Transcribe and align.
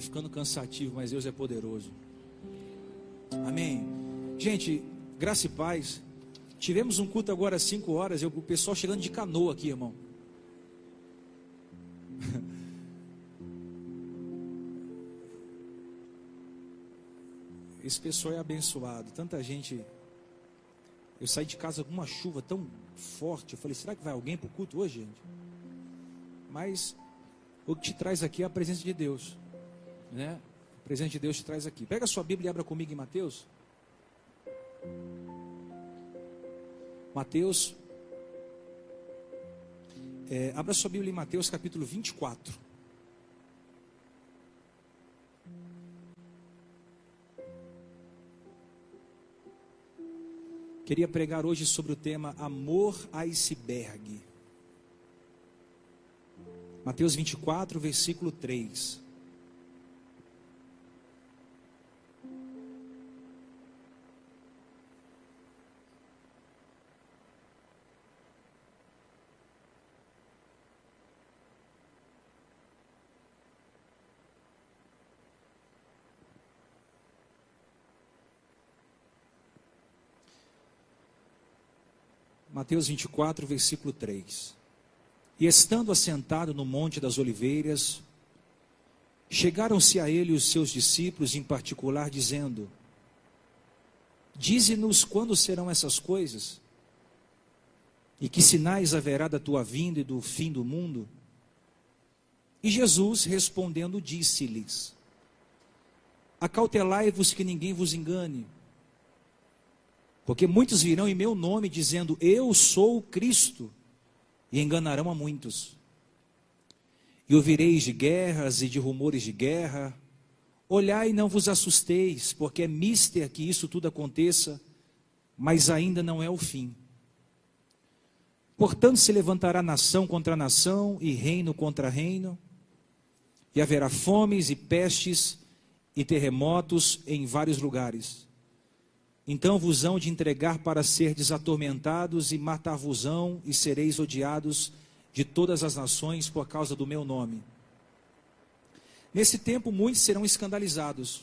vai 0.00 0.06
ficando 0.06 0.30
cansativo, 0.30 0.96
mas 0.96 1.10
Deus 1.10 1.26
é 1.26 1.32
poderoso. 1.32 1.92
Amém. 3.46 3.86
Gente, 4.38 4.82
graça 5.18 5.44
e 5.46 5.50
paz. 5.50 6.00
Tivemos 6.58 6.98
um 6.98 7.06
culto 7.06 7.30
agora 7.30 7.56
às 7.56 7.62
5 7.62 7.92
horas, 7.92 8.22
o 8.22 8.30
pessoal 8.30 8.74
chegando 8.74 9.00
de 9.00 9.10
canoa 9.10 9.52
aqui, 9.52 9.68
irmão. 9.68 9.92
Esse 17.84 18.00
pessoal 18.00 18.32
é 18.34 18.38
abençoado. 18.38 19.10
Tanta 19.12 19.42
gente. 19.42 19.84
Eu 21.20 21.26
saí 21.26 21.44
de 21.44 21.58
casa 21.58 21.84
com 21.84 21.92
uma 21.92 22.06
chuva 22.06 22.40
tão 22.40 22.66
forte. 22.96 23.52
Eu 23.52 23.58
falei, 23.58 23.74
será 23.74 23.94
que 23.94 24.02
vai 24.02 24.14
alguém 24.14 24.36
para 24.36 24.46
o 24.46 24.50
culto 24.50 24.78
hoje, 24.78 25.00
gente? 25.00 25.20
Mas 26.50 26.96
o 27.66 27.76
que 27.76 27.82
te 27.82 27.94
traz 27.94 28.22
aqui 28.22 28.42
é 28.42 28.46
a 28.46 28.50
presença 28.50 28.82
de 28.82 28.94
Deus. 28.94 29.36
Né? 30.12 30.40
A 30.80 30.84
presença 30.84 31.10
de 31.10 31.18
Deus 31.18 31.36
te 31.36 31.44
traz 31.44 31.66
aqui. 31.66 31.86
Pega 31.86 32.04
a 32.04 32.08
sua 32.08 32.24
Bíblia 32.24 32.48
e 32.48 32.50
abra 32.50 32.64
comigo 32.64 32.92
em 32.92 32.96
Mateus. 32.96 33.46
Mateus. 37.14 37.76
É, 40.28 40.52
abra 40.54 40.72
sua 40.72 40.90
Bíblia 40.90 41.10
em 41.10 41.14
Mateus 41.14 41.50
capítulo 41.50 41.84
24. 41.84 42.70
Queria 50.90 51.06
pregar 51.06 51.46
hoje 51.46 51.64
sobre 51.66 51.92
o 51.92 51.96
tema 51.96 52.34
Amor 52.36 53.08
Iceberg. 53.12 54.20
Mateus 56.84 57.14
24, 57.14 57.78
versículo 57.78 58.32
3. 58.32 59.00
Mateus 82.60 82.88
24, 82.88 83.46
versículo 83.46 83.90
3. 83.90 84.54
E 85.38 85.46
estando 85.46 85.90
assentado 85.90 86.52
no 86.52 86.62
Monte 86.62 87.00
das 87.00 87.16
Oliveiras, 87.16 88.02
chegaram-se 89.30 89.98
a 89.98 90.10
ele 90.10 90.34
os 90.34 90.50
seus 90.50 90.68
discípulos 90.68 91.34
em 91.34 91.42
particular, 91.42 92.10
dizendo: 92.10 92.70
Dize-nos 94.36 95.06
quando 95.06 95.34
serão 95.34 95.70
essas 95.70 95.98
coisas? 95.98 96.60
E 98.20 98.28
que 98.28 98.42
sinais 98.42 98.92
haverá 98.92 99.26
da 99.26 99.40
tua 99.40 99.64
vinda 99.64 100.00
e 100.00 100.04
do 100.04 100.20
fim 100.20 100.52
do 100.52 100.62
mundo? 100.62 101.08
E 102.62 102.70
Jesus, 102.70 103.24
respondendo, 103.24 104.02
disse-lhes: 104.02 104.94
Acautelai-vos 106.38 107.32
que 107.32 107.42
ninguém 107.42 107.72
vos 107.72 107.94
engane 107.94 108.46
porque 110.24 110.46
muitos 110.46 110.82
virão 110.82 111.08
em 111.08 111.14
meu 111.14 111.34
nome 111.34 111.68
dizendo: 111.68 112.16
Eu 112.20 112.52
sou 112.54 112.98
o 112.98 113.02
Cristo, 113.02 113.72
e 114.52 114.60
enganarão 114.60 115.10
a 115.10 115.14
muitos. 115.14 115.76
E 117.28 117.34
ouvireis 117.34 117.84
de 117.84 117.92
guerras 117.92 118.62
e 118.62 118.68
de 118.68 118.78
rumores 118.78 119.22
de 119.22 119.32
guerra. 119.32 119.96
Olhai 120.68 121.10
e 121.10 121.12
não 121.12 121.28
vos 121.28 121.48
assusteis, 121.48 122.32
porque 122.32 122.62
é 122.62 122.68
mister 122.68 123.28
que 123.30 123.48
isso 123.48 123.68
tudo 123.68 123.88
aconteça, 123.88 124.60
mas 125.36 125.70
ainda 125.70 126.02
não 126.02 126.22
é 126.22 126.28
o 126.28 126.36
fim. 126.36 126.74
Portanto, 128.56 128.98
se 128.98 129.10
levantará 129.10 129.62
nação 129.62 130.06
contra 130.06 130.36
nação 130.36 130.98
e 131.00 131.12
reino 131.12 131.54
contra 131.54 131.88
reino, 131.88 132.38
e 133.54 133.60
haverá 133.60 133.88
fomes 133.88 134.50
e 134.50 134.54
pestes 134.54 135.38
e 135.96 136.04
terremotos 136.04 137.00
em 137.06 137.26
vários 137.26 137.58
lugares. 137.58 138.28
Então 139.26 139.58
vos 139.58 139.84
hão 139.84 139.98
de 139.98 140.08
entregar 140.08 140.58
para 140.58 140.82
ser 140.82 141.14
desatormentados 141.14 142.32
e 142.32 142.38
matar-vos-ão 142.38 143.40
e 143.44 143.52
sereis 143.52 143.98
odiados 143.98 144.72
de 145.12 145.24
todas 145.24 145.62
as 145.62 145.76
nações 145.76 146.28
por 146.28 146.48
causa 146.48 146.74
do 146.74 146.86
meu 146.86 147.04
nome. 147.04 147.42
Nesse 149.12 149.38
tempo 149.38 149.70
muitos 149.72 150.00
serão 150.00 150.24
escandalizados, 150.24 151.22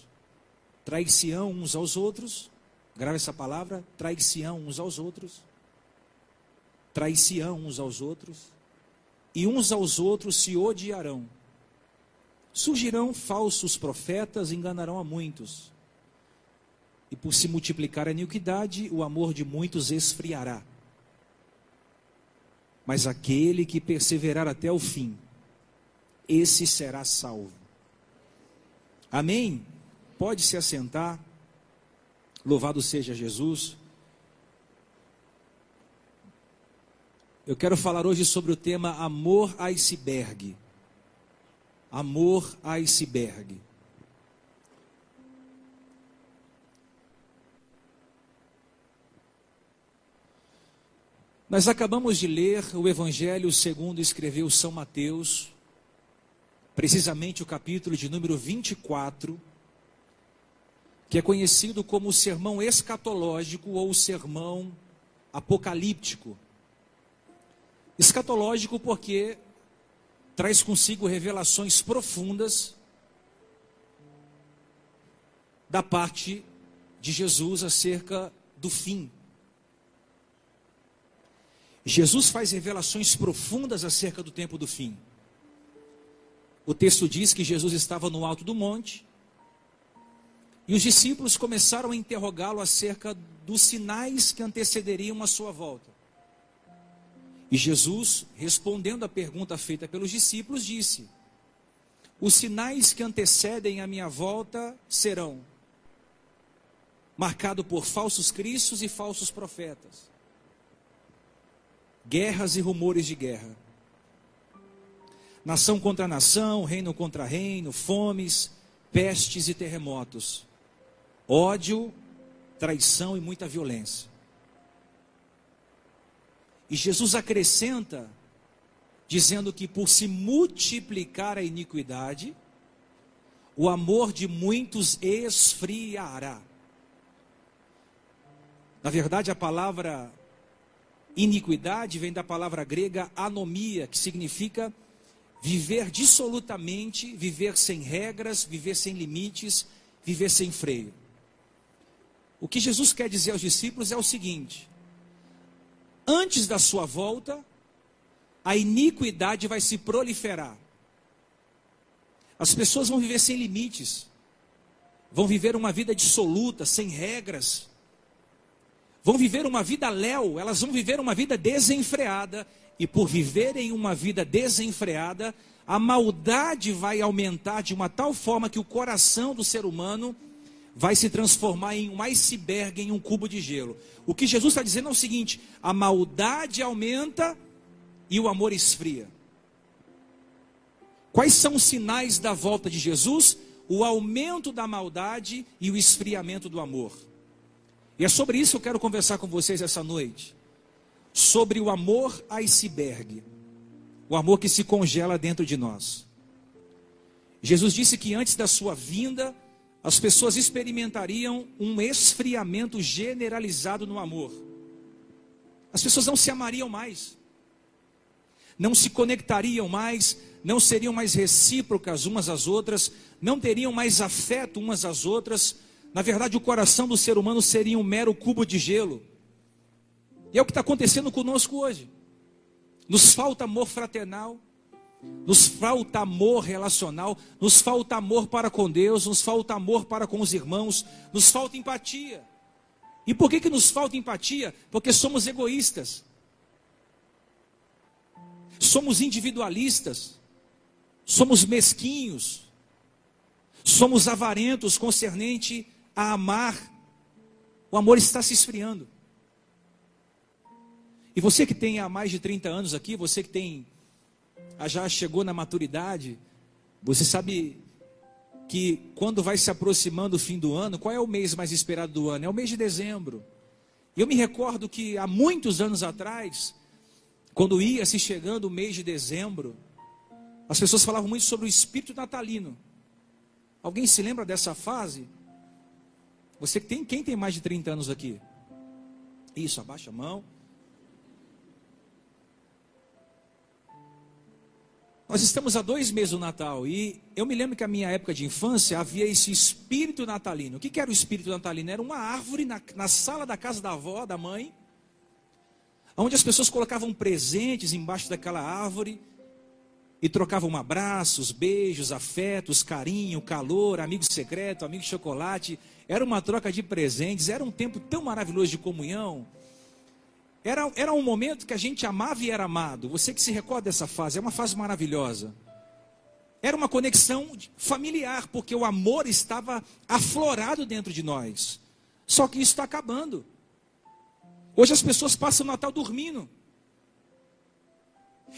trair-se-ão 0.84 1.52
uns 1.52 1.76
aos 1.76 1.96
outros, 1.96 2.52
grave 2.96 3.16
essa 3.16 3.34
palavra, 3.34 3.84
trair-se-ão 3.98 4.60
uns 4.60 4.80
aos 4.80 5.00
outros, 5.00 5.42
trair-se-ão 6.94 7.66
uns 7.66 7.80
aos 7.80 8.02
outros, 8.02 8.52
e 9.34 9.48
uns 9.48 9.72
aos 9.72 10.00
outros 10.00 10.36
se 10.36 10.58
odiarão. 10.58 11.28
Surgirão 12.52 13.14
falsos 13.14 13.78
profetas 13.78 14.52
e 14.52 14.56
enganarão 14.56 14.98
a 14.98 15.04
muitos 15.04 15.72
e 17.12 17.16
por 17.16 17.34
se 17.34 17.48
multiplicar 17.48 18.08
a 18.08 18.12
iniquidade, 18.12 18.90
o 18.92 19.02
amor 19.04 19.34
de 19.34 19.46
muitos 19.46 19.92
esfriará. 19.92 20.62
Mas 22.86 23.08
aquele 23.08 23.66
que 23.66 23.82
perseverar 23.82 24.48
até 24.48 24.72
o 24.72 24.80
fim, 24.80 25.18
esse 26.28 26.68
será 26.68 27.04
salvo. 27.04 27.52
Amém? 29.12 29.66
Pode 30.18 30.42
se 30.42 30.58
assentar. 30.58 31.20
Louvado 32.46 32.82
seja 32.82 33.14
Jesus. 33.14 33.78
Eu 37.46 37.56
quero 37.56 37.78
falar 37.78 38.06
hoje 38.06 38.26
sobre 38.26 38.52
o 38.52 38.58
tema 38.58 38.92
amor 38.96 39.56
iceberg. 39.60 40.56
Amor 41.90 42.58
iceberg. 42.64 43.67
Nós 51.50 51.70
acabamos 51.70 52.18
de 52.18 52.28
ler 52.28 52.76
o 52.76 52.90
Evangelho 52.90 53.50
segundo 53.54 54.02
escreveu 54.02 54.50
São 54.50 54.70
Mateus, 54.70 55.54
precisamente 56.76 57.42
o 57.42 57.46
capítulo 57.46 57.96
de 57.96 58.10
número 58.10 58.38
24, 58.38 59.40
que 61.10 61.18
é 61.18 61.22
conhecido 61.22 61.86
como 61.86 62.10
o 62.10 62.14
sermão 62.14 62.62
escatológico 62.62 63.70
ou 63.70 63.90
o 63.90 63.96
sermão 63.96 64.76
apocalíptico. 65.32 66.38
Escatológico 67.98 68.78
porque 68.78 69.38
traz 70.36 70.62
consigo 70.62 71.08
revelações 71.08 71.82
profundas 71.82 72.76
da 75.70 75.82
parte 75.82 76.44
de 77.00 77.14
Jesus 77.14 77.64
acerca 77.64 78.34
do 78.58 78.70
fim 78.70 79.10
Jesus 81.88 82.30
faz 82.30 82.52
revelações 82.52 83.16
profundas 83.16 83.86
acerca 83.86 84.22
do 84.22 84.30
tempo 84.30 84.58
do 84.58 84.68
fim. 84.68 84.98
O 86.66 86.74
texto 86.74 87.08
diz 87.08 87.34
que 87.34 87.46
Jesus 87.46 87.72
estava 87.72 88.10
no 88.10 88.26
alto 88.26 88.44
do 88.44 88.54
monte 88.54 89.06
e 90.68 90.76
os 90.76 90.82
discípulos 90.82 91.38
começaram 91.38 91.92
a 91.92 91.96
interrogá-lo 91.96 92.60
acerca 92.60 93.16
dos 93.46 93.62
sinais 93.62 94.34
que 94.34 94.44
antecederiam 94.44 95.24
a 95.24 95.28
sua 95.28 95.54
volta. 95.54 95.90
E 97.50 97.56
Jesus, 97.56 98.26
respondendo 98.36 99.06
à 99.06 99.10
pergunta 99.10 99.58
feita 99.58 99.88
pelos 99.88 100.12
discípulos, 100.12 100.66
disse: 100.66 101.08
Os 102.20 102.34
sinais 102.34 102.92
que 102.92 103.02
antecedem 103.02 103.80
a 103.80 103.88
minha 103.88 104.10
volta 104.10 104.78
serão 104.90 105.40
marcado 107.16 107.64
por 107.64 107.86
falsos 107.86 108.30
cristos 108.30 108.84
e 108.84 108.90
falsos 108.90 109.32
profetas 109.32 110.17
guerras 112.10 112.56
e 112.56 112.62
rumores 112.62 113.06
de 113.06 113.16
guerra. 113.16 113.56
Nação 115.44 115.80
contra 115.80 116.08
nação, 116.08 116.64
reino 116.64 116.94
contra 116.94 117.26
reino, 117.26 117.72
fomes, 117.72 118.52
pestes 118.92 119.48
e 119.48 119.54
terremotos. 119.54 120.46
Ódio, 121.28 121.94
traição 122.60 123.16
e 123.16 123.22
muita 123.22 123.48
violência. 123.48 124.10
E 126.70 126.76
Jesus 126.76 127.16
acrescenta, 127.16 128.10
dizendo 129.08 129.54
que 129.54 129.68
por 129.68 129.88
se 129.88 130.08
multiplicar 130.08 131.38
a 131.38 131.42
iniquidade, 131.42 132.36
o 133.56 133.70
amor 133.70 134.12
de 134.12 134.28
muitos 134.28 135.00
esfriará. 135.02 136.42
Na 138.84 138.90
verdade, 138.90 139.32
a 139.32 139.36
palavra 139.36 140.12
Iniquidade 141.18 141.98
vem 141.98 142.14
da 142.14 142.24
palavra 142.24 142.64
grega 142.64 143.12
anomia, 143.16 143.88
que 143.88 143.98
significa 143.98 144.72
viver 145.42 145.90
dissolutamente, 145.90 147.16
viver 147.16 147.58
sem 147.58 147.82
regras, 147.82 148.44
viver 148.44 148.76
sem 148.76 148.94
limites, 148.94 149.66
viver 150.06 150.30
sem 150.30 150.52
freio. 150.52 150.94
O 152.40 152.48
que 152.48 152.60
Jesus 152.60 152.94
quer 152.94 153.10
dizer 153.10 153.32
aos 153.32 153.42
discípulos 153.42 153.92
é 153.92 153.98
o 153.98 154.04
seguinte: 154.04 154.70
antes 156.06 156.46
da 156.46 156.60
sua 156.60 156.86
volta, 156.86 157.44
a 158.46 158.56
iniquidade 158.56 159.48
vai 159.48 159.60
se 159.60 159.80
proliferar. 159.80 160.56
As 162.38 162.54
pessoas 162.54 162.90
vão 162.90 163.00
viver 163.00 163.20
sem 163.20 163.38
limites, 163.38 164.06
vão 165.12 165.26
viver 165.26 165.56
uma 165.56 165.72
vida 165.72 165.96
dissoluta, 165.96 166.64
sem 166.64 166.90
regras, 166.90 167.68
vão 169.08 169.18
viver 169.18 169.46
uma 169.46 169.64
vida 169.64 169.88
léu, 169.88 170.38
elas 170.38 170.60
vão 170.60 170.70
viver 170.70 171.00
uma 171.00 171.16
vida 171.16 171.38
desenfreada, 171.38 172.46
e 172.78 172.86
por 172.86 173.08
viverem 173.08 173.72
uma 173.72 173.96
vida 173.96 174.26
desenfreada, 174.26 175.34
a 175.66 175.80
maldade 175.80 176.74
vai 176.74 177.00
aumentar 177.00 177.62
de 177.62 177.74
uma 177.74 177.88
tal 177.88 178.14
forma 178.14 178.50
que 178.50 178.60
o 178.60 178.66
coração 178.66 179.34
do 179.34 179.46
ser 179.46 179.64
humano 179.64 180.14
vai 180.76 180.94
se 180.94 181.10
transformar 181.10 181.78
em 181.78 181.90
um 181.90 182.02
iceberg, 182.02 182.82
em 182.82 182.92
um 182.92 183.00
cubo 183.00 183.30
de 183.30 183.40
gelo. 183.40 183.78
O 184.06 184.14
que 184.14 184.28
Jesus 184.28 184.52
está 184.52 184.62
dizendo 184.62 184.90
é 184.90 184.92
o 184.92 184.96
seguinte: 184.96 185.40
a 185.64 185.72
maldade 185.72 186.62
aumenta 186.62 187.38
e 188.10 188.20
o 188.20 188.28
amor 188.28 188.52
esfria. 188.52 189.08
Quais 191.14 191.34
são 191.34 191.56
os 191.56 191.64
sinais 191.64 192.20
da 192.20 192.34
volta 192.34 192.70
de 192.70 192.78
Jesus? 192.78 193.38
O 193.70 193.86
aumento 193.86 194.52
da 194.52 194.68
maldade 194.68 195.46
e 195.62 195.72
o 195.72 195.78
esfriamento 195.78 196.50
do 196.50 196.60
amor. 196.60 197.07
E 198.00 198.06
é 198.06 198.10
sobre 198.10 198.38
isso 198.38 198.52
que 198.52 198.58
eu 198.58 198.62
quero 198.62 198.80
conversar 198.80 199.18
com 199.18 199.28
vocês 199.28 199.62
essa 199.62 199.84
noite. 199.84 200.36
Sobre 201.12 201.60
o 201.60 201.70
amor 201.70 202.24
iceberg. 202.30 203.24
O 204.08 204.16
amor 204.16 204.40
que 204.40 204.48
se 204.48 204.64
congela 204.64 205.18
dentro 205.18 205.46
de 205.46 205.58
nós. 205.58 206.08
Jesus 207.42 207.74
disse 207.74 207.98
que 207.98 208.14
antes 208.14 208.36
da 208.36 208.48
sua 208.48 208.76
vinda, 208.76 209.36
as 209.84 210.00
pessoas 210.00 210.36
experimentariam 210.36 211.48
um 211.60 211.80
esfriamento 211.82 212.82
generalizado 212.82 213.86
no 213.86 214.00
amor. 214.00 214.32
As 215.72 215.84
pessoas 215.84 216.06
não 216.06 216.16
se 216.16 216.32
amariam 216.32 216.68
mais, 216.68 217.18
não 218.58 218.74
se 218.74 218.90
conectariam 218.90 219.70
mais, 219.70 220.18
não 220.44 220.60
seriam 220.60 220.94
mais 220.94 221.14
recíprocas 221.14 222.06
umas 222.06 222.30
às 222.30 222.48
outras, 222.48 222.92
não 223.22 223.40
teriam 223.40 223.72
mais 223.72 224.02
afeto 224.02 224.60
umas 224.60 224.86
às 224.86 225.06
outras. 225.06 225.56
Na 225.98 226.04
verdade, 226.04 226.38
o 226.38 226.40
coração 226.40 226.88
do 226.88 226.96
ser 226.96 227.18
humano 227.18 227.42
seria 227.42 227.76
um 227.76 227.82
mero 227.82 228.14
cubo 228.14 228.46
de 228.46 228.60
gelo. 228.60 229.02
E 230.32 230.38
é 230.38 230.42
o 230.44 230.46
que 230.46 230.52
está 230.52 230.62
acontecendo 230.62 231.12
conosco 231.12 231.58
hoje. 231.58 231.90
Nos 232.88 233.16
falta 233.16 233.46
amor 233.46 233.66
fraternal, 233.66 234.38
nos 235.26 235.48
falta 235.48 236.02
amor 236.02 236.44
relacional, 236.44 237.18
nos 237.42 237.64
falta 237.64 237.96
amor 237.96 238.28
para 238.28 238.52
com 238.52 238.70
Deus, 238.70 239.08
nos 239.08 239.24
falta 239.24 239.56
amor 239.56 239.86
para 239.86 240.06
com 240.06 240.22
os 240.22 240.36
irmãos, 240.36 240.86
nos 241.12 241.32
falta 241.32 241.58
empatia. 241.58 242.24
E 243.08 243.12
por 243.16 243.28
que, 243.28 243.40
que 243.40 243.50
nos 243.50 243.72
falta 243.72 243.98
empatia? 243.98 244.54
Porque 244.70 244.94
somos 244.94 245.26
egoístas, 245.26 246.06
somos 248.60 249.02
individualistas, 249.02 250.20
somos 251.04 251.44
mesquinhos, 251.44 252.44
somos 253.64 254.08
avarentos 254.08 254.78
concernente 254.78 255.66
a 255.98 256.12
amar. 256.14 256.56
O 257.72 257.76
amor 257.76 257.98
está 257.98 258.22
se 258.22 258.36
esfriando. 258.36 258.88
E 261.16 261.20
você 261.20 261.44
que 261.44 261.56
tem 261.56 261.80
há 261.80 261.90
mais 261.90 262.12
de 262.12 262.20
30 262.20 262.48
anos 262.48 262.76
aqui, 262.76 262.96
você 262.96 263.24
que 263.24 263.30
tem 263.30 263.66
já 264.68 264.88
chegou 264.88 265.24
na 265.24 265.34
maturidade, 265.34 266.20
você 266.82 267.04
sabe 267.04 267.60
que 268.48 268.92
quando 268.96 269.24
vai 269.24 269.38
se 269.38 269.50
aproximando 269.50 270.16
o 270.16 270.20
fim 270.20 270.38
do 270.38 270.54
ano, 270.54 270.78
qual 270.78 270.94
é 270.94 271.00
o 271.00 271.08
mês 271.08 271.34
mais 271.34 271.52
esperado 271.52 271.92
do 271.92 272.10
ano? 272.10 272.26
É 272.26 272.30
o 272.30 272.34
mês 272.34 272.50
de 272.50 272.58
dezembro. 272.58 273.24
Eu 273.96 274.06
me 274.06 274.14
recordo 274.14 274.70
que 274.70 274.98
há 274.98 275.08
muitos 275.08 275.60
anos 275.60 275.82
atrás, 275.82 276.54
quando 277.34 277.62
ia 277.62 277.86
se 277.86 277.98
chegando 277.98 278.46
o 278.46 278.52
mês 278.52 278.76
de 278.76 278.84
dezembro, 278.84 279.56
as 280.48 280.60
pessoas 280.60 280.86
falavam 280.86 281.10
muito 281.10 281.26
sobre 281.26 281.48
o 281.48 281.50
espírito 281.50 281.96
natalino. 281.96 282.56
Alguém 283.62 283.88
se 283.88 284.02
lembra 284.04 284.24
dessa 284.24 284.54
fase? 284.54 285.08
Você 286.40 286.60
tem 286.60 286.86
quem 286.86 287.04
tem 287.04 287.16
mais 287.16 287.34
de 287.34 287.42
30 287.42 287.72
anos 287.72 287.90
aqui? 287.90 288.22
Isso, 289.36 289.60
abaixa 289.60 289.90
a 289.90 289.94
mão. 289.94 290.24
Nós 295.10 295.22
estamos 295.22 295.56
há 295.56 295.62
dois 295.62 295.90
meses 295.90 296.12
do 296.12 296.20
Natal 296.20 296.68
e 296.68 297.02
eu 297.16 297.26
me 297.26 297.34
lembro 297.34 297.56
que 297.56 297.64
a 297.64 297.68
minha 297.68 297.90
época 297.90 298.14
de 298.14 298.26
infância 298.26 298.78
havia 298.78 299.06
esse 299.06 299.32
espírito 299.32 300.06
natalino. 300.06 300.58
O 300.58 300.60
que, 300.60 300.70
que 300.70 300.82
era 300.82 300.90
o 300.90 300.94
espírito 300.94 301.30
natalino? 301.30 301.72
Era 301.72 301.82
uma 301.82 301.96
árvore 301.98 302.44
na, 302.44 302.62
na 302.76 302.90
sala 302.90 303.26
da 303.26 303.38
casa 303.38 303.62
da 303.62 303.72
avó, 303.72 304.06
da 304.06 304.18
mãe, 304.18 304.54
onde 305.96 306.14
as 306.14 306.24
pessoas 306.24 306.50
colocavam 306.50 306.94
presentes 306.94 307.72
embaixo 307.72 308.10
daquela 308.10 308.42
árvore 308.42 309.02
e 310.02 310.10
trocavam 310.10 310.56
abraços, 310.58 311.32
beijos, 311.32 311.94
afetos, 311.94 312.62
carinho, 312.62 313.22
calor, 313.22 313.80
amigo 313.80 314.04
secreto, 314.04 314.66
amigo 314.66 314.84
chocolate. 314.84 315.58
Era 315.88 316.04
uma 316.04 316.22
troca 316.22 316.52
de 316.52 316.62
presentes, 316.62 317.30
era 317.30 317.44
um 317.44 317.52
tempo 317.52 317.80
tão 317.80 318.02
maravilhoso 318.04 318.52
de 318.52 318.58
comunhão. 318.58 319.26
Era, 320.44 320.72
era 320.76 320.94
um 320.94 321.02
momento 321.02 321.46
que 321.46 321.54
a 321.54 321.58
gente 321.58 321.86
amava 321.86 322.24
e 322.24 322.32
era 322.32 322.44
amado. 322.44 322.90
Você 322.90 323.14
que 323.14 323.22
se 323.22 323.32
recorda 323.32 323.64
dessa 323.64 323.88
fase, 323.88 324.18
é 324.18 324.22
uma 324.22 324.32
fase 324.32 324.56
maravilhosa. 324.56 325.34
Era 326.42 326.56
uma 326.56 326.70
conexão 326.70 327.32
familiar, 327.56 328.28
porque 328.28 328.56
o 328.56 328.64
amor 328.64 329.08
estava 329.08 329.64
aflorado 329.88 330.66
dentro 330.66 330.94
de 330.94 331.04
nós. 331.04 331.60
Só 332.06 332.28
que 332.28 332.40
isso 332.40 332.52
está 332.52 332.64
acabando. 332.64 333.26
Hoje 334.56 334.74
as 334.74 334.82
pessoas 334.82 335.16
passam 335.16 335.46
o 335.46 335.48
Natal 335.48 335.72
dormindo. 335.72 336.30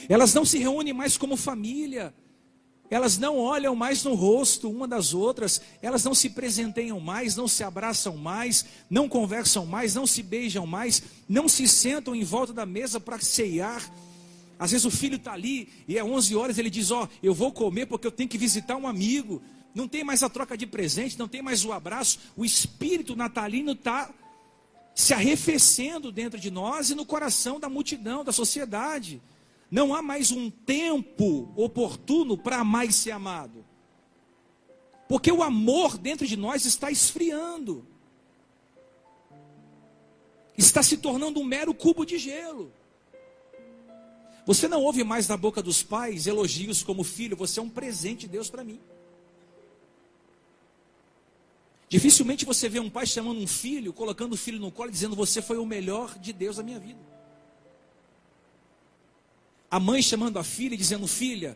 Elas 0.07 0.34
não 0.34 0.46
se 0.46 0.57
reúnem 0.57 0.94
mais 0.94 1.18
como 1.18 1.36
família. 1.36 2.13
Elas 2.89 3.18
não 3.18 3.38
olham 3.38 3.75
mais 3.75 4.03
no 4.03 4.15
rosto 4.15 4.69
uma 4.69 4.88
das 4.88 5.13
outras, 5.13 5.62
elas 5.81 6.03
não 6.03 6.15
se 6.15 6.30
presenteiam 6.30 7.00
mais, 7.00 7.36
não 7.36 7.47
se 7.47 7.63
abraçam 7.63 8.18
mais, 8.18 8.65
não 8.89 9.07
conversam 9.07 9.65
mais, 9.65 9.94
não 9.94 10.07
se 10.07 10.24
beijam 10.24 10.65
mais, 10.65 11.03
não 11.27 11.47
se 11.47 11.68
sentam 11.68 12.15
em 12.15 12.24
volta 12.24 12.51
da 12.51 12.65
mesa 12.65 13.00
para 13.00 13.19
ceiar. 13.19 13.88
Às 14.57 14.71
vezes 14.71 14.86
o 14.86 14.91
filho 14.91 15.18
está 15.18 15.33
ali 15.33 15.69
e 15.88 15.98
é 15.98 16.03
11 16.03 16.36
horas 16.36 16.58
ele 16.58 16.69
diz: 16.69 16.89
Ó, 16.89 17.03
oh, 17.03 17.08
eu 17.22 17.34
vou 17.34 17.51
comer 17.51 17.86
porque 17.86 18.08
eu 18.08 18.12
tenho 18.12 18.27
que 18.27 18.38
visitar 18.38 18.75
um 18.75 18.88
amigo. 18.88 19.41
Não 19.74 19.88
tem 19.88 20.03
mais 20.03 20.24
a 20.24 20.29
troca 20.29 20.58
de 20.58 20.65
presente, 20.65 21.17
não 21.17 21.27
tem 21.27 21.43
mais 21.43 21.63
o 21.63 21.72
abraço. 21.72 22.19
O 22.36 22.43
espírito 22.43 23.15
natalino 23.15 23.74
está 23.74 24.10
se 24.96 25.13
arrefecendo 25.13 26.12
dentro 26.12 26.39
de 26.39 26.50
nós 26.50 26.89
e 26.89 26.96
no 26.96 27.05
coração 27.05 27.60
da 27.60 27.69
multidão, 27.69 28.24
da 28.24 28.31
sociedade. 28.31 29.22
Não 29.71 29.93
há 29.93 30.01
mais 30.01 30.31
um 30.31 30.49
tempo 30.49 31.51
oportuno 31.55 32.38
para 32.38 32.57
amar 32.59 32.88
e 32.88 32.91
ser 32.91 33.11
amado. 33.11 33.65
Porque 35.07 35.31
o 35.31 35.43
amor 35.43 35.97
dentro 35.97 36.25
de 36.25 36.35
nós 36.35 36.65
está 36.65 36.89
esfriando. 36.89 37.85
Está 40.57 40.83
se 40.83 40.97
tornando 40.97 41.39
um 41.39 41.43
mero 41.43 41.73
cubo 41.73 42.05
de 42.05 42.17
gelo. 42.17 42.71
Você 44.45 44.67
não 44.67 44.81
ouve 44.81 45.03
mais 45.03 45.27
da 45.27 45.38
boca 45.38 45.61
dos 45.61 45.83
pais 45.83 46.25
elogios 46.25 46.81
como 46.81 47.03
filho, 47.03 47.38
você 47.38 47.59
é 47.59 47.63
um 47.63 47.69
presente 47.69 48.21
de 48.21 48.29
Deus 48.29 48.49
para 48.49 48.63
mim. 48.63 48.79
Dificilmente 51.88 52.45
você 52.45 52.69
vê 52.69 52.79
um 52.79 52.89
pai 52.89 53.05
chamando 53.05 53.39
um 53.39 53.47
filho, 53.47 53.93
colocando 53.93 54.33
o 54.33 54.38
filho 54.38 54.59
no 54.59 54.71
colo 54.71 54.89
e 54.89 54.91
dizendo: 54.91 55.15
Você 55.15 55.41
foi 55.41 55.57
o 55.57 55.65
melhor 55.65 56.17
de 56.19 56.33
Deus 56.33 56.57
na 56.57 56.63
minha 56.63 56.79
vida. 56.79 57.09
A 59.69 59.79
mãe 59.79 60.01
chamando 60.01 60.39
a 60.39 60.43
filha 60.43 60.73
e 60.73 60.77
dizendo: 60.77 61.07
Filha, 61.07 61.55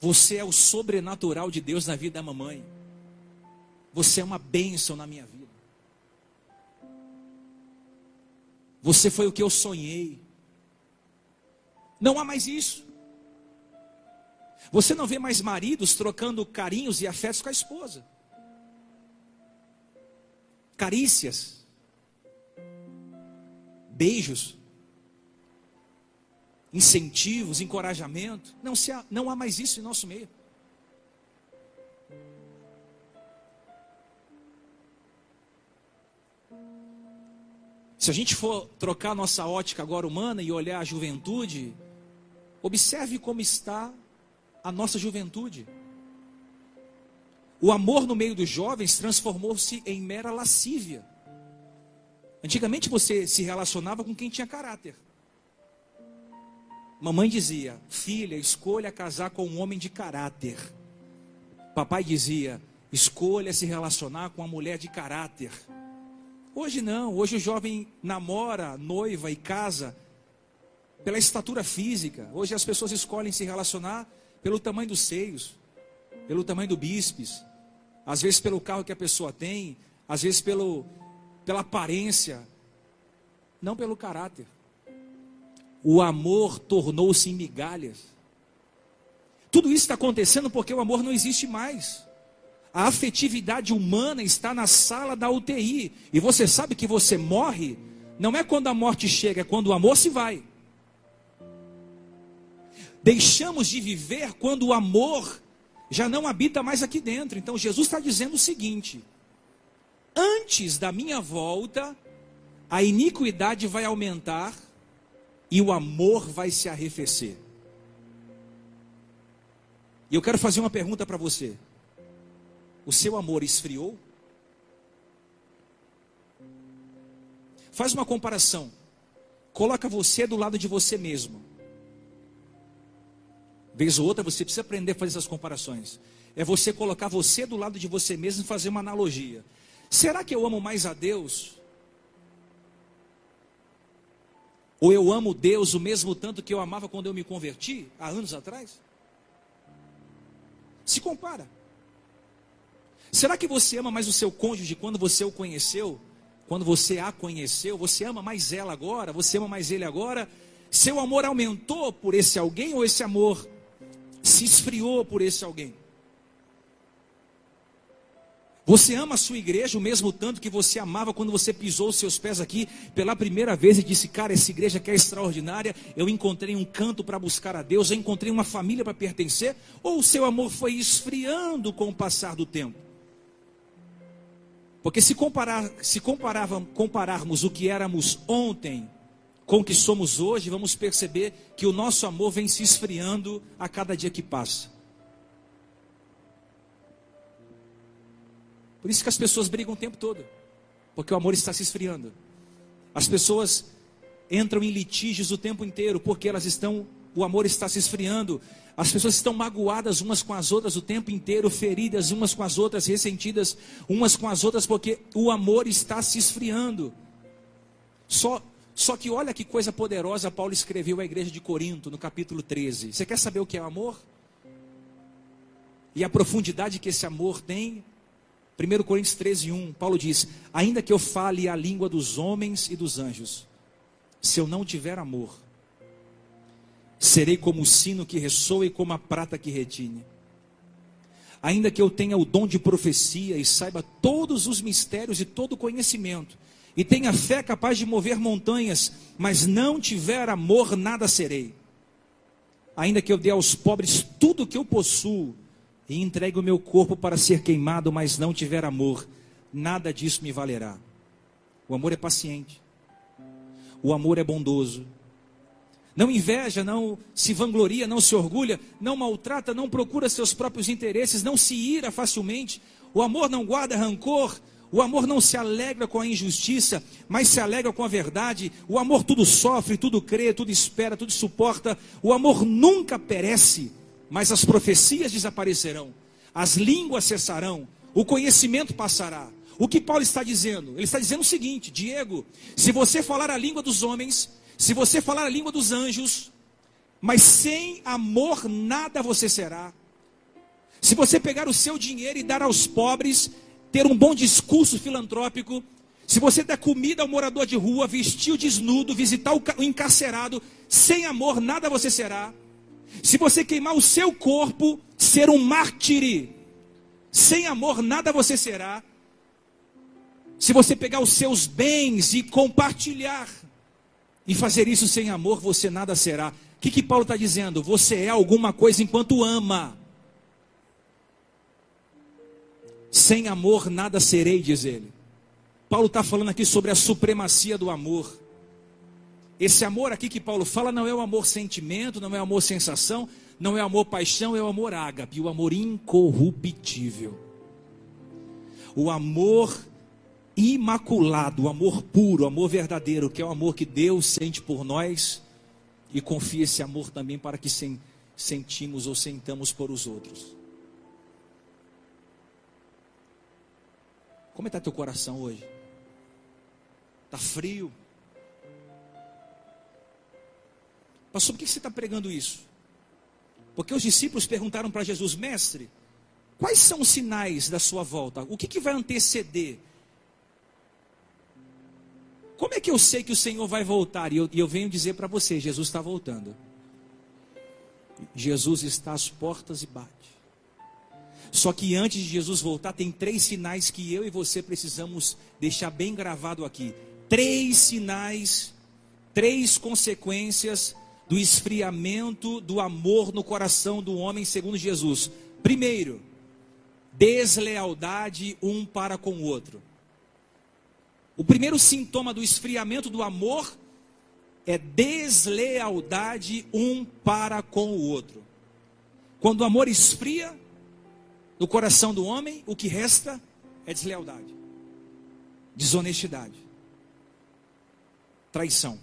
você 0.00 0.36
é 0.36 0.44
o 0.44 0.52
sobrenatural 0.52 1.50
de 1.50 1.60
Deus 1.60 1.86
na 1.86 1.96
vida 1.96 2.14
da 2.14 2.22
mamãe. 2.22 2.64
Você 3.92 4.20
é 4.20 4.24
uma 4.24 4.38
bênção 4.38 4.96
na 4.96 5.06
minha 5.06 5.26
vida. 5.26 5.48
Você 8.80 9.10
foi 9.10 9.26
o 9.26 9.32
que 9.32 9.42
eu 9.42 9.50
sonhei. 9.50 10.20
Não 12.00 12.18
há 12.18 12.24
mais 12.24 12.46
isso. 12.46 12.86
Você 14.70 14.94
não 14.94 15.06
vê 15.06 15.18
mais 15.18 15.40
maridos 15.40 15.94
trocando 15.94 16.44
carinhos 16.44 17.00
e 17.00 17.06
afetos 17.06 17.42
com 17.42 17.48
a 17.48 17.52
esposa. 17.52 18.06
Carícias. 20.76 21.66
Beijos 23.90 24.57
incentivos, 26.72 27.60
encorajamento. 27.60 28.54
Não, 28.62 28.76
se 28.76 28.92
há, 28.92 29.04
não 29.10 29.30
há 29.30 29.36
mais 29.36 29.58
isso 29.58 29.80
em 29.80 29.82
nosso 29.82 30.06
meio. 30.06 30.28
Se 37.98 38.10
a 38.10 38.14
gente 38.14 38.34
for 38.34 38.66
trocar 38.78 39.14
nossa 39.14 39.44
ótica 39.46 39.82
agora 39.82 40.06
humana 40.06 40.40
e 40.40 40.52
olhar 40.52 40.78
a 40.78 40.84
juventude, 40.84 41.74
observe 42.62 43.18
como 43.18 43.40
está 43.40 43.92
a 44.62 44.70
nossa 44.70 44.98
juventude. 44.98 45.66
O 47.60 47.72
amor 47.72 48.06
no 48.06 48.14
meio 48.14 48.36
dos 48.36 48.48
jovens 48.48 48.96
transformou-se 48.98 49.82
em 49.84 50.00
mera 50.00 50.30
lascívia. 50.30 51.04
Antigamente 52.42 52.88
você 52.88 53.26
se 53.26 53.42
relacionava 53.42 54.04
com 54.04 54.14
quem 54.14 54.30
tinha 54.30 54.46
caráter. 54.46 54.94
Mamãe 57.00 57.28
dizia: 57.28 57.80
Filha, 57.88 58.36
escolha 58.36 58.90
casar 58.90 59.30
com 59.30 59.46
um 59.46 59.60
homem 59.60 59.78
de 59.78 59.88
caráter. 59.88 60.58
Papai 61.74 62.02
dizia: 62.02 62.60
Escolha 62.90 63.52
se 63.52 63.66
relacionar 63.66 64.30
com 64.30 64.42
uma 64.42 64.48
mulher 64.48 64.78
de 64.78 64.88
caráter. 64.88 65.52
Hoje 66.54 66.82
não, 66.82 67.14
hoje 67.14 67.36
o 67.36 67.38
jovem 67.38 67.86
namora, 68.02 68.76
noiva 68.76 69.30
e 69.30 69.36
casa 69.36 69.96
pela 71.04 71.18
estatura 71.18 71.62
física. 71.62 72.28
Hoje 72.34 72.54
as 72.54 72.64
pessoas 72.64 72.90
escolhem 72.90 73.30
se 73.30 73.44
relacionar 73.44 74.08
pelo 74.42 74.58
tamanho 74.58 74.88
dos 74.88 75.00
seios, 75.00 75.54
pelo 76.26 76.42
tamanho 76.42 76.68
do 76.68 76.76
bíceps, 76.76 77.44
às 78.04 78.20
vezes 78.22 78.40
pelo 78.40 78.60
carro 78.60 78.82
que 78.82 78.90
a 78.90 78.96
pessoa 78.96 79.32
tem, 79.32 79.76
às 80.08 80.22
vezes 80.22 80.40
pelo, 80.40 80.84
pela 81.44 81.60
aparência, 81.60 82.42
não 83.62 83.76
pelo 83.76 83.96
caráter. 83.96 84.46
O 85.82 86.02
amor 86.02 86.58
tornou-se 86.58 87.30
em 87.30 87.34
migalhas. 87.34 88.08
Tudo 89.50 89.68
isso 89.68 89.84
está 89.84 89.94
acontecendo 89.94 90.50
porque 90.50 90.74
o 90.74 90.80
amor 90.80 91.02
não 91.02 91.12
existe 91.12 91.46
mais. 91.46 92.04
A 92.72 92.84
afetividade 92.84 93.72
humana 93.72 94.22
está 94.22 94.52
na 94.52 94.66
sala 94.66 95.16
da 95.16 95.30
UTI. 95.30 95.92
E 96.12 96.20
você 96.20 96.46
sabe 96.46 96.74
que 96.74 96.86
você 96.86 97.16
morre, 97.16 97.78
não 98.18 98.36
é 98.36 98.44
quando 98.44 98.66
a 98.66 98.74
morte 98.74 99.08
chega, 99.08 99.40
é 99.40 99.44
quando 99.44 99.68
o 99.68 99.72
amor 99.72 99.96
se 99.96 100.10
vai. 100.10 100.42
Deixamos 103.02 103.68
de 103.68 103.80
viver 103.80 104.34
quando 104.34 104.66
o 104.66 104.72
amor 104.72 105.40
já 105.90 106.08
não 106.08 106.26
habita 106.26 106.62
mais 106.62 106.82
aqui 106.82 107.00
dentro. 107.00 107.38
Então 107.38 107.56
Jesus 107.56 107.86
está 107.86 107.98
dizendo 107.98 108.34
o 108.34 108.38
seguinte: 108.38 109.02
antes 110.14 110.76
da 110.76 110.92
minha 110.92 111.20
volta, 111.20 111.96
a 112.68 112.82
iniquidade 112.82 113.66
vai 113.66 113.84
aumentar 113.84 114.52
e 115.50 115.60
o 115.62 115.72
amor 115.72 116.28
vai 116.28 116.50
se 116.50 116.68
arrefecer. 116.68 117.36
E 120.10 120.14
eu 120.14 120.22
quero 120.22 120.38
fazer 120.38 120.60
uma 120.60 120.70
pergunta 120.70 121.04
para 121.06 121.16
você: 121.16 121.56
o 122.84 122.92
seu 122.92 123.16
amor 123.16 123.42
esfriou? 123.42 123.98
Faz 127.72 127.92
uma 127.92 128.04
comparação. 128.04 128.72
Coloca 129.52 129.88
você 129.88 130.26
do 130.26 130.36
lado 130.36 130.58
de 130.58 130.66
você 130.66 130.96
mesmo. 130.96 131.42
Vez 133.74 133.98
ou 133.98 134.06
outra 134.06 134.24
você 134.24 134.44
precisa 134.44 134.62
aprender 134.62 134.92
a 134.92 134.94
fazer 134.94 135.10
essas 135.10 135.26
comparações. 135.26 136.00
É 136.34 136.44
você 136.44 136.72
colocar 136.72 137.08
você 137.08 137.46
do 137.46 137.56
lado 137.56 137.78
de 137.78 137.86
você 137.86 138.16
mesmo 138.16 138.42
e 138.42 138.46
fazer 138.46 138.68
uma 138.68 138.80
analogia. 138.80 139.44
Será 139.90 140.24
que 140.24 140.34
eu 140.34 140.44
amo 140.44 140.60
mais 140.60 140.86
a 140.86 140.92
Deus? 140.92 141.57
Ou 144.80 144.92
eu 144.92 145.12
amo 145.12 145.34
Deus 145.34 145.74
o 145.74 145.80
mesmo 145.80 146.14
tanto 146.14 146.42
que 146.42 146.54
eu 146.54 146.60
amava 146.60 146.88
quando 146.88 147.06
eu 147.06 147.14
me 147.14 147.24
converti, 147.24 147.88
há 147.98 148.08
anos 148.08 148.32
atrás? 148.32 148.80
Se 150.84 151.00
compara. 151.00 151.48
Será 153.10 153.36
que 153.36 153.48
você 153.48 153.78
ama 153.78 153.90
mais 153.90 154.06
o 154.06 154.12
seu 154.12 154.30
cônjuge 154.30 154.74
quando 154.74 154.98
você 154.98 155.24
o 155.24 155.32
conheceu? 155.32 156.00
Quando 156.46 156.64
você 156.64 156.98
a 156.98 157.10
conheceu? 157.10 157.76
Você 157.76 158.04
ama 158.04 158.22
mais 158.22 158.52
ela 158.52 158.72
agora? 158.72 159.12
Você 159.12 159.38
ama 159.38 159.48
mais 159.48 159.70
ele 159.70 159.84
agora? 159.84 160.28
Seu 160.70 161.00
amor 161.00 161.24
aumentou 161.24 161.92
por 161.92 162.14
esse 162.14 162.38
alguém 162.38 162.74
ou 162.74 162.84
esse 162.84 163.02
amor 163.02 163.48
se 164.22 164.44
esfriou 164.44 165.04
por 165.04 165.22
esse 165.22 165.44
alguém? 165.44 165.74
Você 168.68 168.94
ama 168.94 169.14
a 169.14 169.16
sua 169.16 169.38
igreja 169.38 169.78
o 169.78 169.80
mesmo 169.80 170.12
tanto 170.12 170.42
que 170.42 170.50
você 170.50 170.78
amava 170.78 171.14
quando 171.14 171.32
você 171.32 171.54
pisou 171.54 171.88
os 171.88 171.96
seus 171.96 172.18
pés 172.18 172.38
aqui 172.38 172.68
pela 172.94 173.16
primeira 173.16 173.56
vez 173.56 173.78
e 173.78 173.82
disse: 173.82 174.08
Cara, 174.08 174.34
essa 174.34 174.50
igreja 174.50 174.78
que 174.78 174.90
é 174.90 174.94
extraordinária, 174.94 175.74
eu 175.96 176.06
encontrei 176.06 176.54
um 176.54 176.66
canto 176.66 177.02
para 177.02 177.18
buscar 177.18 177.56
a 177.56 177.62
Deus, 177.62 177.90
eu 177.90 177.96
encontrei 177.96 178.30
uma 178.30 178.44
família 178.44 178.84
para 178.84 178.92
pertencer? 178.92 179.56
Ou 179.82 180.00
o 180.00 180.02
seu 180.02 180.22
amor 180.26 180.50
foi 180.50 180.74
esfriando 180.74 181.72
com 181.72 181.88
o 181.88 181.94
passar 181.94 182.36
do 182.36 182.44
tempo? 182.44 182.78
Porque 184.82 185.00
se, 185.00 185.14
comparar, 185.14 185.70
se 185.80 185.98
compararmos 185.98 187.44
o 187.44 187.50
que 187.50 187.70
éramos 187.70 188.18
ontem 188.28 188.86
com 189.46 189.60
o 189.60 189.64
que 189.64 189.74
somos 189.74 190.20
hoje, 190.20 190.50
vamos 190.50 190.76
perceber 190.76 191.32
que 191.56 191.64
o 191.64 191.72
nosso 191.72 192.06
amor 192.06 192.32
vem 192.32 192.46
se 192.46 192.62
esfriando 192.62 193.42
a 193.58 193.66
cada 193.66 193.96
dia 193.96 194.10
que 194.10 194.22
passa. 194.22 194.77
Por 198.80 198.90
isso 198.90 199.02
que 199.02 199.08
as 199.08 199.18
pessoas 199.18 199.48
brigam 199.48 199.74
o 199.74 199.76
tempo 199.76 199.96
todo, 199.96 200.24
porque 200.94 201.12
o 201.12 201.16
amor 201.16 201.34
está 201.34 201.52
se 201.52 201.62
esfriando. 201.62 202.12
As 202.94 203.08
pessoas 203.08 203.66
entram 204.30 204.62
em 204.62 204.70
litígios 204.70 205.30
o 205.30 205.38
tempo 205.38 205.64
inteiro, 205.64 205.98
porque 205.98 206.28
elas 206.28 206.44
estão, 206.44 206.86
o 207.14 207.24
amor 207.24 207.46
está 207.46 207.68
se 207.68 207.78
esfriando. 207.78 208.40
As 208.76 208.92
pessoas 208.92 209.14
estão 209.14 209.32
magoadas 209.32 210.00
umas 210.00 210.22
com 210.22 210.32
as 210.32 210.52
outras 210.52 210.76
o 210.76 210.82
tempo 210.82 211.10
inteiro, 211.10 211.50
feridas 211.50 212.10
umas 212.12 212.34
com 212.34 212.42
as 212.42 212.58
outras, 212.58 212.86
ressentidas 212.86 213.56
umas 213.88 214.16
com 214.16 214.28
as 214.28 214.44
outras, 214.44 214.66
porque 214.66 215.00
o 215.14 215.30
amor 215.30 215.66
está 215.66 216.00
se 216.00 216.18
esfriando. 216.18 216.92
Só, 218.06 218.40
só 218.74 218.96
que 218.96 219.10
olha 219.10 219.34
que 219.34 219.44
coisa 219.44 219.72
poderosa 219.72 220.30
Paulo 220.30 220.52
escreveu 220.52 221.00
à 221.00 221.04
igreja 221.04 221.30
de 221.30 221.40
Corinto, 221.40 221.90
no 221.90 221.98
capítulo 221.98 222.42
13. 222.42 222.92
Você 222.92 223.04
quer 223.04 223.18
saber 223.18 223.40
o 223.40 223.46
que 223.46 223.56
é 223.56 223.60
amor? 223.60 224.00
E 225.94 226.04
a 226.04 226.08
profundidade 226.08 226.78
que 226.78 226.88
esse 226.88 227.04
amor 227.04 227.40
tem? 227.40 227.84
1 228.58 228.82
Coríntios 228.82 229.14
13, 229.14 229.52
1, 229.52 229.72
Paulo 229.74 229.96
diz: 229.96 230.26
Ainda 230.52 230.82
que 230.82 230.92
eu 230.92 230.98
fale 230.98 231.48
a 231.48 231.54
língua 231.54 231.88
dos 231.88 232.18
homens 232.18 232.68
e 232.68 232.74
dos 232.74 232.98
anjos, 232.98 233.46
se 234.20 234.40
eu 234.40 234.48
não 234.48 234.64
tiver 234.64 234.98
amor, 234.98 235.38
serei 236.98 237.36
como 237.36 237.62
o 237.62 237.66
sino 237.66 238.04
que 238.04 238.18
ressoa 238.18 238.66
e 238.66 238.70
como 238.70 238.92
a 238.92 238.98
prata 238.98 239.38
que 239.38 239.50
retine. 239.50 240.04
Ainda 241.40 241.70
que 241.70 241.80
eu 241.80 241.88
tenha 241.88 242.18
o 242.18 242.24
dom 242.24 242.48
de 242.48 242.58
profecia 242.58 243.36
e 243.36 243.44
saiba 243.44 243.80
todos 244.02 244.48
os 244.48 244.60
mistérios 244.60 245.20
e 245.20 245.24
todo 245.24 245.52
o 245.52 245.56
conhecimento, 245.56 246.36
e 246.76 246.84
tenha 246.84 247.12
fé 247.12 247.44
capaz 247.44 247.78
de 247.78 247.86
mover 247.86 248.18
montanhas, 248.18 248.92
mas 249.16 249.46
não 249.46 249.80
tiver 249.80 250.28
amor, 250.28 250.76
nada 250.76 251.06
serei. 251.06 251.54
Ainda 252.76 253.00
que 253.00 253.12
eu 253.12 253.18
dê 253.18 253.30
aos 253.30 253.54
pobres 253.54 254.04
tudo 254.18 254.42
o 254.42 254.46
que 254.46 254.58
eu 254.58 254.64
possuo, 254.64 255.34
e 255.88 256.00
entregue 256.00 256.38
o 256.38 256.42
meu 256.42 256.58
corpo 256.58 256.96
para 256.96 257.16
ser 257.16 257.42
queimado, 257.42 257.90
mas 257.90 258.18
não 258.18 258.34
tiver 258.34 258.64
amor, 258.64 259.08
nada 259.52 259.92
disso 259.92 260.22
me 260.22 260.30
valerá. 260.30 260.78
O 261.68 261.74
amor 261.74 261.92
é 261.92 261.96
paciente, 261.96 262.60
o 263.82 263.92
amor 263.92 264.18
é 264.18 264.24
bondoso, 264.24 264.86
não 265.98 266.10
inveja, 266.10 266.62
não 266.62 266.96
se 267.12 267.34
vangloria, 267.34 267.84
não 267.84 268.00
se 268.00 268.14
orgulha, 268.14 268.60
não 268.80 268.94
maltrata, 268.94 269.52
não 269.52 269.68
procura 269.68 270.08
seus 270.08 270.32
próprios 270.32 270.68
interesses, 270.68 271.24
não 271.24 271.36
se 271.36 271.56
ira 271.56 271.90
facilmente. 271.90 272.62
O 272.94 273.02
amor 273.02 273.28
não 273.28 273.44
guarda 273.44 273.76
rancor, 273.76 274.38
o 274.70 274.80
amor 274.80 275.08
não 275.08 275.20
se 275.20 275.36
alegra 275.36 275.88
com 275.88 275.98
a 276.00 276.06
injustiça, 276.06 276.80
mas 277.08 277.26
se 277.26 277.40
alegra 277.40 277.72
com 277.72 277.82
a 277.82 277.88
verdade. 277.88 278.52
O 278.68 278.78
amor 278.78 279.02
tudo 279.02 279.24
sofre, 279.24 279.76
tudo 279.76 280.00
crê, 280.00 280.32
tudo 280.32 280.52
espera, 280.52 280.96
tudo 280.96 281.10
suporta. 281.10 281.76
O 282.00 282.12
amor 282.12 282.44
nunca 282.44 282.96
perece 282.96 283.72
mas 284.10 284.32
as 284.32 284.44
profecias 284.44 285.12
desaparecerão, 285.12 285.92
as 286.34 286.56
línguas 286.56 287.04
cessarão, 287.04 287.66
o 287.94 288.04
conhecimento 288.04 288.74
passará. 288.74 289.28
O 289.58 289.66
que 289.66 289.80
Paulo 289.80 290.02
está 290.02 290.22
dizendo? 290.22 290.72
Ele 290.72 290.84
está 290.84 290.98
dizendo 290.98 291.20
o 291.20 291.24
seguinte: 291.24 291.70
Diego, 291.70 292.24
se 292.56 292.70
você 292.70 293.02
falar 293.02 293.30
a 293.30 293.36
língua 293.36 293.62
dos 293.62 293.82
homens, 293.82 294.30
se 294.56 294.72
você 294.72 295.00
falar 295.00 295.24
a 295.24 295.28
língua 295.28 295.50
dos 295.50 295.72
anjos, 295.72 296.30
mas 297.00 297.22
sem 297.22 297.82
amor 297.84 298.48
nada 298.48 299.02
você 299.02 299.28
será. 299.28 299.72
Se 300.80 300.94
você 300.94 301.18
pegar 301.18 301.48
o 301.48 301.52
seu 301.52 301.76
dinheiro 301.76 302.18
e 302.18 302.22
dar 302.22 302.42
aos 302.42 302.66
pobres, 302.66 303.30
ter 303.72 303.86
um 303.86 303.96
bom 303.96 304.14
discurso 304.14 304.78
filantrópico, 304.78 305.62
se 306.06 306.20
você 306.20 306.42
der 306.42 306.56
comida 306.56 307.02
ao 307.02 307.08
morador 307.08 307.44
de 307.44 307.56
rua, 307.56 307.86
vestir 307.86 308.32
o 308.32 308.38
desnudo, 308.38 308.94
visitar 308.94 309.34
o 309.34 309.62
encarcerado, 309.62 310.42
sem 310.68 311.04
amor 311.04 311.40
nada 311.40 311.68
você 311.68 311.90
será. 311.90 312.32
Se 313.02 313.18
você 313.18 313.44
queimar 313.44 313.74
o 313.74 313.82
seu 313.82 314.12
corpo, 314.12 314.80
ser 314.96 315.30
um 315.30 315.38
mártir, 315.38 316.30
sem 317.10 317.46
amor 317.46 317.82
nada 317.82 318.12
você 318.12 318.36
será. 318.36 318.82
Se 320.38 320.52
você 320.52 320.76
pegar 320.76 321.00
os 321.00 321.12
seus 321.12 321.46
bens 321.46 322.14
e 322.14 322.22
compartilhar, 322.22 323.28
e 324.28 324.34
fazer 324.34 324.68
isso 324.68 324.86
sem 324.86 325.08
amor, 325.08 325.40
você 325.40 325.70
nada 325.70 325.96
será. 325.96 326.28
O 326.28 326.60
que, 326.60 326.70
que 326.70 326.82
Paulo 326.82 327.02
está 327.02 327.16
dizendo? 327.16 327.62
Você 327.62 327.96
é 327.96 328.10
alguma 328.10 328.52
coisa 328.52 328.82
enquanto 328.82 329.24
ama. 329.24 329.74
Sem 332.90 333.26
amor 333.26 333.70
nada 333.70 333.98
serei, 333.98 334.42
diz 334.42 334.66
ele. 334.66 334.92
Paulo 335.66 335.86
está 335.86 336.02
falando 336.02 336.28
aqui 336.28 336.44
sobre 336.44 336.70
a 336.70 336.74
supremacia 336.74 337.56
do 337.56 337.70
amor. 337.70 338.18
Esse 339.38 339.64
amor 339.64 339.92
aqui 339.92 340.08
que 340.08 340.20
Paulo 340.20 340.44
fala 340.44 340.72
não 340.72 340.86
é 340.86 340.92
o 340.92 341.00
amor 341.00 341.24
sentimento, 341.26 342.00
não 342.00 342.14
é 342.14 342.18
o 342.18 342.22
amor 342.22 342.42
sensação, 342.42 343.08
não 343.38 343.56
é 343.56 343.62
o 343.62 343.66
amor 343.66 343.84
paixão, 343.84 344.34
é 344.34 344.42
o 344.42 344.46
amor 344.46 344.74
ágape, 344.74 345.20
o 345.20 345.28
amor 345.28 345.52
incorruptível. 345.52 347.18
O 348.74 348.90
amor 348.90 349.56
imaculado, 350.36 351.44
o 351.44 351.48
amor 351.48 351.82
puro, 351.82 352.24
o 352.24 352.26
amor 352.26 352.48
verdadeiro, 352.48 353.08
que 353.08 353.22
é 353.22 353.24
o 353.24 353.30
amor 353.30 353.54
que 353.54 353.64
Deus 353.64 354.06
sente 354.06 354.42
por 354.42 354.64
nós 354.64 355.22
e 355.92 356.00
confia 356.00 356.44
esse 356.44 356.62
amor 356.62 356.90
também 356.90 357.18
para 357.18 357.38
que 357.38 357.48
sentimos 358.16 358.86
ou 358.86 358.94
sentamos 358.94 359.52
por 359.52 359.70
os 359.70 359.86
outros. 359.86 360.36
Como 364.34 364.46
é 364.46 364.48
está 364.48 364.60
teu 364.60 364.72
coração 364.72 365.20
hoje? 365.20 365.44
Está 367.06 367.18
frio? 367.18 367.72
Pastor, 371.18 371.34
por 371.34 371.40
que 371.40 371.48
você 371.48 371.58
está 371.58 371.68
pregando 371.68 372.12
isso? 372.12 372.46
Porque 373.56 373.74
os 373.74 373.82
discípulos 373.82 374.24
perguntaram 374.24 374.70
para 374.70 374.84
Jesus, 374.84 375.16
mestre, 375.16 375.68
quais 376.38 376.60
são 376.60 376.80
os 376.80 376.86
sinais 376.86 377.48
da 377.48 377.58
sua 377.58 377.82
volta? 377.82 378.22
O 378.28 378.36
que, 378.36 378.46
que 378.46 378.60
vai 378.60 378.72
anteceder? 378.72 379.58
Como 382.36 382.54
é 382.54 382.60
que 382.60 382.70
eu 382.70 382.78
sei 382.78 383.02
que 383.02 383.10
o 383.10 383.16
Senhor 383.16 383.48
vai 383.48 383.64
voltar? 383.64 384.12
E 384.12 384.18
eu, 384.18 384.30
e 384.32 384.38
eu 384.38 384.46
venho 384.46 384.70
dizer 384.70 384.94
para 384.94 385.08
você: 385.08 385.40
Jesus 385.40 385.66
está 385.66 385.80
voltando. 385.80 386.36
Jesus 388.14 388.62
está 388.62 388.92
às 388.92 389.08
portas 389.08 389.64
e 389.64 389.66
bate. 389.66 389.88
Só 391.32 391.52
que 391.52 391.74
antes 391.74 392.00
de 392.00 392.08
Jesus 392.08 392.40
voltar, 392.40 392.72
tem 392.72 392.92
três 392.92 393.24
sinais 393.24 393.72
que 393.72 393.92
eu 393.92 394.06
e 394.06 394.10
você 394.10 394.40
precisamos 394.40 395.16
deixar 395.40 395.70
bem 395.70 395.96
gravado 395.96 396.44
aqui. 396.44 396.72
Três 397.08 397.56
sinais, 397.56 398.54
três 399.12 399.58
consequências 399.58 400.76
do 401.08 401.18
esfriamento 401.18 402.40
do 402.40 402.60
amor 402.60 403.12
no 403.12 403.24
coração 403.24 403.82
do 403.82 403.96
homem, 403.96 404.24
segundo 404.24 404.56
Jesus. 404.56 405.10
Primeiro, 405.42 406.00
deslealdade 406.92 408.36
um 408.42 408.66
para 408.66 408.98
com 408.98 409.12
o 409.12 409.22
outro. 409.22 409.62
O 411.16 411.24
primeiro 411.24 411.58
sintoma 411.58 412.12
do 412.12 412.22
esfriamento 412.22 412.90
do 412.90 413.02
amor 413.02 413.56
é 414.46 414.56
deslealdade 414.56 416.46
um 416.52 416.84
para 416.84 417.42
com 417.42 417.70
o 417.70 417.88
outro. 417.88 418.22
Quando 419.20 419.40
o 419.40 419.44
amor 419.44 419.68
esfria, 419.68 420.38
no 421.38 421.46
coração 421.46 421.94
do 421.94 422.04
homem, 422.04 422.42
o 422.46 422.56
que 422.56 422.68
resta 422.68 423.20
é 423.66 423.72
deslealdade, 423.72 424.34
desonestidade, 425.54 426.38
traição. 428.32 428.78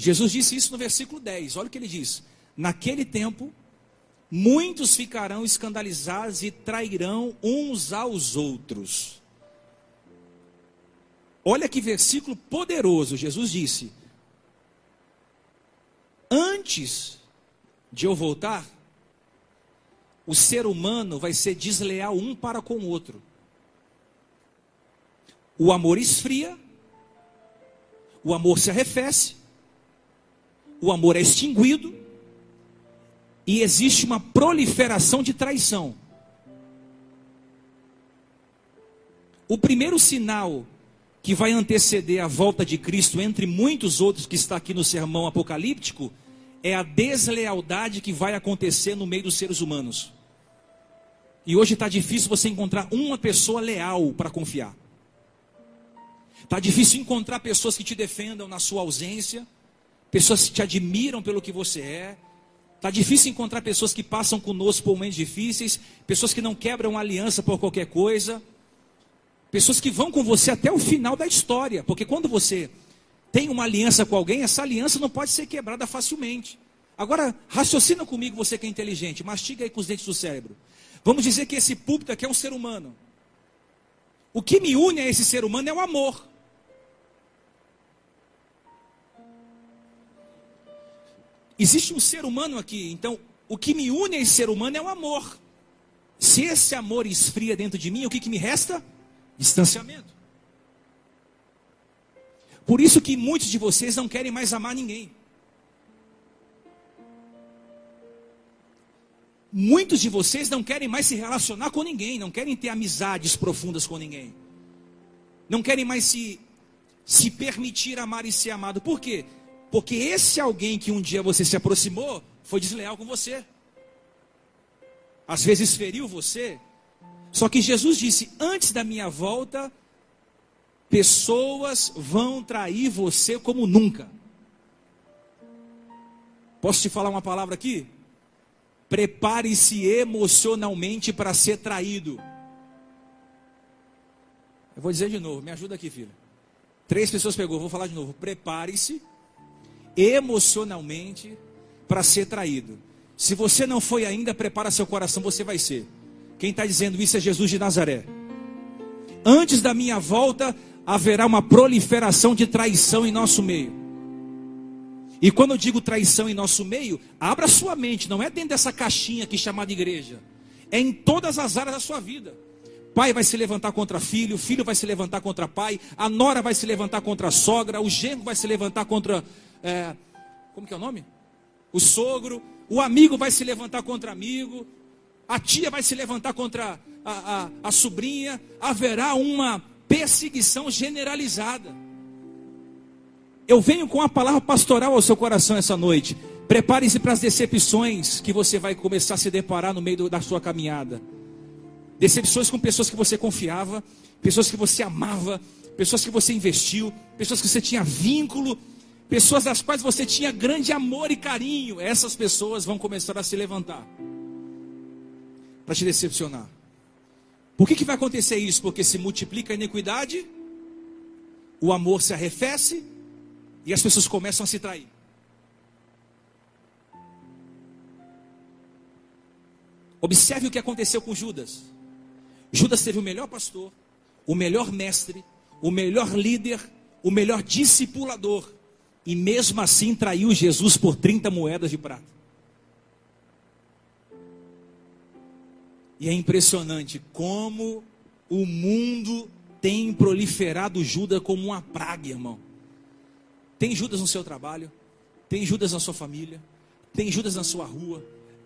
Jesus 0.00 0.32
disse 0.32 0.56
isso 0.56 0.72
no 0.72 0.78
versículo 0.78 1.20
10. 1.20 1.58
Olha 1.58 1.66
o 1.66 1.70
que 1.70 1.76
ele 1.76 1.86
diz: 1.86 2.22
Naquele 2.56 3.04
tempo, 3.04 3.52
muitos 4.30 4.96
ficarão 4.96 5.44
escandalizados 5.44 6.42
e 6.42 6.50
trairão 6.50 7.36
uns 7.42 7.92
aos 7.92 8.34
outros. 8.34 9.20
Olha 11.44 11.68
que 11.68 11.82
versículo 11.82 12.34
poderoso. 12.34 13.14
Jesus 13.14 13.50
disse: 13.50 13.92
Antes 16.30 17.18
de 17.92 18.06
eu 18.06 18.14
voltar, 18.14 18.64
o 20.26 20.34
ser 20.34 20.64
humano 20.64 21.18
vai 21.18 21.34
ser 21.34 21.54
desleal 21.54 22.16
um 22.16 22.34
para 22.34 22.62
com 22.62 22.76
o 22.76 22.88
outro. 22.88 23.22
O 25.58 25.70
amor 25.70 25.98
esfria, 25.98 26.58
o 28.24 28.32
amor 28.32 28.58
se 28.58 28.70
arrefece, 28.70 29.39
o 30.80 30.90
amor 30.90 31.16
é 31.16 31.20
extinguido 31.20 31.94
e 33.46 33.62
existe 33.62 34.06
uma 34.06 34.20
proliferação 34.20 35.22
de 35.22 35.34
traição. 35.34 35.94
O 39.48 39.58
primeiro 39.58 39.98
sinal 39.98 40.64
que 41.22 41.34
vai 41.34 41.52
anteceder 41.52 42.22
a 42.22 42.28
volta 42.28 42.64
de 42.64 42.78
Cristo, 42.78 43.20
entre 43.20 43.46
muitos 43.46 44.00
outros 44.00 44.24
que 44.24 44.36
está 44.36 44.56
aqui 44.56 44.72
no 44.72 44.84
sermão 44.84 45.26
apocalíptico, 45.26 46.12
é 46.62 46.74
a 46.74 46.82
deslealdade 46.82 48.00
que 48.00 48.12
vai 48.12 48.34
acontecer 48.34 48.94
no 48.94 49.06
meio 49.06 49.24
dos 49.24 49.34
seres 49.34 49.60
humanos. 49.60 50.12
E 51.44 51.56
hoje 51.56 51.74
está 51.74 51.88
difícil 51.88 52.28
você 52.28 52.48
encontrar 52.48 52.86
uma 52.90 53.18
pessoa 53.18 53.60
leal 53.60 54.12
para 54.12 54.30
confiar. 54.30 54.74
Está 56.42 56.60
difícil 56.60 57.00
encontrar 57.00 57.40
pessoas 57.40 57.76
que 57.76 57.84
te 57.84 57.94
defendam 57.94 58.48
na 58.48 58.58
sua 58.58 58.82
ausência, 58.82 59.46
pessoas 60.10 60.48
te 60.48 60.62
admiram 60.62 61.22
pelo 61.22 61.40
que 61.40 61.52
você 61.52 61.80
é. 61.80 62.16
Está 62.76 62.90
difícil 62.90 63.30
encontrar 63.30 63.60
pessoas 63.60 63.92
que 63.92 64.02
passam 64.02 64.40
conosco 64.40 64.84
por 64.84 64.94
momentos 64.94 65.16
difíceis, 65.16 65.78
pessoas 66.06 66.32
que 66.32 66.40
não 66.40 66.54
quebram 66.54 66.96
aliança 66.96 67.42
por 67.42 67.58
qualquer 67.58 67.86
coisa, 67.86 68.42
pessoas 69.50 69.80
que 69.80 69.90
vão 69.90 70.10
com 70.10 70.24
você 70.24 70.50
até 70.50 70.72
o 70.72 70.78
final 70.78 71.14
da 71.14 71.26
história, 71.26 71.84
porque 71.84 72.06
quando 72.06 72.28
você 72.28 72.70
tem 73.30 73.48
uma 73.48 73.64
aliança 73.64 74.06
com 74.06 74.16
alguém, 74.16 74.42
essa 74.42 74.62
aliança 74.62 74.98
não 74.98 75.10
pode 75.10 75.30
ser 75.30 75.46
quebrada 75.46 75.86
facilmente. 75.86 76.58
Agora, 76.96 77.34
raciocina 77.48 78.04
comigo, 78.04 78.36
você 78.36 78.56
que 78.56 78.66
é 78.66 78.68
inteligente, 78.68 79.22
mastiga 79.22 79.64
aí 79.64 79.70
com 79.70 79.80
os 79.80 79.86
dentes 79.86 80.06
do 80.06 80.14
cérebro. 80.14 80.56
Vamos 81.04 81.22
dizer 81.22 81.46
que 81.46 81.56
esse 81.56 81.74
púlpito 81.76 82.12
aqui 82.12 82.24
é 82.24 82.28
um 82.28 82.34
ser 82.34 82.52
humano. 82.52 82.94
O 84.32 84.42
que 84.42 84.60
me 84.60 84.76
une 84.76 85.00
a 85.00 85.08
esse 85.08 85.24
ser 85.24 85.44
humano 85.44 85.68
é 85.68 85.72
o 85.72 85.80
amor. 85.80 86.29
Existe 91.62 91.92
um 91.92 92.00
ser 92.00 92.24
humano 92.24 92.56
aqui, 92.56 92.90
então 92.90 93.20
o 93.46 93.58
que 93.58 93.74
me 93.74 93.90
une 93.90 94.16
a 94.16 94.20
esse 94.20 94.32
ser 94.32 94.48
humano 94.48 94.78
é 94.78 94.80
o 94.80 94.88
amor. 94.88 95.38
Se 96.18 96.42
esse 96.44 96.74
amor 96.74 97.06
esfria 97.06 97.54
dentro 97.54 97.78
de 97.78 97.90
mim, 97.90 98.06
o 98.06 98.08
que, 98.08 98.18
que 98.18 98.30
me 98.30 98.38
resta? 98.38 98.82
Distanciamento. 99.36 100.14
Por 102.64 102.80
isso 102.80 102.98
que 102.98 103.14
muitos 103.14 103.48
de 103.48 103.58
vocês 103.58 103.94
não 103.94 104.08
querem 104.08 104.32
mais 104.32 104.54
amar 104.54 104.74
ninguém. 104.74 105.12
Muitos 109.52 110.00
de 110.00 110.08
vocês 110.08 110.48
não 110.48 110.62
querem 110.62 110.88
mais 110.88 111.04
se 111.04 111.14
relacionar 111.14 111.70
com 111.70 111.82
ninguém, 111.82 112.18
não 112.18 112.30
querem 112.30 112.56
ter 112.56 112.70
amizades 112.70 113.36
profundas 113.36 113.86
com 113.86 113.98
ninguém. 113.98 114.34
Não 115.46 115.62
querem 115.62 115.84
mais 115.84 116.04
se, 116.04 116.40
se 117.04 117.30
permitir 117.30 117.98
amar 117.98 118.24
e 118.24 118.32
ser 118.32 118.50
amado. 118.50 118.80
Por 118.80 118.98
quê? 118.98 119.26
Porque 119.70 119.94
esse 119.94 120.40
alguém 120.40 120.78
que 120.78 120.90
um 120.90 121.00
dia 121.00 121.22
você 121.22 121.44
se 121.44 121.56
aproximou 121.56 122.22
foi 122.42 122.60
desleal 122.60 122.96
com 122.96 123.04
você. 123.04 123.44
Às 125.26 125.44
vezes 125.44 125.76
feriu 125.76 126.08
você. 126.08 126.58
Só 127.30 127.48
que 127.48 127.62
Jesus 127.62 127.96
disse: 127.96 128.32
Antes 128.40 128.72
da 128.72 128.82
minha 128.82 129.08
volta, 129.08 129.72
pessoas 130.88 131.92
vão 131.94 132.42
trair 132.42 132.88
você 132.88 133.38
como 133.38 133.66
nunca. 133.66 134.08
Posso 136.60 136.82
te 136.82 136.88
falar 136.88 137.08
uma 137.08 137.22
palavra 137.22 137.54
aqui? 137.54 137.86
Prepare-se 138.88 139.86
emocionalmente 139.86 141.12
para 141.12 141.32
ser 141.32 141.58
traído. 141.58 142.20
Eu 144.76 144.82
vou 144.82 144.90
dizer 144.90 145.08
de 145.08 145.20
novo, 145.20 145.40
me 145.40 145.52
ajuda 145.52 145.76
aqui, 145.76 145.88
filho. 145.88 146.10
Três 146.88 147.08
pessoas 147.08 147.36
pegou, 147.36 147.60
vou 147.60 147.68
falar 147.68 147.86
de 147.86 147.94
novo. 147.94 148.12
Prepare-se 148.14 149.00
emocionalmente 149.96 151.36
para 151.86 152.02
ser 152.02 152.26
traído. 152.26 152.78
Se 153.16 153.34
você 153.34 153.66
não 153.66 153.80
foi 153.80 154.06
ainda, 154.06 154.32
prepara 154.32 154.70
seu 154.70 154.86
coração, 154.86 155.22
você 155.22 155.44
vai 155.44 155.58
ser. 155.58 155.86
Quem 156.38 156.50
está 156.50 156.64
dizendo 156.64 157.00
isso 157.00 157.16
é 157.16 157.20
Jesus 157.20 157.50
de 157.50 157.58
Nazaré. 157.58 158.06
Antes 159.24 159.60
da 159.60 159.74
minha 159.74 159.98
volta, 159.98 160.56
haverá 160.86 161.26
uma 161.26 161.42
proliferação 161.42 162.34
de 162.34 162.46
traição 162.46 163.06
em 163.06 163.12
nosso 163.12 163.42
meio. 163.42 163.72
E 165.20 165.30
quando 165.30 165.50
eu 165.50 165.58
digo 165.58 165.80
traição 165.80 166.28
em 166.28 166.34
nosso 166.34 166.64
meio, 166.64 166.98
abra 167.20 167.46
sua 167.46 167.76
mente, 167.76 168.08
não 168.08 168.22
é 168.22 168.30
dentro 168.30 168.50
dessa 168.50 168.72
caixinha 168.72 169.24
aqui 169.24 169.36
chamada 169.36 169.70
igreja, 169.70 170.18
é 170.70 170.80
em 170.80 170.92
todas 170.92 171.38
as 171.38 171.58
áreas 171.58 171.74
da 171.74 171.80
sua 171.80 172.00
vida. 172.00 172.34
Pai 172.94 173.12
vai 173.12 173.22
se 173.22 173.36
levantar 173.36 173.70
contra 173.72 174.00
filho, 174.00 174.38
filho 174.38 174.64
vai 174.64 174.74
se 174.74 174.86
levantar 174.86 175.20
contra 175.20 175.46
pai, 175.46 175.78
a 175.96 176.08
nora 176.08 176.40
vai 176.42 176.54
se 176.54 176.66
levantar 176.66 177.02
contra 177.02 177.28
a 177.28 177.30
sogra, 177.30 177.80
o 177.80 177.88
genro 177.88 178.22
vai 178.22 178.34
se 178.34 178.46
levantar 178.46 178.84
contra. 178.86 179.22
É, 179.62 179.94
como 180.54 180.66
que 180.66 180.74
é 180.74 180.76
o 180.76 180.80
nome? 180.80 181.04
O 181.72 181.80
sogro, 181.80 182.42
o 182.68 182.80
amigo 182.80 183.16
vai 183.16 183.30
se 183.30 183.44
levantar 183.44 183.82
contra 183.82 184.12
amigo, 184.12 184.66
a 185.28 185.38
tia 185.38 185.70
vai 185.70 185.82
se 185.82 185.94
levantar 185.94 186.32
contra 186.32 186.80
a, 187.04 187.12
a, 187.12 187.50
a 187.64 187.72
sobrinha, 187.72 188.40
haverá 188.60 189.14
uma 189.14 189.62
perseguição 189.88 190.70
generalizada. 190.70 191.74
Eu 193.46 193.60
venho 193.60 193.88
com 193.88 194.00
a 194.00 194.08
palavra 194.08 194.40
pastoral 194.40 194.94
ao 194.94 195.02
seu 195.02 195.16
coração 195.16 195.56
essa 195.56 195.76
noite. 195.76 196.16
Prepare-se 196.46 196.98
para 196.98 197.12
as 197.12 197.20
decepções 197.20 198.20
que 198.20 198.32
você 198.32 198.58
vai 198.58 198.74
começar 198.74 199.14
a 199.14 199.16
se 199.16 199.30
deparar 199.30 199.74
no 199.74 199.80
meio 199.80 200.08
da 200.08 200.20
sua 200.20 200.40
caminhada. 200.40 201.00
Decepções 201.98 202.48
com 202.50 202.58
pessoas 202.58 202.88
que 202.88 202.96
você 202.96 203.18
confiava, 203.18 203.82
pessoas 204.22 204.50
que 204.50 204.56
você 204.56 204.82
amava, 204.82 205.40
pessoas 205.76 206.04
que 206.04 206.10
você 206.10 206.32
investiu, 206.32 206.92
pessoas 207.18 207.40
que 207.40 207.48
você 207.48 207.60
tinha 207.60 207.82
vínculo, 207.82 208.58
pessoas 209.10 209.44
das 209.44 209.60
quais 209.60 209.82
você 209.82 210.06
tinha 210.06 210.30
grande 210.30 210.72
amor 210.72 211.10
e 211.10 211.16
carinho. 211.16 211.80
Essas 211.80 212.14
pessoas 212.14 212.64
vão 212.64 212.78
começar 212.78 213.18
a 213.18 213.22
se 213.24 213.34
levantar 213.34 213.84
para 215.66 215.74
te 215.74 215.84
decepcionar. 215.84 216.48
Por 217.56 217.68
que, 217.68 217.74
que 217.74 217.84
vai 217.84 217.96
acontecer 217.96 218.36
isso? 218.36 218.62
Porque 218.62 218.82
se 218.82 218.96
multiplica 218.96 219.52
a 219.52 219.54
iniquidade, 219.54 220.24
o 221.60 221.72
amor 221.72 222.00
se 222.00 222.14
arrefece 222.14 222.82
e 223.66 223.74
as 223.74 223.82
pessoas 223.82 224.08
começam 224.08 224.44
a 224.44 224.46
se 224.46 224.58
trair. 224.58 224.86
Observe 230.00 230.46
o 230.46 230.50
que 230.50 230.58
aconteceu 230.58 231.02
com 231.02 231.14
Judas. 231.14 231.62
Judas 232.50 232.82
teve 232.82 232.98
o 232.98 233.02
melhor 233.02 233.28
pastor, 233.28 233.70
o 234.26 234.34
melhor 234.34 234.72
mestre, 234.72 235.22
o 235.60 235.70
melhor 235.70 236.16
líder, 236.16 236.58
o 237.02 237.10
melhor 237.10 237.42
discipulador, 237.42 238.50
e 239.04 239.14
mesmo 239.14 239.60
assim 239.60 239.94
traiu 239.94 240.32
Jesus 240.34 240.76
por 240.76 240.94
30 240.94 241.30
moedas 241.30 241.70
de 241.70 241.78
prata. 241.78 242.10
E 245.98 246.08
é 246.08 246.12
impressionante 246.12 247.00
como 247.12 247.84
o 248.28 248.46
mundo 248.46 249.28
tem 249.60 249.92
proliferado 249.92 250.82
Judas 250.82 251.20
como 251.20 251.44
uma 251.44 251.60
praga, 251.60 252.08
irmão. 252.08 252.38
Tem 253.58 253.74
Judas 253.74 254.00
no 254.00 254.06
seu 254.06 254.24
trabalho, 254.24 254.72
tem 255.28 255.44
Judas 255.44 255.72
na 255.72 255.80
sua 255.80 255.92
família, 255.92 256.40
tem 256.94 257.12
Judas 257.12 257.34
na 257.34 257.44
sua 257.44 257.66
rua, 257.66 258.02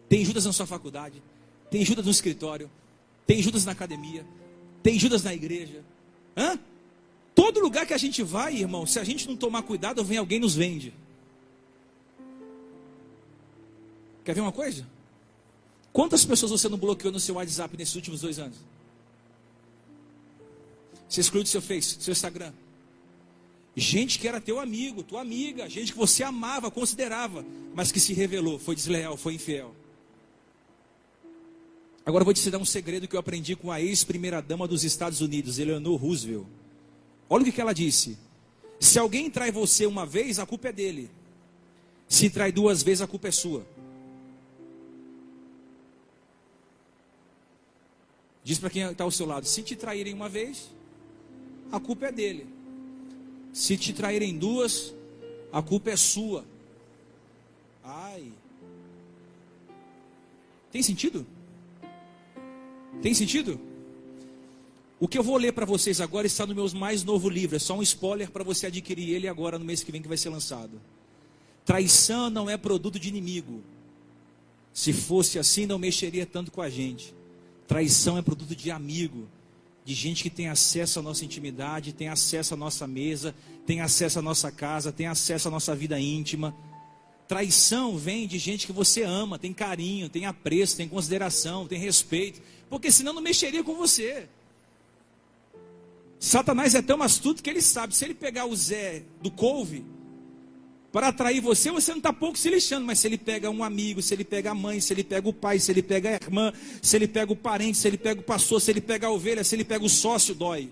tem 0.08 0.24
Judas 0.24 0.44
na 0.44 0.52
sua 0.52 0.66
faculdade, 0.66 1.22
tem 1.70 1.84
Judas 1.84 2.04
no 2.04 2.10
escritório, 2.10 2.68
tem 3.26 3.40
Judas 3.40 3.64
na 3.64 3.72
academia, 3.72 4.26
tem 4.82 4.98
Judas 4.98 5.22
na 5.22 5.32
igreja. 5.32 5.84
Hã? 6.36 6.58
Todo 7.34 7.60
lugar 7.60 7.86
que 7.86 7.92
a 7.94 7.98
gente 7.98 8.22
vai, 8.22 8.56
irmão, 8.56 8.86
se 8.86 8.98
a 8.98 9.04
gente 9.04 9.26
não 9.26 9.36
tomar 9.36 9.62
cuidado, 9.62 10.04
vem 10.04 10.18
alguém 10.18 10.38
nos 10.38 10.54
vende. 10.54 10.94
Quer 14.24 14.34
ver 14.34 14.40
uma 14.40 14.52
coisa? 14.52 14.86
Quantas 15.92 16.24
pessoas 16.24 16.52
você 16.52 16.68
não 16.68 16.78
bloqueou 16.78 17.12
no 17.12 17.20
seu 17.20 17.34
WhatsApp 17.34 17.76
nesses 17.76 17.94
últimos 17.94 18.20
dois 18.20 18.38
anos? 18.38 18.56
Você 21.08 21.20
excluiu 21.20 21.42
do 21.42 21.48
seu 21.48 21.60
Face, 21.60 21.96
seu 22.00 22.12
Instagram. 22.12 22.52
Gente 23.76 24.18
que 24.18 24.28
era 24.28 24.40
teu 24.40 24.60
amigo, 24.60 25.02
tua 25.02 25.20
amiga, 25.20 25.68
gente 25.68 25.92
que 25.92 25.98
você 25.98 26.22
amava, 26.22 26.70
considerava, 26.70 27.44
mas 27.74 27.90
que 27.90 27.98
se 27.98 28.12
revelou, 28.12 28.58
foi 28.58 28.74
desleal, 28.76 29.16
foi 29.16 29.34
infiel. 29.34 29.74
Agora 32.06 32.22
eu 32.22 32.24
vou 32.24 32.34
te 32.34 32.50
dar 32.50 32.58
um 32.58 32.64
segredo 32.64 33.08
que 33.08 33.16
eu 33.16 33.20
aprendi 33.20 33.56
com 33.56 33.72
a 33.72 33.80
ex-primeira-dama 33.80 34.68
dos 34.68 34.84
Estados 34.84 35.20
Unidos, 35.20 35.58
Eleanor 35.58 35.96
Roosevelt. 35.96 36.46
Olha 37.28 37.48
o 37.48 37.52
que 37.52 37.60
ela 37.60 37.72
disse. 37.72 38.18
Se 38.78 38.98
alguém 38.98 39.30
trai 39.30 39.50
você 39.50 39.86
uma 39.86 40.04
vez, 40.04 40.38
a 40.38 40.46
culpa 40.46 40.68
é 40.68 40.72
dele. 40.72 41.10
Se 42.08 42.28
trai 42.28 42.52
duas 42.52 42.82
vezes, 42.82 43.02
a 43.02 43.06
culpa 43.06 43.28
é 43.28 43.30
sua. 43.30 43.66
Diz 48.42 48.58
para 48.58 48.68
quem 48.68 48.82
está 48.82 49.04
ao 49.04 49.10
seu 49.10 49.26
lado: 49.26 49.46
se 49.46 49.62
te 49.62 49.74
traírem 49.74 50.12
uma 50.12 50.28
vez, 50.28 50.68
a 51.72 51.80
culpa 51.80 52.06
é 52.06 52.12
dele. 52.12 52.46
Se 53.52 53.76
te 53.76 53.92
traírem 53.92 54.36
duas, 54.36 54.92
a 55.50 55.62
culpa 55.62 55.90
é 55.90 55.96
sua. 55.96 56.44
Ai. 57.82 58.32
Tem 60.70 60.82
sentido? 60.82 61.26
Tem 63.00 63.14
sentido? 63.14 63.60
O 65.04 65.06
que 65.06 65.18
eu 65.18 65.22
vou 65.22 65.36
ler 65.36 65.52
para 65.52 65.66
vocês 65.66 66.00
agora 66.00 66.26
está 66.26 66.46
no 66.46 66.54
meu 66.54 66.66
mais 66.70 67.04
novo 67.04 67.28
livro. 67.28 67.56
É 67.56 67.58
só 67.58 67.76
um 67.76 67.82
spoiler 67.82 68.30
para 68.30 68.42
você 68.42 68.68
adquirir 68.68 69.10
ele 69.10 69.28
agora 69.28 69.58
no 69.58 69.64
mês 69.66 69.84
que 69.84 69.92
vem 69.92 70.00
que 70.00 70.08
vai 70.08 70.16
ser 70.16 70.30
lançado. 70.30 70.80
Traição 71.62 72.30
não 72.30 72.48
é 72.48 72.56
produto 72.56 72.98
de 72.98 73.10
inimigo. 73.10 73.62
Se 74.72 74.94
fosse 74.94 75.38
assim, 75.38 75.66
não 75.66 75.78
mexeria 75.78 76.24
tanto 76.24 76.50
com 76.50 76.62
a 76.62 76.70
gente. 76.70 77.14
Traição 77.68 78.16
é 78.16 78.22
produto 78.22 78.56
de 78.56 78.70
amigo, 78.70 79.28
de 79.84 79.92
gente 79.92 80.22
que 80.22 80.30
tem 80.30 80.48
acesso 80.48 81.00
à 81.00 81.02
nossa 81.02 81.22
intimidade, 81.22 81.92
tem 81.92 82.08
acesso 82.08 82.54
à 82.54 82.56
nossa 82.56 82.86
mesa, 82.86 83.34
tem 83.66 83.82
acesso 83.82 84.20
à 84.20 84.22
nossa 84.22 84.50
casa, 84.50 84.90
tem 84.90 85.06
acesso 85.06 85.48
à 85.48 85.50
nossa 85.50 85.76
vida 85.76 86.00
íntima. 86.00 86.56
Traição 87.28 87.98
vem 87.98 88.26
de 88.26 88.38
gente 88.38 88.66
que 88.66 88.72
você 88.72 89.02
ama, 89.02 89.38
tem 89.38 89.52
carinho, 89.52 90.08
tem 90.08 90.24
apreço, 90.24 90.78
tem 90.78 90.88
consideração, 90.88 91.66
tem 91.66 91.78
respeito, 91.78 92.40
porque 92.70 92.90
senão 92.90 93.12
não 93.12 93.20
mexeria 93.20 93.62
com 93.62 93.74
você. 93.74 94.30
Satanás 96.24 96.74
é 96.74 96.80
tão 96.80 97.02
astuto 97.02 97.42
que 97.42 97.50
ele 97.50 97.60
sabe, 97.60 97.94
se 97.94 98.02
ele 98.02 98.14
pegar 98.14 98.46
o 98.46 98.56
Zé 98.56 99.02
do 99.20 99.30
couve 99.30 99.84
para 100.90 101.08
atrair 101.08 101.38
você, 101.38 101.70
você 101.70 101.90
não 101.90 101.98
está 101.98 102.14
pouco 102.14 102.38
se 102.38 102.48
lixando, 102.48 102.86
mas 102.86 102.98
se 102.98 103.06
ele 103.06 103.18
pega 103.18 103.50
um 103.50 103.62
amigo, 103.62 104.00
se 104.00 104.14
ele 104.14 104.24
pega 104.24 104.52
a 104.52 104.54
mãe, 104.54 104.80
se 104.80 104.90
ele 104.94 105.04
pega 105.04 105.28
o 105.28 105.34
pai, 105.34 105.58
se 105.58 105.70
ele 105.70 105.82
pega 105.82 106.08
a 106.08 106.12
irmã, 106.14 106.50
se 106.80 106.96
ele 106.96 107.06
pega 107.06 107.30
o 107.30 107.36
parente, 107.36 107.76
se 107.76 107.86
ele 107.86 107.98
pega 107.98 108.22
o 108.22 108.24
pastor, 108.24 108.58
se 108.58 108.70
ele 108.70 108.80
pega 108.80 109.06
a 109.06 109.10
ovelha, 109.10 109.44
se 109.44 109.54
ele 109.54 109.64
pega 109.64 109.84
o 109.84 109.88
sócio, 109.88 110.34
dói. 110.34 110.70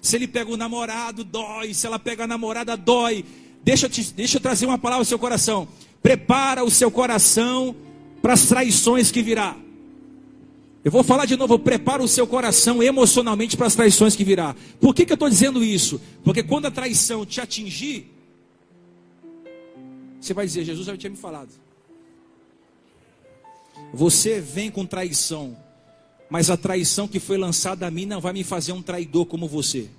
Se 0.00 0.16
ele 0.16 0.26
pega 0.26 0.50
o 0.50 0.56
namorado, 0.56 1.24
dói. 1.24 1.74
Se 1.74 1.86
ela 1.86 1.98
pega 1.98 2.24
a 2.24 2.26
namorada, 2.26 2.74
dói. 2.74 3.22
Deixa 3.62 3.84
eu, 3.84 3.90
te, 3.90 4.02
deixa 4.14 4.38
eu 4.38 4.40
trazer 4.40 4.64
uma 4.64 4.78
palavra 4.78 5.02
ao 5.02 5.04
seu 5.04 5.18
coração. 5.18 5.68
Prepara 6.02 6.64
o 6.64 6.70
seu 6.70 6.90
coração 6.90 7.76
para 8.22 8.32
as 8.32 8.46
traições 8.46 9.10
que 9.10 9.20
virá. 9.22 9.56
Eu 10.86 10.92
vou 10.92 11.02
falar 11.02 11.24
de 11.24 11.34
novo, 11.36 11.58
prepara 11.58 12.00
o 12.00 12.06
seu 12.06 12.28
coração 12.28 12.80
emocionalmente 12.80 13.56
para 13.56 13.66
as 13.66 13.74
traições 13.74 14.14
que 14.14 14.22
virá. 14.22 14.54
Por 14.80 14.94
que, 14.94 15.04
que 15.04 15.10
eu 15.10 15.16
estou 15.16 15.28
dizendo 15.28 15.64
isso? 15.64 16.00
Porque 16.22 16.44
quando 16.44 16.66
a 16.66 16.70
traição 16.70 17.26
te 17.26 17.40
atingir, 17.40 18.06
você 20.20 20.32
vai 20.32 20.46
dizer, 20.46 20.62
Jesus 20.62 20.86
já 20.86 20.96
tinha 20.96 21.10
me 21.10 21.16
falado. 21.16 21.48
Você 23.92 24.40
vem 24.40 24.70
com 24.70 24.86
traição, 24.86 25.56
mas 26.30 26.50
a 26.50 26.56
traição 26.56 27.08
que 27.08 27.18
foi 27.18 27.36
lançada 27.36 27.84
a 27.84 27.90
mim 27.90 28.06
não 28.06 28.20
vai 28.20 28.32
me 28.32 28.44
fazer 28.44 28.70
um 28.70 28.80
traidor 28.80 29.26
como 29.26 29.48
você. 29.48 29.90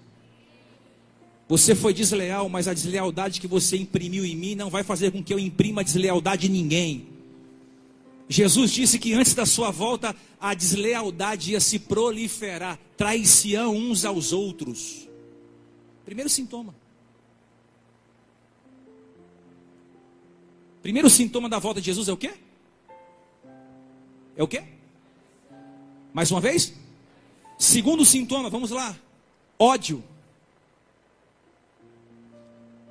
Você 1.50 1.76
foi 1.76 1.94
desleal, 1.94 2.48
mas 2.48 2.66
a 2.66 2.74
deslealdade 2.74 3.42
que 3.42 3.48
você 3.48 3.76
imprimiu 3.76 4.24
em 4.24 4.38
mim 4.38 4.56
não 4.56 4.70
vai 4.70 4.84
fazer 4.84 5.12
com 5.12 5.22
que 5.22 5.34
eu 5.34 5.40
imprima 5.40 5.84
deslealdade 5.84 6.48
em 6.48 6.50
ninguém. 6.50 7.17
Jesus 8.30 8.72
disse 8.72 9.00
que 9.00 9.14
antes 9.14 9.34
da 9.34 9.46
sua 9.46 9.72
volta 9.72 10.16
a 10.40 10.54
deslealdade 10.54 11.52
ia 11.52 11.60
se 11.60 11.80
proliferar, 11.80 12.78
traição 12.98 13.76
uns 13.76 14.04
aos 14.04 14.34
outros. 14.34 15.08
Primeiro 16.04 16.30
sintoma. 16.30 16.76
Primeiro 20.82 21.10
sintoma 21.10 21.50
da 21.50 21.60
volta 21.60 21.82
de 21.82 21.86
Jesus 21.86 22.08
é 22.08 22.14
o 22.14 22.18
quê? 22.18 22.34
É 24.36 24.44
o 24.44 24.48
quê? 24.48 24.64
Mais 26.14 26.32
uma 26.32 26.40
vez? 26.40 26.74
Segundo 27.58 28.06
sintoma, 28.06 28.50
vamos 28.50 28.72
lá. 28.72 28.96
Ódio. 29.58 30.04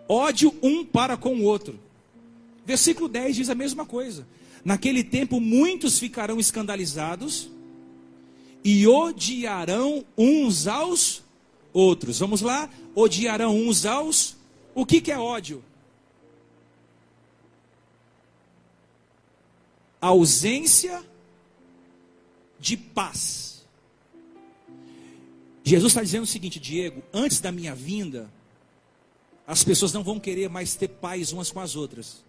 Ódio 0.08 0.54
um 0.62 0.84
para 0.84 1.16
com 1.16 1.36
o 1.36 1.42
outro. 1.42 1.78
Versículo 2.64 3.08
10 3.08 3.36
diz 3.36 3.50
a 3.50 3.54
mesma 3.54 3.86
coisa. 3.86 4.26
Naquele 4.66 5.04
tempo 5.04 5.40
muitos 5.40 5.96
ficarão 5.96 6.40
escandalizados 6.40 7.48
e 8.64 8.84
odiarão 8.84 10.04
uns 10.18 10.66
aos 10.66 11.22
outros. 11.72 12.18
Vamos 12.18 12.40
lá? 12.40 12.68
Odiarão 12.92 13.56
uns 13.56 13.86
aos. 13.86 14.36
O 14.74 14.84
que, 14.84 15.00
que 15.00 15.12
é 15.12 15.16
ódio? 15.16 15.62
Ausência 20.00 21.00
de 22.58 22.76
paz. 22.76 23.64
Jesus 25.62 25.92
está 25.92 26.02
dizendo 26.02 26.24
o 26.24 26.26
seguinte, 26.26 26.58
Diego: 26.58 27.04
antes 27.12 27.38
da 27.38 27.52
minha 27.52 27.72
vinda, 27.72 28.28
as 29.46 29.62
pessoas 29.62 29.92
não 29.92 30.02
vão 30.02 30.18
querer 30.18 30.48
mais 30.48 30.74
ter 30.74 30.88
paz 30.88 31.30
umas 31.30 31.52
com 31.52 31.60
as 31.60 31.76
outras, 31.76 32.24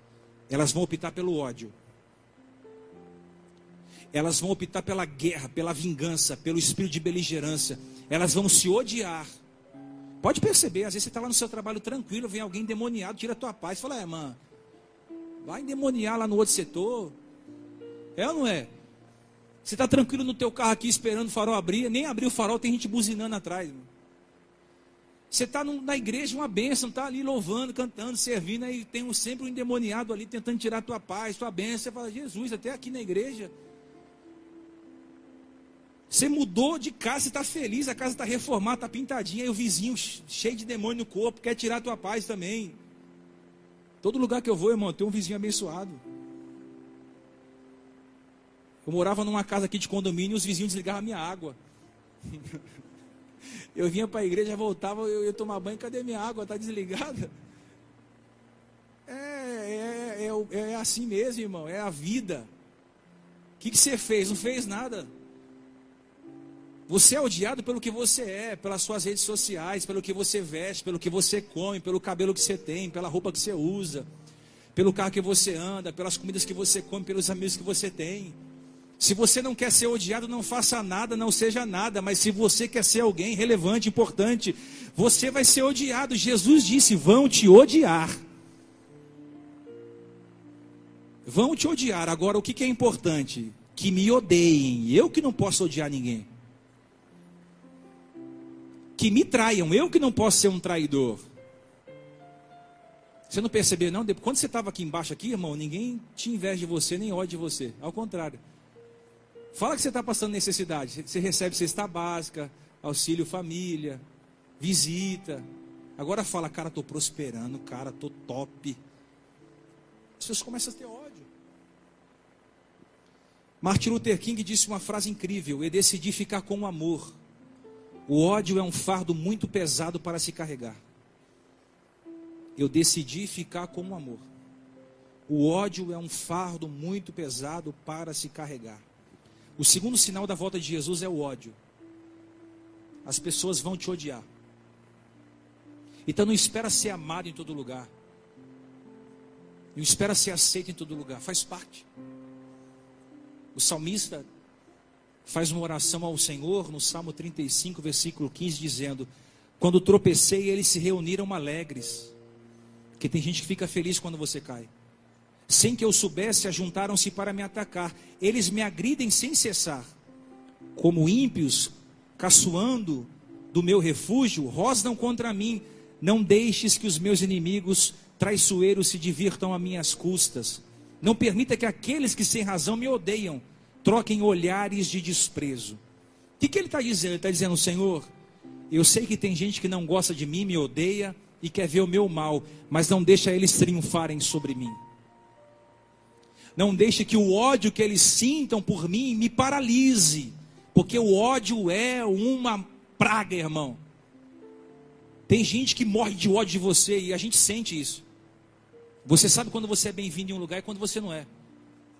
elas 0.51 0.71
vão 0.71 0.83
optar 0.83 1.11
pelo 1.11 1.35
ódio 1.35 1.73
elas 4.13 4.39
vão 4.39 4.51
optar 4.51 4.81
pela 4.81 5.05
guerra, 5.05 5.49
pela 5.49 5.73
vingança, 5.73 6.35
pelo 6.37 6.57
espírito 6.57 6.93
de 6.93 6.99
beligerância. 6.99 7.77
Elas 8.09 8.33
vão 8.33 8.47
se 8.47 8.69
odiar. 8.69 9.27
Pode 10.21 10.41
perceber, 10.41 10.85
às 10.85 10.93
vezes 10.93 11.03
você 11.03 11.09
está 11.09 11.21
lá 11.21 11.27
no 11.27 11.33
seu 11.33 11.47
trabalho 11.47 11.79
tranquilo, 11.79 12.27
vem 12.27 12.41
alguém 12.41 12.65
demoniado, 12.65 13.17
tira 13.17 13.33
a 13.33 13.35
tua 13.35 13.53
paz, 13.53 13.79
fala, 13.79 14.01
é, 14.01 14.05
mano, 14.05 14.35
vai 15.45 15.61
endemoniar 15.61 16.17
lá 16.17 16.27
no 16.27 16.35
outro 16.35 16.53
setor. 16.53 17.11
É 18.15 18.27
ou 18.27 18.33
não 18.33 18.47
é? 18.47 18.67
Você 19.63 19.75
está 19.75 19.87
tranquilo 19.87 20.23
no 20.23 20.33
teu 20.33 20.51
carro 20.51 20.71
aqui 20.71 20.87
esperando 20.87 21.27
o 21.27 21.31
farol 21.31 21.53
abrir, 21.53 21.89
nem 21.89 22.05
abrir 22.05 22.25
o 22.25 22.31
farol, 22.31 22.57
tem 22.57 22.71
gente 22.71 22.87
buzinando 22.87 23.35
atrás. 23.35 23.69
Você 25.29 25.43
está 25.43 25.63
na 25.63 25.95
igreja, 25.95 26.35
uma 26.35 26.47
bênção, 26.47 26.89
está 26.89 27.05
ali 27.05 27.21
louvando, 27.21 27.73
cantando, 27.73 28.17
servindo, 28.17 28.63
aí 28.63 28.85
tem 28.85 29.03
um, 29.03 29.13
sempre 29.13 29.45
um 29.45 29.47
endemoniado 29.47 30.13
ali 30.13 30.25
tentando 30.25 30.57
tirar 30.57 30.77
a 30.77 30.81
tua 30.81 30.99
paz, 30.99 31.35
tua 31.35 31.51
bênção. 31.51 31.79
Você 31.79 31.91
fala, 31.91 32.09
Jesus, 32.09 32.53
até 32.53 32.71
aqui 32.71 32.89
na 32.89 33.01
igreja 33.01 33.51
Você 36.09 36.29
mudou 36.29 36.79
de 36.79 36.91
casa, 36.91 37.21
você 37.21 37.27
está 37.27 37.43
feliz, 37.43 37.87
a 37.87 37.95
casa 37.95 38.13
está 38.13 38.23
reformada, 38.23 38.75
está 38.75 38.89
pintadinha, 38.89 39.45
e 39.45 39.49
o 39.49 39.53
vizinho 39.53 39.95
cheio 39.97 40.55
de 40.55 40.65
demônio 40.65 40.99
no 40.99 41.05
corpo, 41.05 41.41
quer 41.41 41.53
tirar 41.53 41.77
a 41.77 41.81
tua 41.81 41.97
paz 41.97 42.25
também. 42.25 42.73
Todo 44.01 44.17
lugar 44.17 44.41
que 44.41 44.49
eu 44.49 44.55
vou, 44.55 44.71
irmão, 44.71 44.93
tem 44.93 45.05
um 45.05 45.09
vizinho 45.09 45.35
abençoado. 45.35 45.91
Eu 48.85 48.93
morava 48.93 49.25
numa 49.25 49.43
casa 49.43 49.65
aqui 49.65 49.77
de 49.77 49.89
condomínio 49.89 50.35
e 50.35 50.37
os 50.37 50.45
vizinhos 50.45 50.71
desligavam 50.71 50.99
a 50.99 51.01
minha 51.01 51.17
água. 51.17 51.55
Eu 53.75 53.89
vinha 53.89 54.07
para 54.07 54.21
a 54.21 54.25
igreja, 54.25 54.57
voltava, 54.57 55.03
eu 55.03 55.23
ia 55.23 55.31
tomar 55.31 55.59
banho, 55.59 55.77
cadê 55.77 56.01
minha 56.01 56.19
água? 56.19 56.41
Está 56.41 56.57
desligada? 56.57 57.29
É, 59.07 59.13
é, 59.13 60.27
é, 60.51 60.71
é, 60.71 60.75
assim 60.75 61.05
mesmo, 61.05 61.43
irmão, 61.43 61.69
é 61.69 61.79
a 61.79 61.91
vida. 61.91 62.47
O 63.55 63.59
que, 63.59 63.69
que 63.69 63.77
você 63.77 63.95
fez? 63.95 64.29
Não 64.29 64.35
fez 64.35 64.65
nada. 64.65 65.07
Você 66.89 67.15
é 67.15 67.21
odiado 67.21 67.61
pelo 67.61 67.81
que 67.81 67.91
você 67.91 68.21
é, 68.21 68.55
pelas 68.55 68.81
suas 68.81 69.03
redes 69.03 69.21
sociais, 69.21 69.85
pelo 69.85 70.01
que 70.01 70.13
você 70.13 70.39
veste, 70.39 70.85
pelo 70.85 70.97
que 70.97 71.09
você 71.09 71.41
come, 71.41 71.81
pelo 71.81 71.99
cabelo 71.99 72.33
que 72.33 72.39
você 72.39 72.57
tem, 72.57 72.89
pela 72.89 73.09
roupa 73.09 73.29
que 73.29 73.39
você 73.39 73.51
usa, 73.51 74.07
pelo 74.73 74.93
carro 74.93 75.11
que 75.11 75.19
você 75.19 75.55
anda, 75.55 75.91
pelas 75.91 76.15
comidas 76.15 76.45
que 76.45 76.53
você 76.53 76.81
come, 76.81 77.03
pelos 77.03 77.29
amigos 77.29 77.57
que 77.57 77.63
você 77.63 77.89
tem. 77.89 78.33
Se 78.97 79.13
você 79.13 79.41
não 79.41 79.53
quer 79.53 79.69
ser 79.69 79.87
odiado, 79.87 80.29
não 80.29 80.41
faça 80.41 80.81
nada, 80.81 81.17
não 81.17 81.29
seja 81.29 81.65
nada, 81.65 82.01
mas 82.01 82.19
se 82.19 82.31
você 82.31 82.69
quer 82.69 82.85
ser 82.85 83.01
alguém 83.01 83.35
relevante, 83.35 83.89
importante, 83.89 84.55
você 84.95 85.29
vai 85.29 85.43
ser 85.43 85.63
odiado. 85.63 86.15
Jesus 86.15 86.65
disse: 86.65 86.95
vão 86.95 87.27
te 87.27 87.49
odiar. 87.49 88.17
Vão 91.25 91.53
te 91.53 91.67
odiar. 91.67 92.07
Agora, 92.07 92.37
o 92.37 92.41
que, 92.41 92.63
é 92.63 92.67
importante? 92.67 93.51
Que 93.75 93.91
me 93.91 94.09
odeiem. 94.09 94.89
Eu 94.93 95.09
que 95.09 95.21
não 95.21 95.33
posso 95.33 95.65
odiar 95.65 95.89
ninguém 95.89 96.25
que 98.97 99.11
me 99.11 99.23
traiam, 99.23 99.71
eu 99.73 99.89
que 99.89 99.99
não 99.99 100.11
posso 100.11 100.39
ser 100.39 100.47
um 100.47 100.59
traidor. 100.59 101.19
Você 103.29 103.39
não 103.41 103.49
percebeu, 103.49 103.91
não? 103.91 104.05
Quando 104.21 104.37
você 104.37 104.47
estava 104.47 104.69
aqui 104.69 104.83
embaixo, 104.83 105.13
aqui, 105.13 105.31
irmão, 105.31 105.55
ninguém 105.55 106.01
tinha 106.15 106.35
inveja 106.35 106.59
de 106.59 106.65
você, 106.65 106.97
nem 106.97 107.11
ódio 107.11 107.27
de 107.27 107.37
você. 107.37 107.73
Ao 107.79 107.91
contrário. 107.91 108.39
Fala 109.53 109.75
que 109.75 109.81
você 109.81 109.89
está 109.89 110.01
passando 110.01 110.31
necessidade. 110.31 111.03
Você 111.05 111.19
recebe 111.19 111.55
cesta 111.55 111.87
básica, 111.87 112.51
auxílio 112.81 113.25
família, 113.25 114.01
visita. 114.59 115.43
Agora 115.97 116.23
fala, 116.23 116.49
cara, 116.49 116.69
estou 116.69 116.83
prosperando, 116.83 117.59
cara, 117.59 117.89
estou 117.89 118.09
top. 118.25 118.77
As 120.11 120.25
pessoas 120.25 120.41
começam 120.41 120.73
a 120.73 120.77
ter 120.77 120.85
ódio. 120.85 121.25
Martin 123.61 123.89
Luther 123.89 124.17
King 124.19 124.41
disse 124.43 124.67
uma 124.67 124.79
frase 124.79 125.09
incrível: 125.09 125.63
Eu 125.63 125.69
decidi 125.69 126.11
ficar 126.11 126.41
com 126.41 126.59
o 126.59 126.65
amor 126.65 127.11
o 128.07 128.23
ódio 128.23 128.57
é 128.57 128.63
um 128.63 128.71
fardo 128.71 129.13
muito 129.13 129.47
pesado 129.47 129.99
para 129.99 130.17
se 130.17 130.31
carregar. 130.31 130.75
Eu 132.57 132.69
decidi 132.69 133.27
ficar 133.27 133.67
com 133.67 133.81
o 133.81 133.95
amor. 133.95 134.19
O 135.29 135.49
ódio 135.49 135.91
é 135.91 135.97
um 135.97 136.07
fardo 136.07 136.67
muito 136.67 137.11
pesado 137.11 137.75
para 137.85 138.13
se 138.13 138.29
carregar. 138.29 138.79
O 139.57 139.65
segundo 139.65 139.97
sinal 139.97 140.25
da 140.25 140.33
volta 140.33 140.57
de 140.59 140.65
Jesus 140.65 141.01
é 141.01 141.09
o 141.09 141.19
ódio. 141.19 141.53
As 143.05 143.19
pessoas 143.19 143.59
vão 143.59 143.75
te 143.75 143.91
odiar. 143.91 144.23
Então 146.07 146.25
não 146.25 146.33
espera 146.33 146.69
ser 146.69 146.89
amado 146.91 147.27
em 147.27 147.33
todo 147.33 147.53
lugar. 147.53 147.89
Não 149.75 149.83
espera 149.83 150.15
ser 150.15 150.31
aceito 150.31 150.71
em 150.71 150.73
todo 150.73 150.95
lugar. 150.95 151.19
Faz 151.19 151.43
parte. 151.43 151.85
O 153.53 153.59
salmista 153.59 154.25
faz 155.27 155.51
uma 155.51 155.61
oração 155.61 156.05
ao 156.05 156.17
Senhor 156.17 156.71
no 156.71 156.79
Salmo 156.79 157.11
35, 157.11 157.81
versículo 157.81 158.29
15, 158.29 158.59
dizendo: 158.59 159.07
Quando 159.59 159.81
tropecei, 159.81 160.49
eles 160.49 160.67
se 160.67 160.79
reuniram 160.79 161.31
alegres. 161.33 162.11
Porque 162.91 163.09
tem 163.09 163.21
gente 163.21 163.41
que 163.41 163.47
fica 163.47 163.67
feliz 163.67 163.99
quando 163.99 164.17
você 164.17 164.39
cai. 164.41 164.67
Sem 165.47 165.75
que 165.75 165.85
eu 165.85 165.91
soubesse, 165.91 166.47
ajuntaram-se 166.47 167.11
para 167.11 167.33
me 167.33 167.43
atacar. 167.43 167.93
Eles 168.21 168.49
me 168.49 168.61
agridem 168.61 169.09
sem 169.09 169.35
cessar. 169.35 169.85
Como 170.75 171.07
ímpios, 171.07 171.71
caçoando 172.17 173.05
do 173.53 173.61
meu 173.61 173.79
refúgio, 173.79 174.47
rosnam 174.47 174.95
contra 174.95 175.33
mim. 175.33 175.61
Não 176.01 176.23
deixes 176.23 176.77
que 176.77 176.87
os 176.87 176.97
meus 176.97 177.21
inimigos 177.21 177.93
traiçoeiros 178.17 178.87
se 178.87 178.97
divirtam 178.97 179.53
a 179.53 179.59
minhas 179.59 179.93
custas. 179.93 180.61
Não 181.01 181.13
permita 181.13 181.57
que 181.57 181.65
aqueles 181.65 182.15
que 182.15 182.23
sem 182.23 182.43
razão 182.43 182.75
me 182.77 182.87
odeiam 182.87 183.41
troquem 183.87 184.21
olhares 184.21 184.87
de 184.87 184.99
desprezo. 184.99 185.75
O 185.75 186.39
que, 186.39 186.49
que 186.49 186.59
ele 186.59 186.65
está 186.65 186.81
dizendo? 186.81 187.11
Ele 187.11 187.15
está 187.15 187.31
dizendo, 187.31 187.55
Senhor, 187.55 188.05
eu 188.69 188.83
sei 188.83 189.05
que 189.05 189.15
tem 189.15 189.33
gente 189.33 189.61
que 189.61 189.69
não 189.69 189.85
gosta 189.85 190.13
de 190.13 190.25
mim, 190.25 190.43
me 190.43 190.57
odeia 190.57 191.15
e 191.41 191.49
quer 191.49 191.69
ver 191.69 191.79
o 191.79 191.87
meu 191.87 192.09
mal, 192.09 192.43
mas 192.69 192.89
não 192.89 193.01
deixa 193.01 193.31
eles 193.31 193.53
triunfarem 193.53 194.19
sobre 194.19 194.53
mim. 194.53 194.69
Não 196.53 196.75
deixe 196.75 197.05
que 197.05 197.15
o 197.15 197.31
ódio 197.31 197.71
que 197.71 197.81
eles 197.81 198.01
sintam 198.01 198.61
por 198.61 198.89
mim 198.89 199.15
me 199.15 199.29
paralise, 199.29 200.33
porque 200.73 200.99
o 200.99 201.15
ódio 201.15 201.71
é 201.71 202.03
uma 202.03 202.67
praga, 202.97 203.37
irmão. 203.37 203.77
Tem 205.29 205.45
gente 205.45 205.73
que 205.73 205.85
morre 205.85 206.13
de 206.13 206.27
ódio 206.27 206.51
de 206.51 206.59
você 206.59 206.99
e 206.99 207.13
a 207.13 207.17
gente 207.17 207.37
sente 207.37 207.79
isso. 207.79 208.03
Você 209.05 209.29
sabe 209.29 209.49
quando 209.49 209.65
você 209.65 209.87
é 209.87 209.93
bem-vindo 209.93 210.33
em 210.33 210.35
um 210.35 210.39
lugar 210.39 210.59
e 210.59 210.61
quando 210.61 210.77
você 210.77 210.99
não 210.99 211.13
é. 211.13 211.25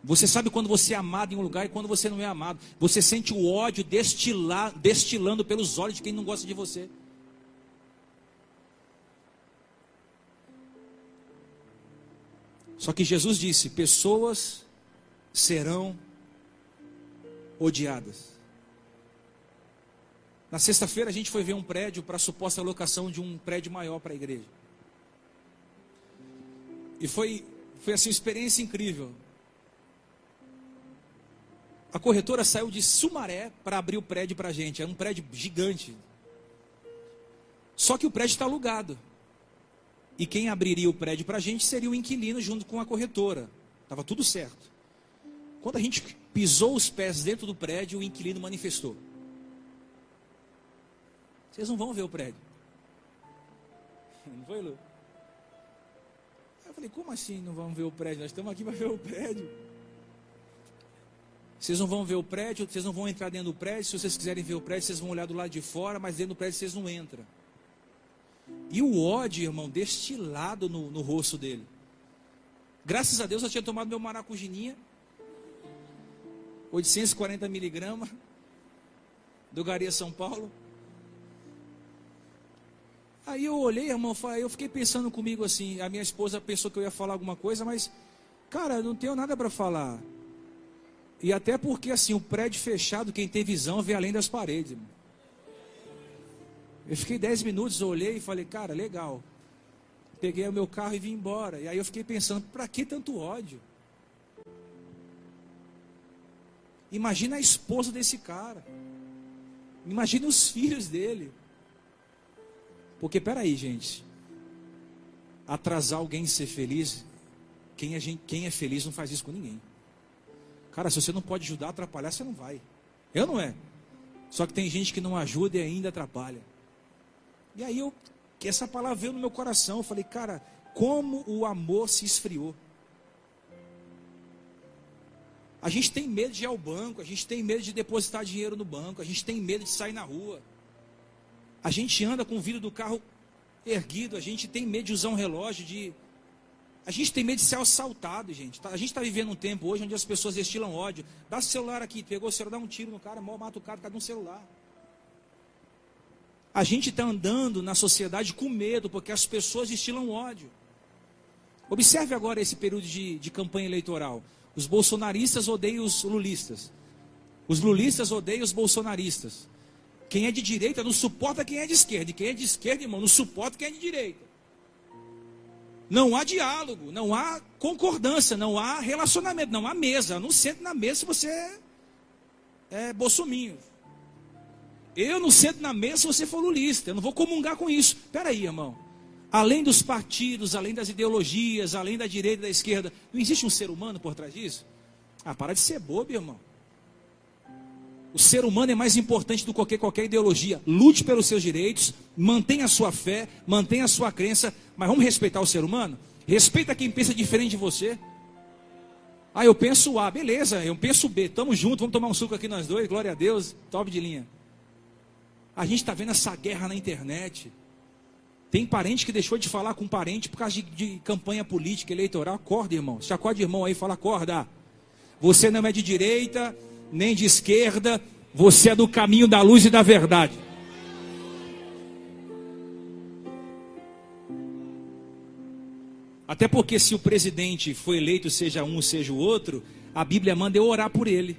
Você 0.08 0.26
sabe 0.26 0.50
quando 0.50 0.70
você 0.70 0.94
é 0.94 0.96
amado 0.98 1.34
em 1.34 1.36
um 1.36 1.42
lugar 1.42 1.66
e 1.66 1.70
quando 1.70 1.86
você 1.86 2.10
não 2.10 2.22
é 2.22 2.26
amado. 2.26 2.60
Você 2.80 3.02
sente 3.02 3.34
o 3.34 3.46
ódio 3.46 3.84
destilar, 3.84 4.74
destilando 4.80 5.44
pelos 5.44 5.78
olhos 5.78 5.98
de 5.98 6.02
quem 6.02 6.14
não 6.14 6.24
gosta 6.24 6.48
de 6.48 6.54
você. 6.54 6.90
Só 12.78 12.94
que 12.94 13.04
Jesus 13.04 13.38
disse: 13.38 13.70
pessoas 13.70 14.64
serão 15.34 15.94
odiadas. 17.60 18.32
Na 20.50 20.58
sexta-feira 20.58 21.10
a 21.10 21.14
gente 21.14 21.30
foi 21.30 21.44
ver 21.44 21.54
um 21.54 21.62
prédio 21.62 22.02
para 22.02 22.16
a 22.16 22.20
suposta 22.20 22.62
locação 22.62 23.12
de 23.12 23.20
um 23.20 23.38
prédio 23.38 23.74
maior 23.74 24.00
para 24.00 24.14
a 24.14 24.16
igreja. 24.16 24.46
E 26.98 27.10
foi, 27.10 27.44
foi 27.82 27.94
assim 27.94 28.08
uma 28.08 28.14
experiência 28.14 28.64
incrível. 28.64 29.12
A 31.94 32.00
corretora 32.00 32.44
saiu 32.44 32.70
de 32.70 32.82
Sumaré 32.82 33.52
para 33.64 33.78
abrir 33.78 33.98
o 33.98 34.02
prédio 34.02 34.36
para 34.36 34.50
a 34.50 34.54
gente. 34.54 34.82
É 34.82 34.86
um 34.86 34.94
prédio 34.94 35.26
gigante. 35.32 35.96
Só 37.76 37.98
que 37.98 38.06
o 38.06 38.12
prédio 38.12 38.34
está 38.34 38.46
alugado. 38.46 38.98
E 40.18 40.26
quem 40.26 40.50
abriria 40.50 40.90
o 40.90 40.94
prédio 40.94 41.26
para 41.26 41.38
a 41.38 41.40
gente 41.40 41.64
seria 41.64 41.90
o 41.90 41.96
inquilino 41.96 42.42
junto 42.42 42.66
com 42.66 42.80
a 42.80 42.86
corretora. 42.86 43.50
Estava 43.84 44.04
tudo 44.04 44.24
certo. 44.24 44.72
Quando 45.62 45.78
a 45.78 45.80
gente 45.80 46.02
pisou 46.34 46.76
os 46.76 46.90
pés 46.90 47.24
dentro 47.24 47.46
do 47.46 47.56
prédio, 47.56 48.00
o 48.00 48.04
inquilino 48.04 48.40
manifestou. 48.40 48.96
Vocês 51.52 51.70
não 51.70 51.78
vão 51.78 51.94
ver 51.94 52.04
o 52.04 52.10
prédio. 52.10 52.40
Não 54.28 54.46
foi, 54.46 54.62
Lu? 54.62 54.78
Eu 56.68 56.74
falei, 56.74 56.90
como 56.90 57.12
assim 57.12 57.40
não 57.40 57.54
vamos 57.54 57.76
ver 57.76 57.84
o 57.84 57.92
prédio? 57.92 58.20
Nós 58.20 58.30
estamos 58.30 58.52
aqui 58.52 58.64
para 58.64 58.74
ver 58.74 58.88
o 58.88 58.98
prédio. 58.98 59.50
Vocês 61.60 61.80
não 61.80 61.88
vão 61.88 62.06
ver 62.06 62.16
o 62.16 62.24
prédio, 62.24 62.68
vocês 62.70 62.86
não 62.86 62.94
vão 62.94 63.08
entrar 63.08 63.30
dentro 63.30 63.52
do 63.52 63.54
prédio. 63.54 63.86
Se 63.86 64.00
vocês 64.00 64.16
quiserem 64.16 64.44
ver 64.44 64.56
o 64.56 64.62
prédio, 64.62 64.88
vocês 64.88 65.00
vão 65.00 65.10
olhar 65.10 65.26
do 65.26 65.34
lado 65.34 65.50
de 65.50 65.62
fora, 65.62 66.00
mas 66.00 66.18
dentro 66.18 66.34
do 66.34 66.38
prédio 66.38 66.58
vocês 66.58 66.74
não 66.74 66.88
entram. 66.90 67.26
E 68.72 68.82
o 68.82 69.02
ódio, 69.02 69.44
irmão, 69.44 69.70
destilado 69.70 70.70
no, 70.70 70.92
no 70.92 71.02
rosto 71.02 71.38
dele. 71.38 71.66
Graças 72.86 73.20
a 73.20 73.26
Deus 73.26 73.44
eu 73.44 73.50
tinha 73.50 73.64
tomado 73.64 73.90
meu 73.90 74.00
maracujininha, 74.00 74.76
840 76.72 77.48
miligramas, 77.50 78.10
do 79.52 79.64
Garia 79.64 79.92
São 79.92 80.12
Paulo. 80.12 80.52
Aí 83.26 83.44
eu 83.44 83.60
olhei, 83.60 83.90
irmão, 83.90 84.16
eu 84.40 84.50
fiquei 84.50 84.70
pensando 84.70 85.12
comigo 85.12 85.44
assim. 85.44 85.82
A 85.82 85.90
minha 85.90 86.02
esposa 86.02 86.40
pensou 86.40 86.72
que 86.72 86.80
eu 86.80 86.84
ia 86.84 86.92
falar 86.92 87.14
alguma 87.14 87.36
coisa, 87.36 87.66
mas, 87.66 87.92
cara, 88.50 88.76
eu 88.76 88.84
não 88.84 88.96
tenho 88.96 89.16
nada 89.16 89.36
para 89.36 89.50
falar. 89.50 90.00
E 91.22 91.34
até 91.34 91.58
porque 91.58 91.92
assim, 91.92 92.14
o 92.14 92.20
prédio 92.20 92.62
fechado, 92.62 93.12
quem 93.12 93.28
tem 93.28 93.44
visão 93.44 93.82
vê 93.82 93.94
além 93.94 94.12
das 94.12 94.28
paredes. 94.28 94.78
Eu 96.88 96.96
fiquei 96.96 97.18
dez 97.18 97.44
minutos, 97.44 97.82
olhei 97.82 98.18
e 98.18 98.22
falei, 98.22 98.46
cara, 98.46 98.74
legal. 98.74 99.22
Peguei 100.22 100.48
o 100.48 100.54
meu 100.54 100.68
carro 100.68 100.96
e 100.96 101.00
vim 101.00 101.14
embora. 101.14 101.60
E 101.60 101.68
aí 101.68 101.78
eu 101.78 101.86
fiquei 101.86 102.04
pensando, 102.04 102.46
para 102.52 102.68
que 102.68 102.86
tanto 102.86 103.18
ódio? 103.18 103.60
Imagina 106.92 107.36
a 107.36 107.40
esposa 107.40 107.92
desse 107.92 108.18
cara. 108.20 108.66
Imagina 109.86 110.28
os 110.28 110.50
filhos 110.50 110.88
dele. 110.88 111.32
Porque 113.00 113.20
peraí, 113.20 113.56
gente. 113.56 114.04
Atrasar 115.48 116.00
alguém 116.00 116.26
ser 116.26 116.46
feliz, 116.46 117.06
quem 117.78 117.98
gente, 118.00 118.22
quem 118.28 118.46
é 118.46 118.52
feliz 118.52 118.86
não 118.86 118.92
faz 118.92 119.12
isso 119.12 119.24
com 119.24 119.32
ninguém. 119.32 119.62
Cara, 120.78 120.92
se 120.92 121.02
você 121.02 121.12
não 121.12 121.24
pode 121.24 121.44
ajudar, 121.44 121.70
atrapalhar, 121.70 122.12
você 122.12 122.24
não 122.24 122.34
vai. 122.34 122.62
Eu 123.12 123.26
não 123.26 123.40
é. 123.40 123.56
Só 124.30 124.46
que 124.46 124.54
tem 124.54 124.70
gente 124.70 124.94
que 124.94 125.02
não 125.02 125.18
ajuda 125.18 125.58
e 125.58 125.62
ainda 125.64 125.90
atrapalha. 125.90 126.40
E 127.56 127.64
aí 127.64 127.80
eu, 127.80 127.92
que 128.38 128.48
essa 128.48 128.68
palavra 128.68 128.96
veio 128.96 129.12
no 129.12 129.18
meu 129.20 129.32
coração, 129.32 129.78
eu 129.78 129.84
falei, 129.84 130.04
cara, 130.04 130.40
como 130.76 131.24
o 131.26 131.48
amor 131.48 131.90
se 131.90 132.06
esfriou. 132.06 132.54
A 135.60 135.68
gente 135.68 135.92
tem 135.92 136.08
medo 136.08 136.32
de 136.32 136.44
ir 136.44 136.46
ao 136.46 136.56
banco, 136.60 137.02
a 137.02 137.04
gente 137.04 137.26
tem 137.26 137.42
medo 137.42 137.64
de 137.64 137.74
depositar 137.74 138.24
dinheiro 138.24 138.56
no 138.56 138.64
banco, 138.64 139.02
a 139.02 139.06
gente 139.06 139.26
tem 139.26 139.42
medo 139.42 139.64
de 139.64 139.72
sair 139.72 139.94
na 139.94 140.04
rua. 140.04 140.44
A 141.64 141.72
gente 141.72 142.06
anda 142.06 142.24
com 142.24 142.36
o 142.36 142.40
vidro 142.40 142.62
do 142.62 142.70
carro 142.70 143.02
erguido, 143.66 144.16
a 144.16 144.20
gente 144.20 144.48
tem 144.48 144.64
medo 144.64 144.86
de 144.86 144.94
usar 144.94 145.10
um 145.10 145.16
relógio, 145.16 145.66
de. 145.66 145.92
A 146.88 146.92
gente 146.92 147.12
tem 147.12 147.22
medo 147.22 147.40
de 147.40 147.44
ser 147.44 147.58
assaltado, 147.58 148.34
gente. 148.34 148.62
A 148.64 148.78
gente 148.78 148.88
está 148.88 149.02
vivendo 149.02 149.32
um 149.32 149.36
tempo 149.36 149.68
hoje 149.68 149.84
onde 149.84 149.94
as 149.94 150.06
pessoas 150.06 150.36
destilam 150.36 150.74
ódio. 150.74 151.04
Dá 151.30 151.42
celular 151.42 151.82
aqui, 151.82 152.02
pegou 152.02 152.30
o 152.30 152.32
celular, 152.32 152.58
dá 152.58 152.64
um 152.64 152.66
tiro 152.66 152.90
no 152.90 152.98
cara, 152.98 153.20
mata 153.20 153.60
o 153.60 153.62
cara, 153.62 153.78
cada 153.78 153.98
um 153.98 154.00
celular. 154.00 154.42
A 156.54 156.64
gente 156.64 156.90
está 156.90 157.04
andando 157.04 157.62
na 157.62 157.76
sociedade 157.76 158.34
com 158.34 158.48
medo, 158.48 158.90
porque 158.90 159.12
as 159.12 159.26
pessoas 159.26 159.68
destilam 159.68 160.10
ódio. 160.10 160.50
Observe 161.70 162.16
agora 162.16 162.40
esse 162.40 162.56
período 162.56 162.88
de, 162.88 163.20
de 163.20 163.30
campanha 163.30 163.68
eleitoral. 163.68 164.24
Os 164.56 164.66
bolsonaristas 164.66 165.50
odeiam 165.50 165.84
os 165.84 166.06
lulistas. 166.06 166.72
Os 167.50 167.60
lulistas 167.60 168.14
odeiam 168.14 168.46
os 168.46 168.54
bolsonaristas. 168.54 169.50
Quem 170.08 170.26
é 170.26 170.32
de 170.32 170.42
direita 170.42 170.86
não 170.86 170.94
suporta 170.94 171.44
quem 171.44 171.60
é 171.60 171.68
de 171.68 171.74
esquerda. 171.74 172.12
E 172.12 172.14
quem 172.14 172.28
é 172.28 172.34
de 172.34 172.46
esquerda, 172.46 172.82
irmão, 172.82 173.02
não 173.02 173.10
suporta 173.10 173.58
quem 173.58 173.68
é 173.68 173.72
de 173.72 173.80
direita. 173.80 174.27
Não 175.90 176.16
há 176.16 176.24
diálogo, 176.24 176.92
não 176.92 177.14
há 177.14 177.40
concordância, 177.60 178.36
não 178.36 178.60
há 178.60 178.80
relacionamento, 178.80 179.52
não 179.52 179.66
há 179.66 179.74
mesa. 179.74 180.20
Não 180.20 180.32
sente 180.32 180.62
na 180.62 180.74
mesa 180.74 181.02
se 181.02 181.06
você 181.06 181.28
é, 181.28 181.60
é 182.70 182.94
bolsominho. 182.94 183.58
Eu 184.96 185.20
não 185.20 185.32
sento 185.32 185.62
na 185.62 185.74
mesa 185.74 185.98
se 185.98 186.08
você 186.08 186.26
for 186.26 186.40
lulista. 186.40 186.90
Eu 186.90 186.96
não 186.96 187.02
vou 187.02 187.14
comungar 187.14 187.56
com 187.56 187.70
isso. 187.70 187.96
Espera 187.96 188.30
aí, 188.30 188.44
irmão. 188.44 188.78
Além 189.32 189.64
dos 189.64 189.82
partidos, 189.82 190.56
além 190.56 190.74
das 190.74 190.90
ideologias, 190.90 191.76
além 191.76 191.98
da 191.98 192.08
direita 192.08 192.40
e 192.40 192.42
da 192.44 192.50
esquerda, 192.50 192.92
não 193.14 193.20
existe 193.20 193.46
um 193.46 193.50
ser 193.50 193.70
humano 193.70 194.00
por 194.00 194.16
trás 194.16 194.34
disso? 194.34 194.66
Ah, 195.24 195.36
para 195.36 195.54
de 195.54 195.60
ser 195.60 195.80
bobo, 195.80 196.12
irmão. 196.12 196.40
O 198.14 198.20
ser 198.20 198.46
humano 198.46 198.72
é 198.72 198.76
mais 198.76 198.96
importante 198.96 199.46
do 199.46 199.54
que 199.66 199.78
qualquer, 199.78 200.06
ideologia. 200.06 200.62
Lute 200.66 201.04
pelos 201.04 201.26
seus 201.26 201.44
direitos, 201.44 201.94
mantenha 202.16 202.66
a 202.66 202.68
sua 202.68 202.92
fé, 202.92 203.28
mantenha 203.46 203.86
a 203.86 203.88
sua 203.88 204.12
crença, 204.12 204.54
mas 204.76 204.88
vamos 204.88 205.04
respeitar 205.04 205.40
o 205.42 205.46
ser 205.46 205.64
humano? 205.64 205.98
Respeita 206.26 206.74
quem 206.74 206.90
pensa 206.90 207.14
diferente 207.14 207.52
de 207.52 207.58
você. 207.58 207.98
Ah, 209.34 209.46
eu 209.46 209.54
penso 209.54 210.00
A, 210.00 210.10
beleza, 210.10 210.64
eu 210.64 210.76
penso 210.76 211.08
B, 211.08 211.30
tamo 211.30 211.54
junto, 211.54 211.82
vamos 211.82 211.94
tomar 211.94 212.08
um 212.08 212.14
suco 212.14 212.34
aqui 212.34 212.48
nós 212.48 212.66
dois, 212.66 212.88
glória 212.88 213.12
a 213.12 213.14
Deus, 213.14 213.56
top 213.70 213.92
de 213.92 214.00
linha. 214.00 214.28
A 215.56 215.66
gente 215.66 215.80
está 215.80 215.94
vendo 215.94 216.12
essa 216.12 216.36
guerra 216.36 216.68
na 216.68 216.76
internet. 216.76 217.52
Tem 218.50 218.66
parente 218.66 219.06
que 219.06 219.12
deixou 219.12 219.38
de 219.38 219.50
falar 219.50 219.74
com 219.74 219.88
parente 219.88 220.30
por 220.30 220.38
causa 220.38 220.56
de, 220.56 220.62
de 220.62 221.02
campanha 221.04 221.44
política, 221.44 221.92
eleitoral. 221.92 222.36
Acorda, 222.36 222.76
irmão. 222.76 223.02
Sacode 223.02 223.42
irmão 223.42 223.66
aí, 223.66 223.74
fala, 223.74 223.96
acorda. 223.96 224.48
Você 225.20 225.50
não 225.50 225.66
é 225.66 225.72
de 225.72 225.82
direita, 225.82 226.56
nem 226.92 227.16
de 227.16 227.26
esquerda. 227.26 228.02
Você 228.34 228.70
é 228.70 228.76
do 228.76 228.88
caminho 228.88 229.28
da 229.28 229.42
luz 229.42 229.66
e 229.66 229.70
da 229.70 229.82
verdade. 229.82 230.34
Até 236.28 236.48
porque 236.48 236.78
se 236.78 236.94
o 236.94 237.00
presidente 237.00 237.74
foi 237.74 237.98
eleito, 237.98 238.30
seja 238.30 238.64
um, 238.64 238.82
seja 238.82 239.14
o 239.14 239.18
outro, 239.18 239.64
a 239.96 240.04
Bíblia 240.04 240.36
manda 240.36 240.58
eu 240.58 240.66
orar 240.66 240.90
por 240.90 241.08
ele. 241.08 241.38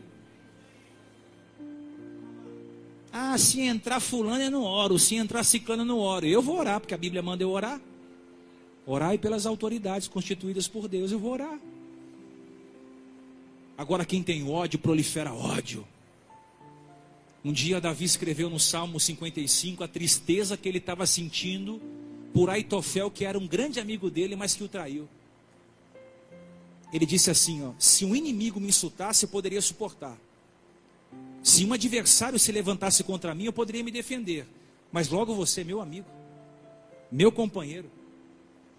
Ah, 3.12 3.36
se 3.36 3.60
entrar 3.60 4.00
fulano 4.00 4.42
eu 4.42 4.50
não 4.50 4.62
oro, 4.62 4.98
se 4.98 5.14
entrar 5.16 5.44
ciclano 5.44 5.82
eu 5.82 5.86
não 5.86 5.98
oro. 5.98 6.26
Eu 6.26 6.40
vou 6.40 6.58
orar, 6.58 6.80
porque 6.80 6.94
a 6.94 6.98
Bíblia 6.98 7.22
manda 7.22 7.42
eu 7.42 7.50
orar. 7.50 7.80
Orai 8.86 9.18
pelas 9.18 9.44
autoridades 9.44 10.08
constituídas 10.08 10.66
por 10.66 10.88
Deus, 10.88 11.12
eu 11.12 11.18
vou 11.18 11.32
orar. 11.32 11.58
Agora 13.78 14.04
quem 14.04 14.24
tem 14.24 14.50
ódio 14.50 14.76
prolifera 14.76 15.32
ódio. 15.32 15.86
Um 17.44 17.52
dia 17.52 17.80
Davi 17.80 18.04
escreveu 18.04 18.50
no 18.50 18.58
Salmo 18.58 18.98
55 18.98 19.84
a 19.84 19.88
tristeza 19.88 20.56
que 20.56 20.68
ele 20.68 20.78
estava 20.78 21.06
sentindo 21.06 21.80
por 22.34 22.50
Aitofel, 22.50 23.08
que 23.08 23.24
era 23.24 23.38
um 23.38 23.46
grande 23.46 23.78
amigo 23.78 24.10
dele, 24.10 24.34
mas 24.34 24.56
que 24.56 24.64
o 24.64 24.68
traiu. 24.68 25.08
Ele 26.92 27.06
disse 27.06 27.30
assim: 27.30 27.64
ó, 27.64 27.72
se 27.78 28.04
um 28.04 28.16
inimigo 28.16 28.58
me 28.58 28.66
insultasse, 28.66 29.26
eu 29.26 29.28
poderia 29.28 29.62
suportar. 29.62 30.18
Se 31.40 31.64
um 31.64 31.72
adversário 31.72 32.38
se 32.38 32.50
levantasse 32.50 33.04
contra 33.04 33.32
mim, 33.32 33.44
eu 33.44 33.52
poderia 33.52 33.84
me 33.84 33.92
defender. 33.92 34.44
Mas 34.90 35.08
logo 35.08 35.36
você, 35.36 35.62
meu 35.62 35.80
amigo, 35.80 36.08
meu 37.12 37.30
companheiro, 37.30 37.88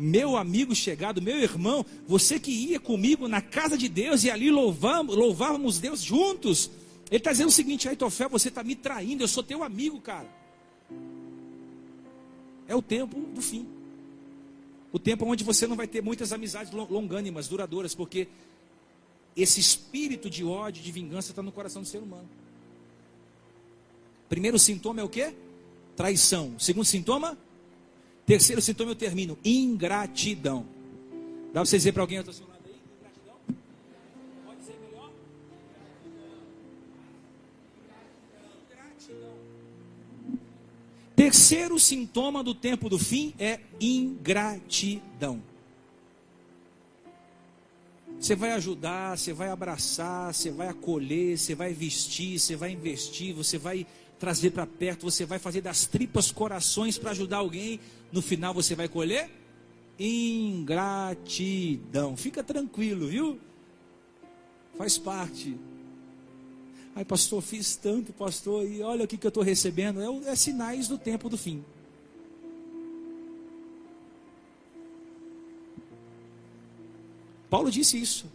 meu 0.01 0.37
amigo 0.37 0.73
chegado, 0.73 1.21
meu 1.21 1.37
irmão, 1.37 1.85
você 2.07 2.39
que 2.39 2.49
ia 2.51 2.79
comigo 2.79 3.27
na 3.27 3.41
casa 3.41 3.77
de 3.77 3.89
Deus 3.89 4.23
e 4.23 4.31
ali 4.31 4.49
louvamos, 4.49 5.13
louvávamos 5.13 5.77
Deus 5.77 6.01
juntos. 6.01 6.71
Ele 7.11 7.17
está 7.17 7.33
dizendo 7.33 7.49
o 7.49 7.51
seguinte, 7.51 7.89
Aitofel, 7.89 8.29
você 8.29 8.47
está 8.47 8.63
me 8.63 8.75
traindo, 8.75 9.23
eu 9.23 9.27
sou 9.27 9.43
teu 9.43 9.61
amigo, 9.61 9.99
cara. 9.99 10.29
É 12.65 12.73
o 12.73 12.81
tempo 12.81 13.19
do 13.19 13.41
fim. 13.41 13.67
O 14.93 14.97
tempo 14.97 15.25
onde 15.25 15.43
você 15.43 15.67
não 15.67 15.75
vai 15.75 15.85
ter 15.85 16.01
muitas 16.01 16.31
amizades 16.31 16.71
longânimas, 16.71 17.49
duradouras, 17.49 17.93
porque 17.93 18.29
esse 19.35 19.59
espírito 19.59 20.29
de 20.29 20.45
ódio, 20.45 20.81
de 20.81 20.91
vingança 20.93 21.31
está 21.31 21.43
no 21.43 21.51
coração 21.51 21.81
do 21.81 21.87
ser 21.87 21.97
humano. 21.97 22.29
Primeiro 24.29 24.57
sintoma 24.57 25.01
é 25.01 25.03
o 25.03 25.09
que? 25.09 25.33
Traição. 25.97 26.57
Segundo 26.57 26.85
sintoma? 26.85 27.37
Terceiro 28.29 28.61
sintoma 28.61 28.91
eu 28.91 28.95
termino: 28.95 29.39
ingratidão. 29.43 30.63
Dá 31.47 31.53
para 31.53 31.65
você 31.65 31.77
dizer 31.77 31.93
para 31.93 32.03
alguém 32.03 32.19
ao 32.19 32.31
seu 32.31 32.45
lado 32.45 32.61
aí? 32.63 32.75
Ingratidão? 32.99 33.35
Pode 34.45 34.63
ser 34.63 34.75
melhor? 34.85 35.11
Ingratidão. 38.69 39.33
Terceiro 41.15 41.79
sintoma 41.79 42.43
do 42.43 42.53
tempo 42.53 42.87
do 42.87 42.99
fim 42.99 43.33
é 43.39 43.61
ingratidão. 43.81 45.41
Você 48.19 48.35
vai 48.35 48.51
ajudar, 48.51 49.17
você 49.17 49.33
vai 49.33 49.49
abraçar, 49.49 50.35
você 50.35 50.51
vai 50.51 50.67
acolher, 50.67 51.35
você 51.35 51.55
vai 51.55 51.73
vestir, 51.73 52.37
você 52.37 52.55
vai 52.55 52.73
investir, 52.73 53.33
você 53.33 53.57
vai 53.57 53.87
trazer 54.19 54.51
para 54.51 54.67
perto, 54.67 55.09
você 55.09 55.25
vai 55.25 55.39
fazer 55.39 55.61
das 55.61 55.85
tripas 55.85 56.31
corações 56.31 56.97
para 56.97 57.11
ajudar 57.11 57.37
alguém, 57.37 57.79
no 58.11 58.21
final 58.21 58.53
você 58.53 58.75
vai 58.75 58.87
colher 58.89 59.29
ingratidão. 59.99 61.35
Fica 62.15 62.41
tranquilo, 62.43 63.07
viu? 63.07 63.39
Faz 64.77 64.97
parte. 64.97 65.57
Ai, 66.95 67.03
pastor, 67.03 67.41
fiz 67.41 67.75
tanto, 67.75 68.13
pastor, 68.13 68.65
e 68.65 68.81
olha 68.81 69.03
o 69.03 69.07
que, 69.07 69.17
que 69.17 69.27
eu 69.27 69.29
estou 69.29 69.43
recebendo. 69.43 69.99
É, 70.01 70.05
é 70.31 70.35
sinais 70.35 70.87
do 70.87 70.97
tempo 70.97 71.27
do 71.29 71.37
fim. 71.37 71.63
Paulo 77.49 77.69
disse 77.69 77.99
isso. 77.99 78.25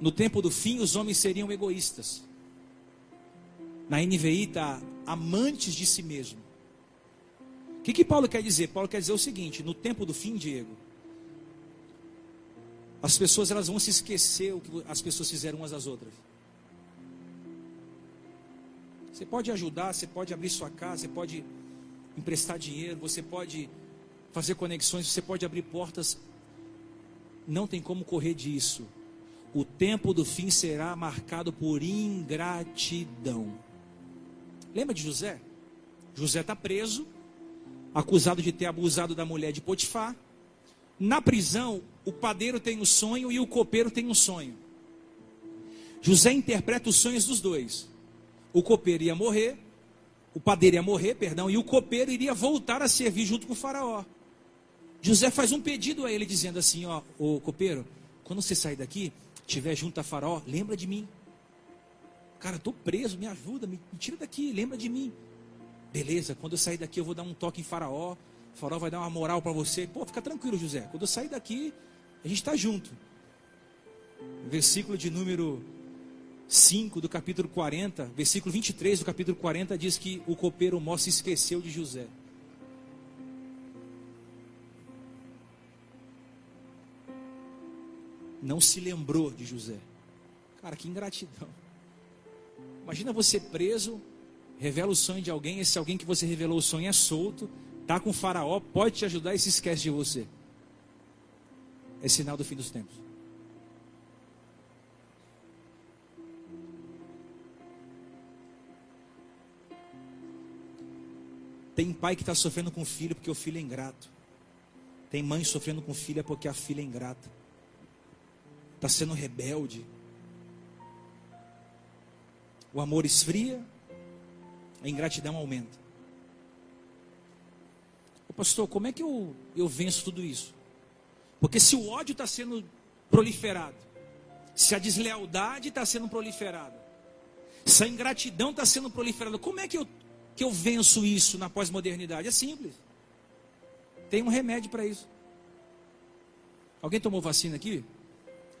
No 0.00 0.10
tempo 0.10 0.40
do 0.40 0.50
fim, 0.50 0.78
os 0.78 0.96
homens 0.96 1.18
seriam 1.18 1.52
egoístas. 1.52 2.22
Na 3.88 3.98
NVI 4.00 4.44
está 4.44 4.80
amantes 5.06 5.74
de 5.74 5.84
si 5.84 6.02
mesmo. 6.02 6.38
O 7.78 7.82
que, 7.82 7.92
que 7.92 8.04
Paulo 8.04 8.28
quer 8.28 8.42
dizer? 8.42 8.68
Paulo 8.68 8.88
quer 8.88 9.00
dizer 9.00 9.12
o 9.12 9.18
seguinte: 9.18 9.62
no 9.62 9.74
tempo 9.74 10.06
do 10.06 10.14
fim, 10.14 10.36
Diego, 10.36 10.74
as 13.02 13.18
pessoas 13.18 13.50
elas 13.50 13.68
vão 13.68 13.78
se 13.78 13.90
esquecer 13.90 14.54
o 14.54 14.60
que 14.60 14.82
as 14.88 15.02
pessoas 15.02 15.30
fizeram 15.30 15.58
umas 15.58 15.72
às 15.72 15.86
outras. 15.86 16.12
Você 19.12 19.26
pode 19.26 19.50
ajudar, 19.50 19.92
você 19.92 20.06
pode 20.06 20.32
abrir 20.32 20.48
sua 20.48 20.70
casa, 20.70 21.02
você 21.02 21.08
pode 21.08 21.44
emprestar 22.16 22.58
dinheiro, 22.58 22.96
você 22.96 23.22
pode 23.22 23.68
fazer 24.32 24.54
conexões, 24.54 25.06
você 25.06 25.22
pode 25.22 25.44
abrir 25.44 25.62
portas. 25.62 26.18
Não 27.46 27.66
tem 27.66 27.82
como 27.82 28.04
correr 28.04 28.34
disso. 28.34 28.86
O 29.54 29.64
tempo 29.64 30.14
do 30.14 30.24
fim 30.24 30.50
será 30.50 30.96
marcado 30.96 31.52
por 31.52 31.82
ingratidão. 31.82 33.52
Lembra 34.74 34.94
de 34.94 35.02
José? 35.02 35.40
José 36.14 36.40
está 36.40 36.56
preso, 36.56 37.06
acusado 37.94 38.42
de 38.42 38.50
ter 38.50 38.66
abusado 38.66 39.14
da 39.14 39.24
mulher 39.24 39.52
de 39.52 39.60
Potifar. 39.60 40.16
Na 40.98 41.22
prisão, 41.22 41.82
o 42.04 42.12
padeiro 42.12 42.58
tem 42.58 42.80
um 42.80 42.84
sonho 42.84 43.30
e 43.30 43.38
o 43.38 43.46
copeiro 43.46 43.90
tem 43.90 44.06
um 44.06 44.14
sonho. 44.14 44.54
José 46.02 46.32
interpreta 46.32 46.88
os 46.88 46.96
sonhos 46.96 47.24
dos 47.24 47.40
dois. 47.40 47.88
O 48.52 48.62
copeiro 48.62 49.04
ia 49.04 49.14
morrer, 49.14 49.56
o 50.34 50.40
padeiro 50.40 50.76
ia 50.76 50.82
morrer, 50.82 51.14
perdão, 51.14 51.48
e 51.48 51.56
o 51.56 51.64
copeiro 51.64 52.10
iria 52.10 52.34
voltar 52.34 52.82
a 52.82 52.88
servir 52.88 53.24
junto 53.24 53.46
com 53.46 53.52
o 53.52 53.56
faraó. 53.56 54.04
José 55.00 55.30
faz 55.30 55.52
um 55.52 55.60
pedido 55.60 56.04
a 56.04 56.12
ele 56.12 56.26
dizendo 56.26 56.58
assim, 56.58 56.84
ó, 56.84 57.02
o 57.18 57.40
copeiro, 57.40 57.86
quando 58.24 58.42
você 58.42 58.54
sair 58.54 58.76
daqui, 58.76 59.12
estiver 59.46 59.74
junto 59.76 60.00
a 60.00 60.02
faraó, 60.02 60.40
lembra 60.46 60.76
de 60.76 60.86
mim. 60.86 61.06
Cara, 62.44 62.56
estou 62.56 62.74
preso, 62.74 63.16
me 63.16 63.26
ajuda, 63.26 63.66
me, 63.66 63.80
me 63.90 63.98
tira 63.98 64.18
daqui, 64.18 64.52
lembra 64.52 64.76
de 64.76 64.86
mim. 64.86 65.10
Beleza, 65.90 66.34
quando 66.34 66.52
eu 66.52 66.58
sair 66.58 66.76
daqui 66.76 67.00
eu 67.00 67.04
vou 67.04 67.14
dar 67.14 67.22
um 67.22 67.32
toque 67.32 67.62
em 67.62 67.64
Faraó. 67.64 68.16
Faraó 68.52 68.78
vai 68.78 68.90
dar 68.90 69.00
uma 69.00 69.08
moral 69.08 69.40
para 69.40 69.50
você. 69.50 69.86
Pô, 69.86 70.04
fica 70.04 70.20
tranquilo, 70.20 70.58
José. 70.58 70.82
Quando 70.90 71.04
eu 71.04 71.06
sair 71.06 71.30
daqui, 71.30 71.72
a 72.22 72.28
gente 72.28 72.36
está 72.36 72.54
junto. 72.54 72.90
Versículo 74.50 74.98
de 74.98 75.08
número 75.08 75.64
5 76.46 77.00
do 77.00 77.08
capítulo 77.08 77.48
40, 77.48 78.04
versículo 78.14 78.52
23 78.52 78.98
do 78.98 79.06
capítulo 79.06 79.38
40 79.38 79.78
diz 79.78 79.96
que 79.96 80.22
o 80.26 80.36
copeiro 80.36 80.78
mó 80.78 80.98
se 80.98 81.08
esqueceu 81.08 81.62
de 81.62 81.70
José. 81.70 82.06
Não 88.42 88.60
se 88.60 88.80
lembrou 88.80 89.30
de 89.30 89.46
José. 89.46 89.78
Cara, 90.60 90.76
que 90.76 90.86
ingratidão. 90.86 91.63
Imagina 92.84 93.12
você 93.12 93.40
preso, 93.40 94.00
revela 94.58 94.92
o 94.92 94.96
sonho 94.96 95.22
de 95.22 95.30
alguém, 95.30 95.58
esse 95.58 95.78
alguém 95.78 95.96
que 95.96 96.04
você 96.04 96.26
revelou 96.26 96.58
o 96.58 96.62
sonho 96.62 96.86
é 96.86 96.92
solto, 96.92 97.50
tá 97.86 97.98
com 97.98 98.10
o 98.10 98.12
faraó, 98.12 98.60
pode 98.60 98.96
te 98.96 99.04
ajudar 99.06 99.34
e 99.34 99.38
se 99.38 99.48
esquece 99.48 99.82
de 99.82 99.90
você. 99.90 100.26
É 102.02 102.08
sinal 102.08 102.36
do 102.36 102.44
fim 102.44 102.54
dos 102.54 102.70
tempos. 102.70 102.94
Tem 111.74 111.92
pai 111.92 112.14
que 112.14 112.22
está 112.22 112.34
sofrendo 112.34 112.70
com 112.70 112.82
o 112.82 112.84
filho 112.84 113.14
porque 113.16 113.30
o 113.30 113.34
filho 113.34 113.58
é 113.58 113.60
ingrato. 113.60 114.08
Tem 115.10 115.22
mãe 115.22 115.42
sofrendo 115.42 115.80
com 115.82 115.94
filha 115.94 116.22
porque 116.22 116.46
a 116.46 116.54
filha 116.54 116.80
é 116.80 116.84
ingrata. 116.84 117.30
Está 118.76 118.88
sendo 118.88 119.14
rebelde. 119.14 119.84
O 122.74 122.80
amor 122.80 123.06
esfria, 123.06 123.64
a 124.82 124.88
ingratidão 124.88 125.36
aumenta. 125.36 125.78
Ô 128.28 128.32
pastor, 128.32 128.66
como 128.66 128.88
é 128.88 128.92
que 128.92 129.02
eu, 129.02 129.34
eu 129.56 129.68
venço 129.68 130.04
tudo 130.04 130.20
isso? 130.20 130.52
Porque 131.40 131.60
se 131.60 131.76
o 131.76 131.88
ódio 131.88 132.12
está 132.12 132.26
sendo 132.26 132.64
proliferado, 133.08 133.76
se 134.56 134.74
a 134.74 134.78
deslealdade 134.78 135.68
está 135.68 135.86
sendo 135.86 136.08
proliferada, 136.08 136.74
se 137.64 137.84
a 137.84 137.86
ingratidão 137.86 138.50
está 138.50 138.66
sendo 138.66 138.90
proliferada, 138.90 139.38
como 139.38 139.60
é 139.60 139.68
que 139.68 139.78
eu 139.78 139.86
que 140.36 140.42
eu 140.42 140.50
venço 140.50 141.06
isso 141.06 141.38
na 141.38 141.48
pós-modernidade? 141.48 142.26
É 142.26 142.30
simples. 142.30 142.74
Tem 144.10 144.20
um 144.20 144.28
remédio 144.28 144.68
para 144.68 144.84
isso. 144.84 145.08
Alguém 146.82 147.00
tomou 147.00 147.20
vacina 147.20 147.54
aqui? 147.54 147.84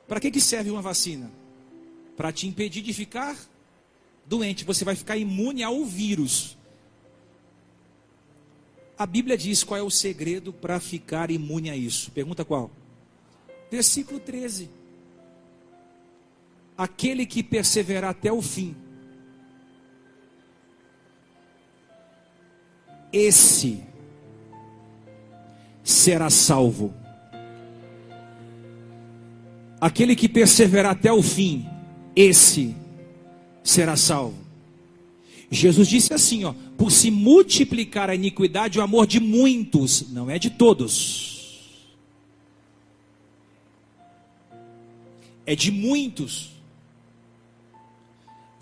Para 0.06 0.20
que, 0.20 0.30
que 0.30 0.40
serve 0.40 0.70
uma 0.70 0.80
vacina? 0.80 1.30
Para 2.16 2.32
te 2.32 2.46
impedir 2.46 2.80
de 2.80 2.92
ficar 2.92 3.36
doente. 4.26 4.64
Você 4.64 4.84
vai 4.84 4.94
ficar 4.94 5.16
imune 5.16 5.62
ao 5.62 5.84
vírus. 5.84 6.56
A 8.96 9.06
Bíblia 9.06 9.36
diz 9.36 9.64
qual 9.64 9.78
é 9.78 9.82
o 9.82 9.90
segredo 9.90 10.52
para 10.52 10.78
ficar 10.78 11.30
imune 11.30 11.70
a 11.70 11.76
isso. 11.76 12.10
Pergunta 12.10 12.44
qual? 12.44 12.70
Versículo 13.70 14.20
13. 14.20 14.70
Aquele 16.76 17.26
que 17.26 17.42
perseverar 17.42 18.10
até 18.10 18.32
o 18.32 18.42
fim 18.42 18.76
esse 23.14 23.80
será 25.84 26.28
salvo. 26.28 26.92
Aquele 29.80 30.16
que 30.16 30.28
perseverar 30.28 30.92
até 30.92 31.12
o 31.12 31.22
fim, 31.22 31.68
esse 32.16 32.74
será 32.74 32.83
salvo. 33.96 34.36
Jesus 35.50 35.88
disse 35.88 36.12
assim, 36.12 36.44
ó, 36.44 36.54
por 36.76 36.90
se 36.92 37.10
multiplicar 37.10 38.10
a 38.10 38.14
iniquidade, 38.14 38.78
o 38.78 38.82
amor 38.82 39.06
de 39.06 39.18
muitos, 39.20 40.10
não 40.10 40.30
é 40.30 40.38
de 40.38 40.50
todos. 40.50 41.32
É 45.46 45.54
de 45.54 45.70
muitos 45.70 46.54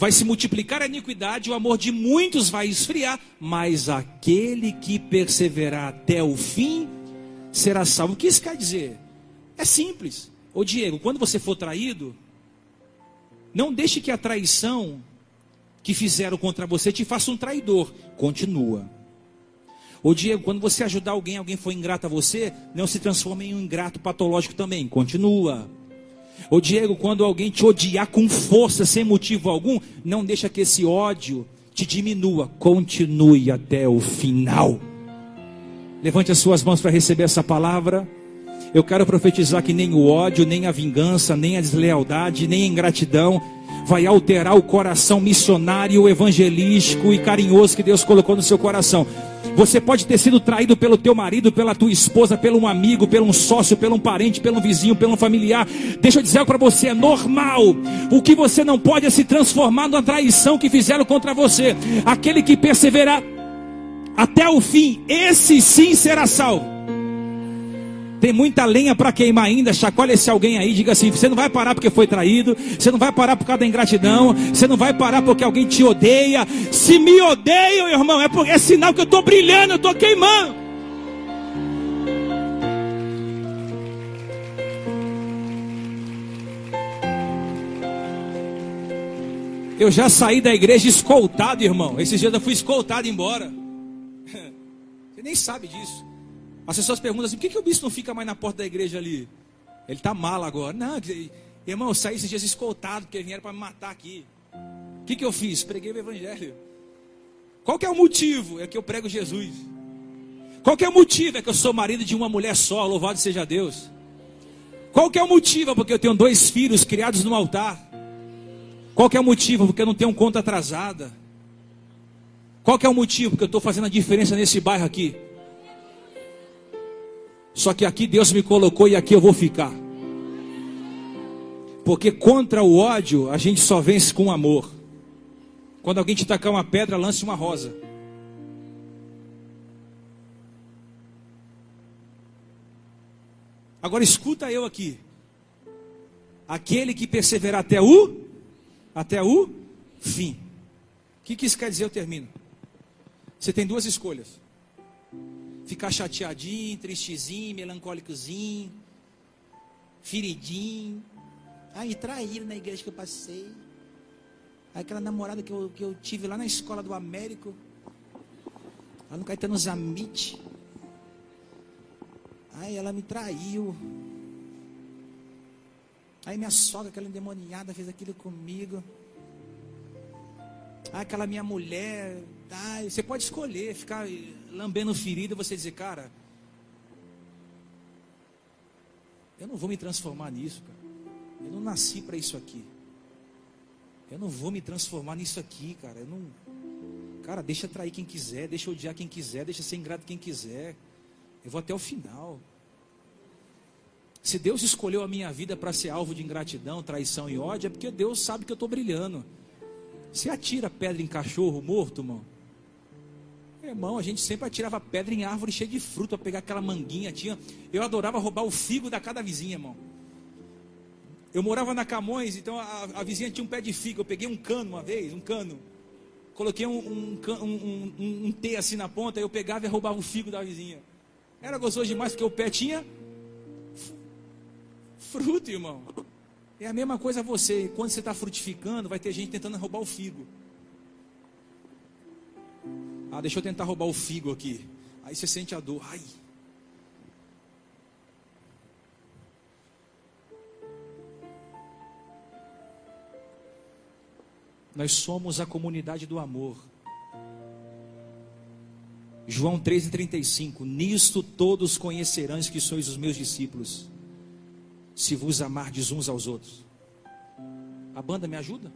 vai 0.03 0.11
se 0.11 0.25
multiplicar 0.25 0.83
a 0.83 0.87
iniquidade, 0.87 1.49
o 1.49 1.55
amor 1.55 1.79
de 1.79 1.93
muitos 1.93 2.51
vai 2.51 2.67
esfriar, 2.67 3.21
mas 3.39 3.89
aquele 3.89 4.73
que 4.73 4.99
perseverar 4.99 5.91
até 5.91 6.21
o 6.21 6.37
fim 6.37 6.89
será 7.53 7.85
salvo. 7.85 8.15
O 8.15 8.17
que 8.17 8.27
isso 8.27 8.43
quer 8.43 8.57
dizer? 8.57 8.99
É 9.57 9.65
simples. 9.65 10.29
Ô 10.53 10.65
Diego, 10.65 10.99
quando 10.99 11.21
você 11.21 11.39
for 11.39 11.55
traído, 11.55 12.17
não 13.55 13.73
deixe 13.73 14.01
que 14.01 14.11
a 14.11 14.19
traição 14.19 15.01
que 15.83 15.95
fizeram 15.95 16.37
contra 16.39 16.67
você 16.67 16.93
te 16.93 17.05
faça 17.05 17.31
um 17.31 17.37
traidor. 17.37 17.93
Continua. 18.17 18.89
Ô 20.03 20.15
Diego, 20.15 20.43
quando 20.43 20.61
você 20.61 20.83
ajudar 20.85 21.13
alguém, 21.13 21.37
alguém 21.37 21.57
foi 21.57 21.75
ingrato 21.75 22.07
a 22.07 22.11
você, 22.11 22.53
não 22.75 22.87
se 22.87 22.99
transforme 22.99 23.47
em 23.47 23.55
um 23.55 23.61
ingrato 23.61 24.01
patológico 24.01 24.55
também. 24.55 24.89
Continua. 24.89 25.69
Ô 26.51 26.61
Diego, 26.61 26.97
quando 26.97 27.25
alguém 27.25 27.51
te 27.51 27.65
odiar 27.65 28.09
com 28.09 28.29
força, 28.29 28.85
sem 28.85 29.05
motivo 29.05 29.49
algum, 29.49 29.79
não 30.05 30.25
deixa 30.25 30.49
que 30.49 30.63
esse 30.63 30.85
ódio 30.85 31.47
te 31.73 31.87
diminua. 31.87 32.49
Continue 32.59 33.51
até 33.51 33.87
o 33.89 34.01
final. 34.01 34.81
Levante 36.03 36.33
as 36.33 36.39
suas 36.39 36.65
mãos 36.65 36.81
para 36.81 36.91
receber 36.91 37.23
essa 37.23 37.45
palavra. 37.45 38.09
Eu 38.75 38.83
quero 38.83 39.05
profetizar 39.05 39.63
que 39.63 39.73
nem 39.73 39.93
o 39.93 40.07
ódio, 40.07 40.47
nem 40.47 40.67
a 40.67 40.73
vingança, 40.73 41.37
nem 41.37 41.59
a 41.59 41.61
deslealdade, 41.61 42.49
nem 42.49 42.63
a 42.63 42.67
ingratidão 42.67 43.41
vai 43.85 44.07
alterar 44.07 44.57
o 44.57 44.63
coração 44.63 45.21
missionário, 45.21 46.09
evangelístico 46.09 47.13
e 47.13 47.19
carinhoso 47.19 47.77
que 47.77 47.83
Deus 47.83 48.05
colocou 48.05 48.37
no 48.37 48.43
seu 48.43 48.57
coração. 48.57 49.07
Você 49.57 49.81
pode 49.81 50.07
ter 50.07 50.17
sido 50.19 50.41
traído 50.41 50.77
pelo 50.77 50.97
teu 50.97 51.15
marido, 51.15 51.53
pela 51.53 51.75
tua 51.75 51.91
esposa, 51.91 52.39
pelo 52.39 52.59
um 52.59 52.67
amigo, 52.67 53.07
pelo 53.07 53.27
um 53.27 53.33
sócio, 53.33 53.77
pelo 53.77 53.97
um 53.97 53.99
parente, 53.99 54.41
pelo 54.41 54.59
um 54.59 54.63
vizinho, 54.63 54.97
pelo 54.97 55.13
um 55.13 55.17
familiar. 55.17 55.67
Deixa 56.01 56.21
eu 56.21 56.23
dizer 56.23 56.45
para 56.47 56.57
você, 56.57 56.89
é 56.89 56.95
normal. 56.95 57.77
O 58.11 58.23
que 58.23 58.35
você 58.35 58.65
não 58.65 58.79
pode 58.79 59.05
é 59.05 59.11
se 59.11 59.25
transformar 59.25 59.89
numa 59.89 60.03
traição 60.03 60.57
que 60.57 60.71
fizeram 60.71 61.05
contra 61.05 61.35
você. 61.35 61.77
Aquele 62.05 62.43
que 62.43 62.57
perseverar 62.57 63.23
até 64.17 64.49
o 64.49 64.61
fim, 64.61 65.01
esse 65.09 65.61
sim 65.61 65.95
será 65.95 66.27
salvo. 66.27 66.72
Tem 68.23 68.33
muita 68.33 68.65
lenha 68.65 68.95
para 68.95 69.11
queimar 69.11 69.47
ainda. 69.47 69.75
Chacoalha 69.75 70.13
esse 70.13 70.31
alguém 70.31 70.57
aí. 70.57 70.73
Diga 70.73 70.93
assim: 70.93 71.11
você 71.11 71.29
não 71.29 71.35
vai 71.35 71.51
parar 71.51 71.75
porque 71.75 71.91
foi 71.91 72.07
traído. 72.07 72.57
Você 72.79 72.89
não 72.89 72.99
vai 72.99 73.11
parar 73.11 73.35
por 73.35 73.45
causa 73.45 73.59
da 73.59 73.67
ingratidão. 73.67 74.33
Você 74.33 74.69
não 74.69 74.77
vai 74.77 74.95
parar 74.95 75.23
porque 75.23 75.43
alguém 75.43 75.67
te 75.67 75.83
odeia. 75.83 76.47
Se 76.71 77.01
me 77.01 77.21
odeiam, 77.21 77.89
irmão, 77.89 78.23
é, 78.23 78.29
é 78.47 78.59
sinal 78.59 78.95
que 78.95 79.01
eu 79.01 79.07
estou 79.07 79.23
brilhando, 79.23 79.73
eu 79.73 79.77
estou 79.77 79.93
queimando. 79.93 80.55
Eu 89.81 89.91
já 89.91 90.09
saí 90.09 90.41
da 90.41 90.55
igreja 90.55 90.89
escoltado, 90.89 91.65
irmão. 91.65 91.99
Esses 91.99 92.21
dias 92.21 92.33
eu 92.33 92.41
fui 92.41 92.53
escoltado 92.53 93.09
embora. 93.09 93.53
Você 95.13 95.23
nem 95.25 95.35
sabe 95.35 95.67
disso. 95.67 96.12
As 96.67 96.77
pessoas 96.77 97.01
perguntam 97.01 97.27
assim: 97.27 97.37
por 97.37 97.43
que, 97.43 97.51
que 97.51 97.59
o 97.59 97.63
bispo 97.63 97.87
não 97.87 97.91
fica 97.91 98.15
mais 98.15 98.27
na 98.27 98.35
porta 98.35 98.59
da 98.59 98.67
igreja 98.67 98.99
ali? 98.99 99.29
Ele 99.89 99.99
está 99.99 100.15
mal 100.15 100.45
agora. 100.45 100.73
Não, 100.73 101.01
irmão, 101.67 101.89
eu 101.89 101.95
saí 101.95 102.17
esses 102.17 102.29
dias 102.29 102.43
escoltado, 102.43 103.07
porque 103.07 103.23
vieram 103.23 103.43
para 103.43 103.53
me 103.53 103.59
matar 103.59 103.91
aqui. 103.91 104.25
O 105.03 105.05
que, 105.05 105.17
que 105.17 105.25
eu 105.25 105.33
fiz? 105.33 105.65
Preguei 105.65 105.93
o 105.93 105.99
evangelho. 105.99 106.55
Qual 107.65 107.79
que 107.79 107.87
é 107.87 107.91
o 107.91 107.95
motivo? 107.95 108.61
É 108.61 108.67
que 108.67 108.77
eu 108.77 108.83
prego 108.83 109.09
Jesus. 109.09 109.51
Qual 110.63 110.77
que 110.77 110.85
é 110.85 110.89
o 110.89 110.93
motivo? 110.93 111.39
É 111.39 111.43
que 111.43 111.49
eu 111.49 111.55
sou 111.55 111.73
marido 111.73 112.05
de 112.05 112.15
uma 112.15 112.29
mulher 112.29 112.55
só, 112.57 112.87
louvado 112.87 113.19
seja 113.19 113.45
Deus. 113.45 113.91
Qual 114.93 115.11
que 115.11 115.19
é 115.19 115.23
o 115.23 115.29
motivo? 115.29 115.73
É 115.73 115.75
porque 115.75 115.93
eu 115.93 115.99
tenho 115.99 116.15
dois 116.15 116.51
filhos 116.51 116.85
criados 116.85 117.25
no 117.25 117.35
altar. 117.35 117.81
Qual 118.95 119.09
que 119.09 119.17
é 119.17 119.21
o 119.21 119.25
motivo? 119.25 119.67
Porque 119.67 119.83
eu 119.83 119.87
não 119.87 119.95
tenho 119.95 120.13
conta 120.15 120.39
atrasada. 120.39 121.13
Qual 122.63 122.79
que 122.79 122.87
é 122.87 122.89
o 122.89 122.95
motivo? 122.95 123.31
Porque 123.31 123.45
eu 123.45 123.47
estou 123.47 123.61
fazendo 123.61 123.87
a 123.87 123.89
diferença 123.89 124.37
nesse 124.37 124.61
bairro 124.61 124.85
aqui. 124.85 125.17
Só 127.55 127.75
que 127.75 127.85
aqui 127.85 128.07
Deus 128.07 128.33
me 128.33 128.43
colocou 128.43 128.89
e 128.89 128.97
aqui 128.97 129.15
eu 129.15 129.21
vou 129.21 129.33
ficar. 129.33 129.73
Porque 131.85 132.11
contra 132.11 132.63
o 132.63 132.79
ódio 132.79 133.31
a 133.31 133.37
gente 133.37 133.61
só 133.61 133.81
vence 133.81 134.13
com 134.13 134.31
amor. 134.31 134.71
Quando 135.83 135.99
alguém 135.99 136.15
te 136.15 136.25
tacar 136.25 136.53
uma 136.53 136.65
pedra, 136.65 136.97
lance 136.97 137.25
uma 137.25 137.35
rosa. 137.35 137.75
Agora 143.83 144.05
escuta 144.05 144.51
eu 144.51 144.65
aqui. 144.65 144.99
Aquele 146.47 146.95
que 146.95 147.07
perseverar 147.07 147.61
até 147.61 147.81
o 147.81 148.23
até 148.95 149.23
o 149.23 149.51
fim. 150.01 150.33
O 151.21 151.25
que, 151.25 151.35
que 151.35 151.47
isso 151.47 151.59
quer 151.59 151.71
dizer? 151.71 151.85
Eu 151.85 151.91
termino. 151.91 152.29
Você 153.39 153.53
tem 153.53 153.67
duas 153.67 153.85
escolhas 153.85 154.42
ficar 155.67 155.91
chateadinho, 155.91 156.79
tristezinho, 156.79 157.57
melancólicozinho, 157.57 158.73
feridinho. 160.03 161.03
Aí 161.75 161.95
traíram 161.95 162.47
na 162.47 162.57
igreja 162.57 162.83
que 162.83 162.89
eu 162.89 162.93
passei. 162.93 163.51
Aquela 164.75 165.01
namorada 165.01 165.43
que 165.43 165.53
eu, 165.53 165.71
que 165.75 165.83
eu 165.83 165.95
tive 165.95 166.27
lá 166.27 166.37
na 166.37 166.47
escola 166.47 166.83
do 166.83 166.95
Américo, 166.95 167.55
lá 169.11 169.17
no 169.17 169.25
Caetano 169.25 169.57
Zamit. 169.57 170.41
Aí 172.55 172.77
ela 172.77 172.93
me 172.93 173.03
traiu. 173.03 173.75
Aí 176.25 176.39
minha 176.39 176.51
sogra, 176.51 176.89
aquela 176.89 177.09
endemoniada, 177.09 177.75
fez 177.75 177.89
aquilo 177.89 178.15
comigo. 178.15 178.83
Ah, 180.93 181.01
aquela 181.01 181.27
minha 181.27 181.43
mulher. 181.43 182.23
Ah, 182.51 182.83
você 182.83 183.03
pode 183.03 183.25
escolher, 183.25 183.75
ficar 183.75 184.07
lambendo 184.53 184.95
ferida, 184.95 185.35
você 185.35 185.57
dizer, 185.57 185.73
cara, 185.73 186.11
eu 189.41 189.47
não 189.47 189.57
vou 189.57 189.69
me 189.69 189.77
transformar 189.77 190.31
nisso, 190.31 190.63
cara. 190.63 190.79
Eu 191.45 191.51
não 191.51 191.61
nasci 191.61 192.01
para 192.01 192.17
isso 192.17 192.37
aqui. 192.37 192.65
Eu 194.11 194.19
não 194.19 194.29
vou 194.29 194.51
me 194.51 194.61
transformar 194.61 195.17
nisso 195.17 195.41
aqui, 195.41 195.77
cara. 195.81 195.99
Eu 195.99 196.07
não. 196.07 196.23
Cara, 197.23 197.43
deixa 197.43 197.67
trair 197.67 197.91
quem 197.91 198.05
quiser, 198.05 198.47
deixa 198.47 198.71
odiar 198.71 198.95
quem 198.95 199.09
quiser, 199.09 199.45
deixa 199.45 199.63
ser 199.63 199.77
ingrato 199.77 200.05
quem 200.05 200.19
quiser. 200.19 200.77
Eu 201.45 201.51
vou 201.51 201.59
até 201.59 201.75
o 201.75 201.79
final. 201.79 202.39
Se 204.23 204.39
Deus 204.39 204.63
escolheu 204.63 205.03
a 205.03 205.09
minha 205.09 205.33
vida 205.33 205.57
para 205.57 205.73
ser 205.73 205.89
alvo 205.89 206.15
de 206.15 206.23
ingratidão, 206.23 206.83
traição 206.83 207.29
e 207.29 207.39
ódio, 207.39 207.67
é 207.67 207.71
porque 207.71 207.91
Deus 207.91 208.21
sabe 208.21 208.45
que 208.45 208.53
eu 208.53 208.55
estou 208.55 208.69
brilhando. 208.69 209.25
Você 210.13 210.31
atira 210.31 210.71
pedra 210.71 211.03
em 211.03 211.07
cachorro 211.07 211.61
morto, 211.61 212.03
irmão? 212.03 212.23
Irmão, 213.63 213.97
a 213.97 214.03
gente 214.03 214.21
sempre 214.21 214.47
atirava 214.47 214.81
pedra 214.81 215.15
em 215.15 215.25
árvore 215.25 215.53
cheia 215.53 215.71
de 215.71 215.79
fruta 215.79 216.19
para 216.19 216.25
pegar 216.25 216.39
aquela 216.41 216.61
manguinha. 216.61 217.13
Tinha, 217.13 217.39
eu 217.73 217.83
adorava 217.83 218.19
roubar 218.19 218.43
o 218.43 218.51
figo 218.51 218.91
da 218.91 218.99
cada 218.99 219.23
vizinha, 219.23 219.55
irmão. 219.55 219.77
Eu 221.33 221.43
morava 221.43 221.73
na 221.73 221.85
Camões, 221.85 222.37
então 222.37 222.59
a, 222.59 222.85
a 222.95 223.03
vizinha 223.05 223.31
tinha 223.31 223.45
um 223.45 223.47
pé 223.47 223.61
de 223.61 223.73
figo. 223.73 224.01
Eu 224.01 224.05
peguei 224.05 224.27
um 224.27 224.37
cano 224.37 224.71
uma 224.71 224.83
vez, 224.83 225.13
um 225.13 225.21
cano. 225.21 225.59
Coloquei 226.35 226.67
um, 226.67 226.77
um, 226.77 227.21
um, 227.41 227.93
um, 227.99 228.27
um 228.27 228.33
T 228.33 228.57
assim 228.57 228.75
na 228.75 228.89
ponta, 228.89 229.21
eu 229.21 229.29
pegava 229.29 229.65
e 229.65 229.69
roubava 229.69 229.99
o 229.99 230.03
figo 230.03 230.31
da 230.31 230.43
vizinha. 230.43 230.81
Era 231.41 231.57
gostoso 231.57 231.87
demais, 231.87 232.13
porque 232.13 232.25
o 232.25 232.31
pé 232.31 232.51
tinha 232.51 232.85
fruto, 234.99 235.51
irmão. 235.51 235.83
É 236.59 236.67
a 236.67 236.73
mesma 236.73 236.99
coisa 236.99 237.23
você. 237.23 237.71
Quando 237.77 237.91
você 237.91 238.01
está 238.01 238.13
frutificando, 238.13 238.89
vai 238.89 238.99
ter 238.99 239.13
gente 239.13 239.31
tentando 239.31 239.57
roubar 239.57 239.81
o 239.81 239.87
figo. 239.87 240.27
Ah, 243.15 243.21
deixa 243.21 243.39
eu 243.39 243.43
tentar 243.43 243.65
roubar 243.65 243.85
o 243.85 243.93
figo 243.93 244.33
aqui. 244.33 244.67
Aí 245.05 245.15
você 245.15 245.27
sente 245.27 245.55
a 245.55 245.61
dor. 245.61 245.83
Ai. 245.85 246.01
Nós 254.75 254.93
somos 254.93 255.41
a 255.41 255.45
comunidade 255.45 256.07
do 256.07 256.19
amor. 256.19 256.57
João 259.29 259.61
13,35: 259.61 260.65
Nisto 260.65 261.23
todos 261.23 261.77
conhecerão 261.77 262.41
que 262.41 262.61
sois 262.63 262.89
os 262.89 262.97
meus 262.97 263.15
discípulos, 263.15 263.91
se 264.95 265.15
vos 265.15 265.43
amardes 265.43 265.93
uns 265.93 266.09
aos 266.09 266.27
outros. 266.27 266.65
A 267.95 268.01
banda 268.01 268.27
me 268.27 268.39
ajuda? 268.39 268.73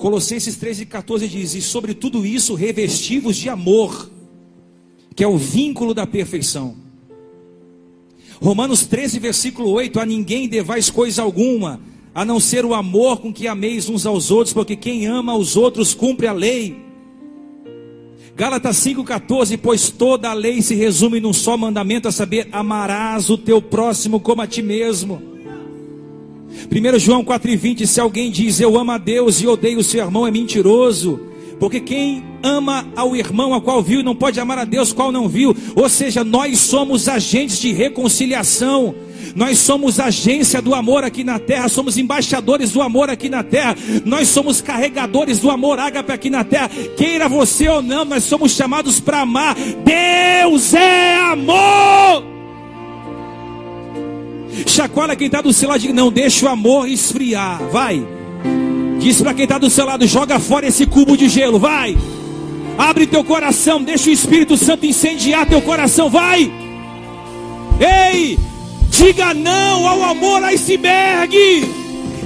Colossenses 0.00 0.56
13,14 0.56 1.28
diz: 1.28 1.54
E 1.54 1.60
sobre 1.60 1.92
tudo 1.92 2.24
isso 2.24 2.54
revestivos 2.54 3.36
de 3.36 3.50
amor, 3.50 4.10
que 5.14 5.22
é 5.22 5.28
o 5.28 5.36
vínculo 5.36 5.92
da 5.92 6.06
perfeição. 6.06 6.74
Romanos 8.40 8.86
13, 8.86 9.18
versículo 9.18 9.68
8: 9.68 10.00
A 10.00 10.06
ninguém 10.06 10.48
devais 10.48 10.88
coisa 10.88 11.20
alguma, 11.20 11.82
a 12.14 12.24
não 12.24 12.40
ser 12.40 12.64
o 12.64 12.72
amor 12.72 13.18
com 13.18 13.30
que 13.30 13.46
ameis 13.46 13.90
uns 13.90 14.06
aos 14.06 14.30
outros, 14.30 14.54
porque 14.54 14.74
quem 14.74 15.06
ama 15.06 15.32
aos 15.32 15.54
outros 15.54 15.92
cumpre 15.92 16.26
a 16.26 16.32
lei. 16.32 16.78
Gálatas 18.34 18.78
5,14, 18.78 19.58
pois 19.62 19.90
toda 19.90 20.30
a 20.30 20.32
lei 20.32 20.62
se 20.62 20.74
resume 20.74 21.20
num 21.20 21.34
só 21.34 21.58
mandamento, 21.58 22.08
a 22.08 22.12
saber, 22.12 22.48
amarás 22.52 23.28
o 23.28 23.36
teu 23.36 23.60
próximo 23.60 24.18
como 24.18 24.40
a 24.40 24.46
ti 24.46 24.62
mesmo. 24.62 25.20
1 26.68 26.98
João 26.98 27.24
4,20, 27.24 27.86
se 27.86 28.00
alguém 28.00 28.30
diz 28.30 28.60
eu 28.60 28.78
amo 28.78 28.92
a 28.92 28.98
Deus 28.98 29.40
e 29.40 29.46
odeio 29.46 29.78
o 29.78 29.84
seu 29.84 30.04
irmão, 30.04 30.26
é 30.26 30.30
mentiroso. 30.30 31.20
Porque 31.60 31.78
quem 31.78 32.24
ama 32.42 32.86
ao 32.96 33.14
irmão 33.14 33.52
a 33.52 33.60
qual 33.60 33.82
viu, 33.82 34.02
não 34.02 34.16
pode 34.16 34.40
amar 34.40 34.58
a 34.58 34.64
Deus 34.64 34.92
qual 34.94 35.12
não 35.12 35.28
viu. 35.28 35.54
Ou 35.76 35.88
seja, 35.90 36.24
nós 36.24 36.58
somos 36.58 37.06
agentes 37.06 37.58
de 37.60 37.70
reconciliação. 37.70 38.94
Nós 39.36 39.58
somos 39.58 40.00
agência 40.00 40.60
do 40.60 40.74
amor 40.74 41.04
aqui 41.04 41.22
na 41.22 41.38
terra, 41.38 41.68
somos 41.68 41.96
embaixadores 41.96 42.72
do 42.72 42.82
amor 42.82 43.10
aqui 43.10 43.28
na 43.28 43.44
terra, 43.44 43.76
nós 44.04 44.26
somos 44.28 44.60
carregadores 44.60 45.38
do 45.38 45.50
amor 45.50 45.78
ágape 45.78 46.10
aqui 46.10 46.30
na 46.30 46.42
terra. 46.42 46.68
Queira 46.96 47.28
você 47.28 47.68
ou 47.68 47.82
não, 47.82 48.04
nós 48.04 48.24
somos 48.24 48.52
chamados 48.52 48.98
para 48.98 49.20
amar. 49.20 49.54
Deus 49.84 50.74
é 50.74 51.16
amor. 51.16 52.39
Chacoalha 54.66 55.16
quem 55.16 55.26
está 55.26 55.40
do 55.40 55.52
seu 55.52 55.68
lado, 55.68 55.92
não 55.92 56.10
deixa 56.10 56.46
o 56.46 56.48
amor 56.48 56.88
esfriar. 56.88 57.62
Vai. 57.70 58.06
Diz 58.98 59.20
para 59.20 59.34
quem 59.34 59.44
está 59.44 59.58
do 59.58 59.70
seu 59.70 59.86
lado, 59.86 60.06
joga 60.06 60.38
fora 60.38 60.66
esse 60.66 60.86
cubo 60.86 61.16
de 61.16 61.28
gelo. 61.28 61.58
Vai. 61.58 61.96
Abre 62.76 63.06
teu 63.06 63.24
coração, 63.24 63.82
deixa 63.82 64.10
o 64.10 64.12
Espírito 64.12 64.56
Santo 64.56 64.86
incendiar 64.86 65.46
teu 65.46 65.60
coração. 65.60 66.08
Vai. 66.08 66.50
Ei, 67.80 68.38
Diga 68.90 69.32
não 69.32 69.86
ao 69.86 70.02
amor 70.02 70.44
iceberg. 70.44 71.34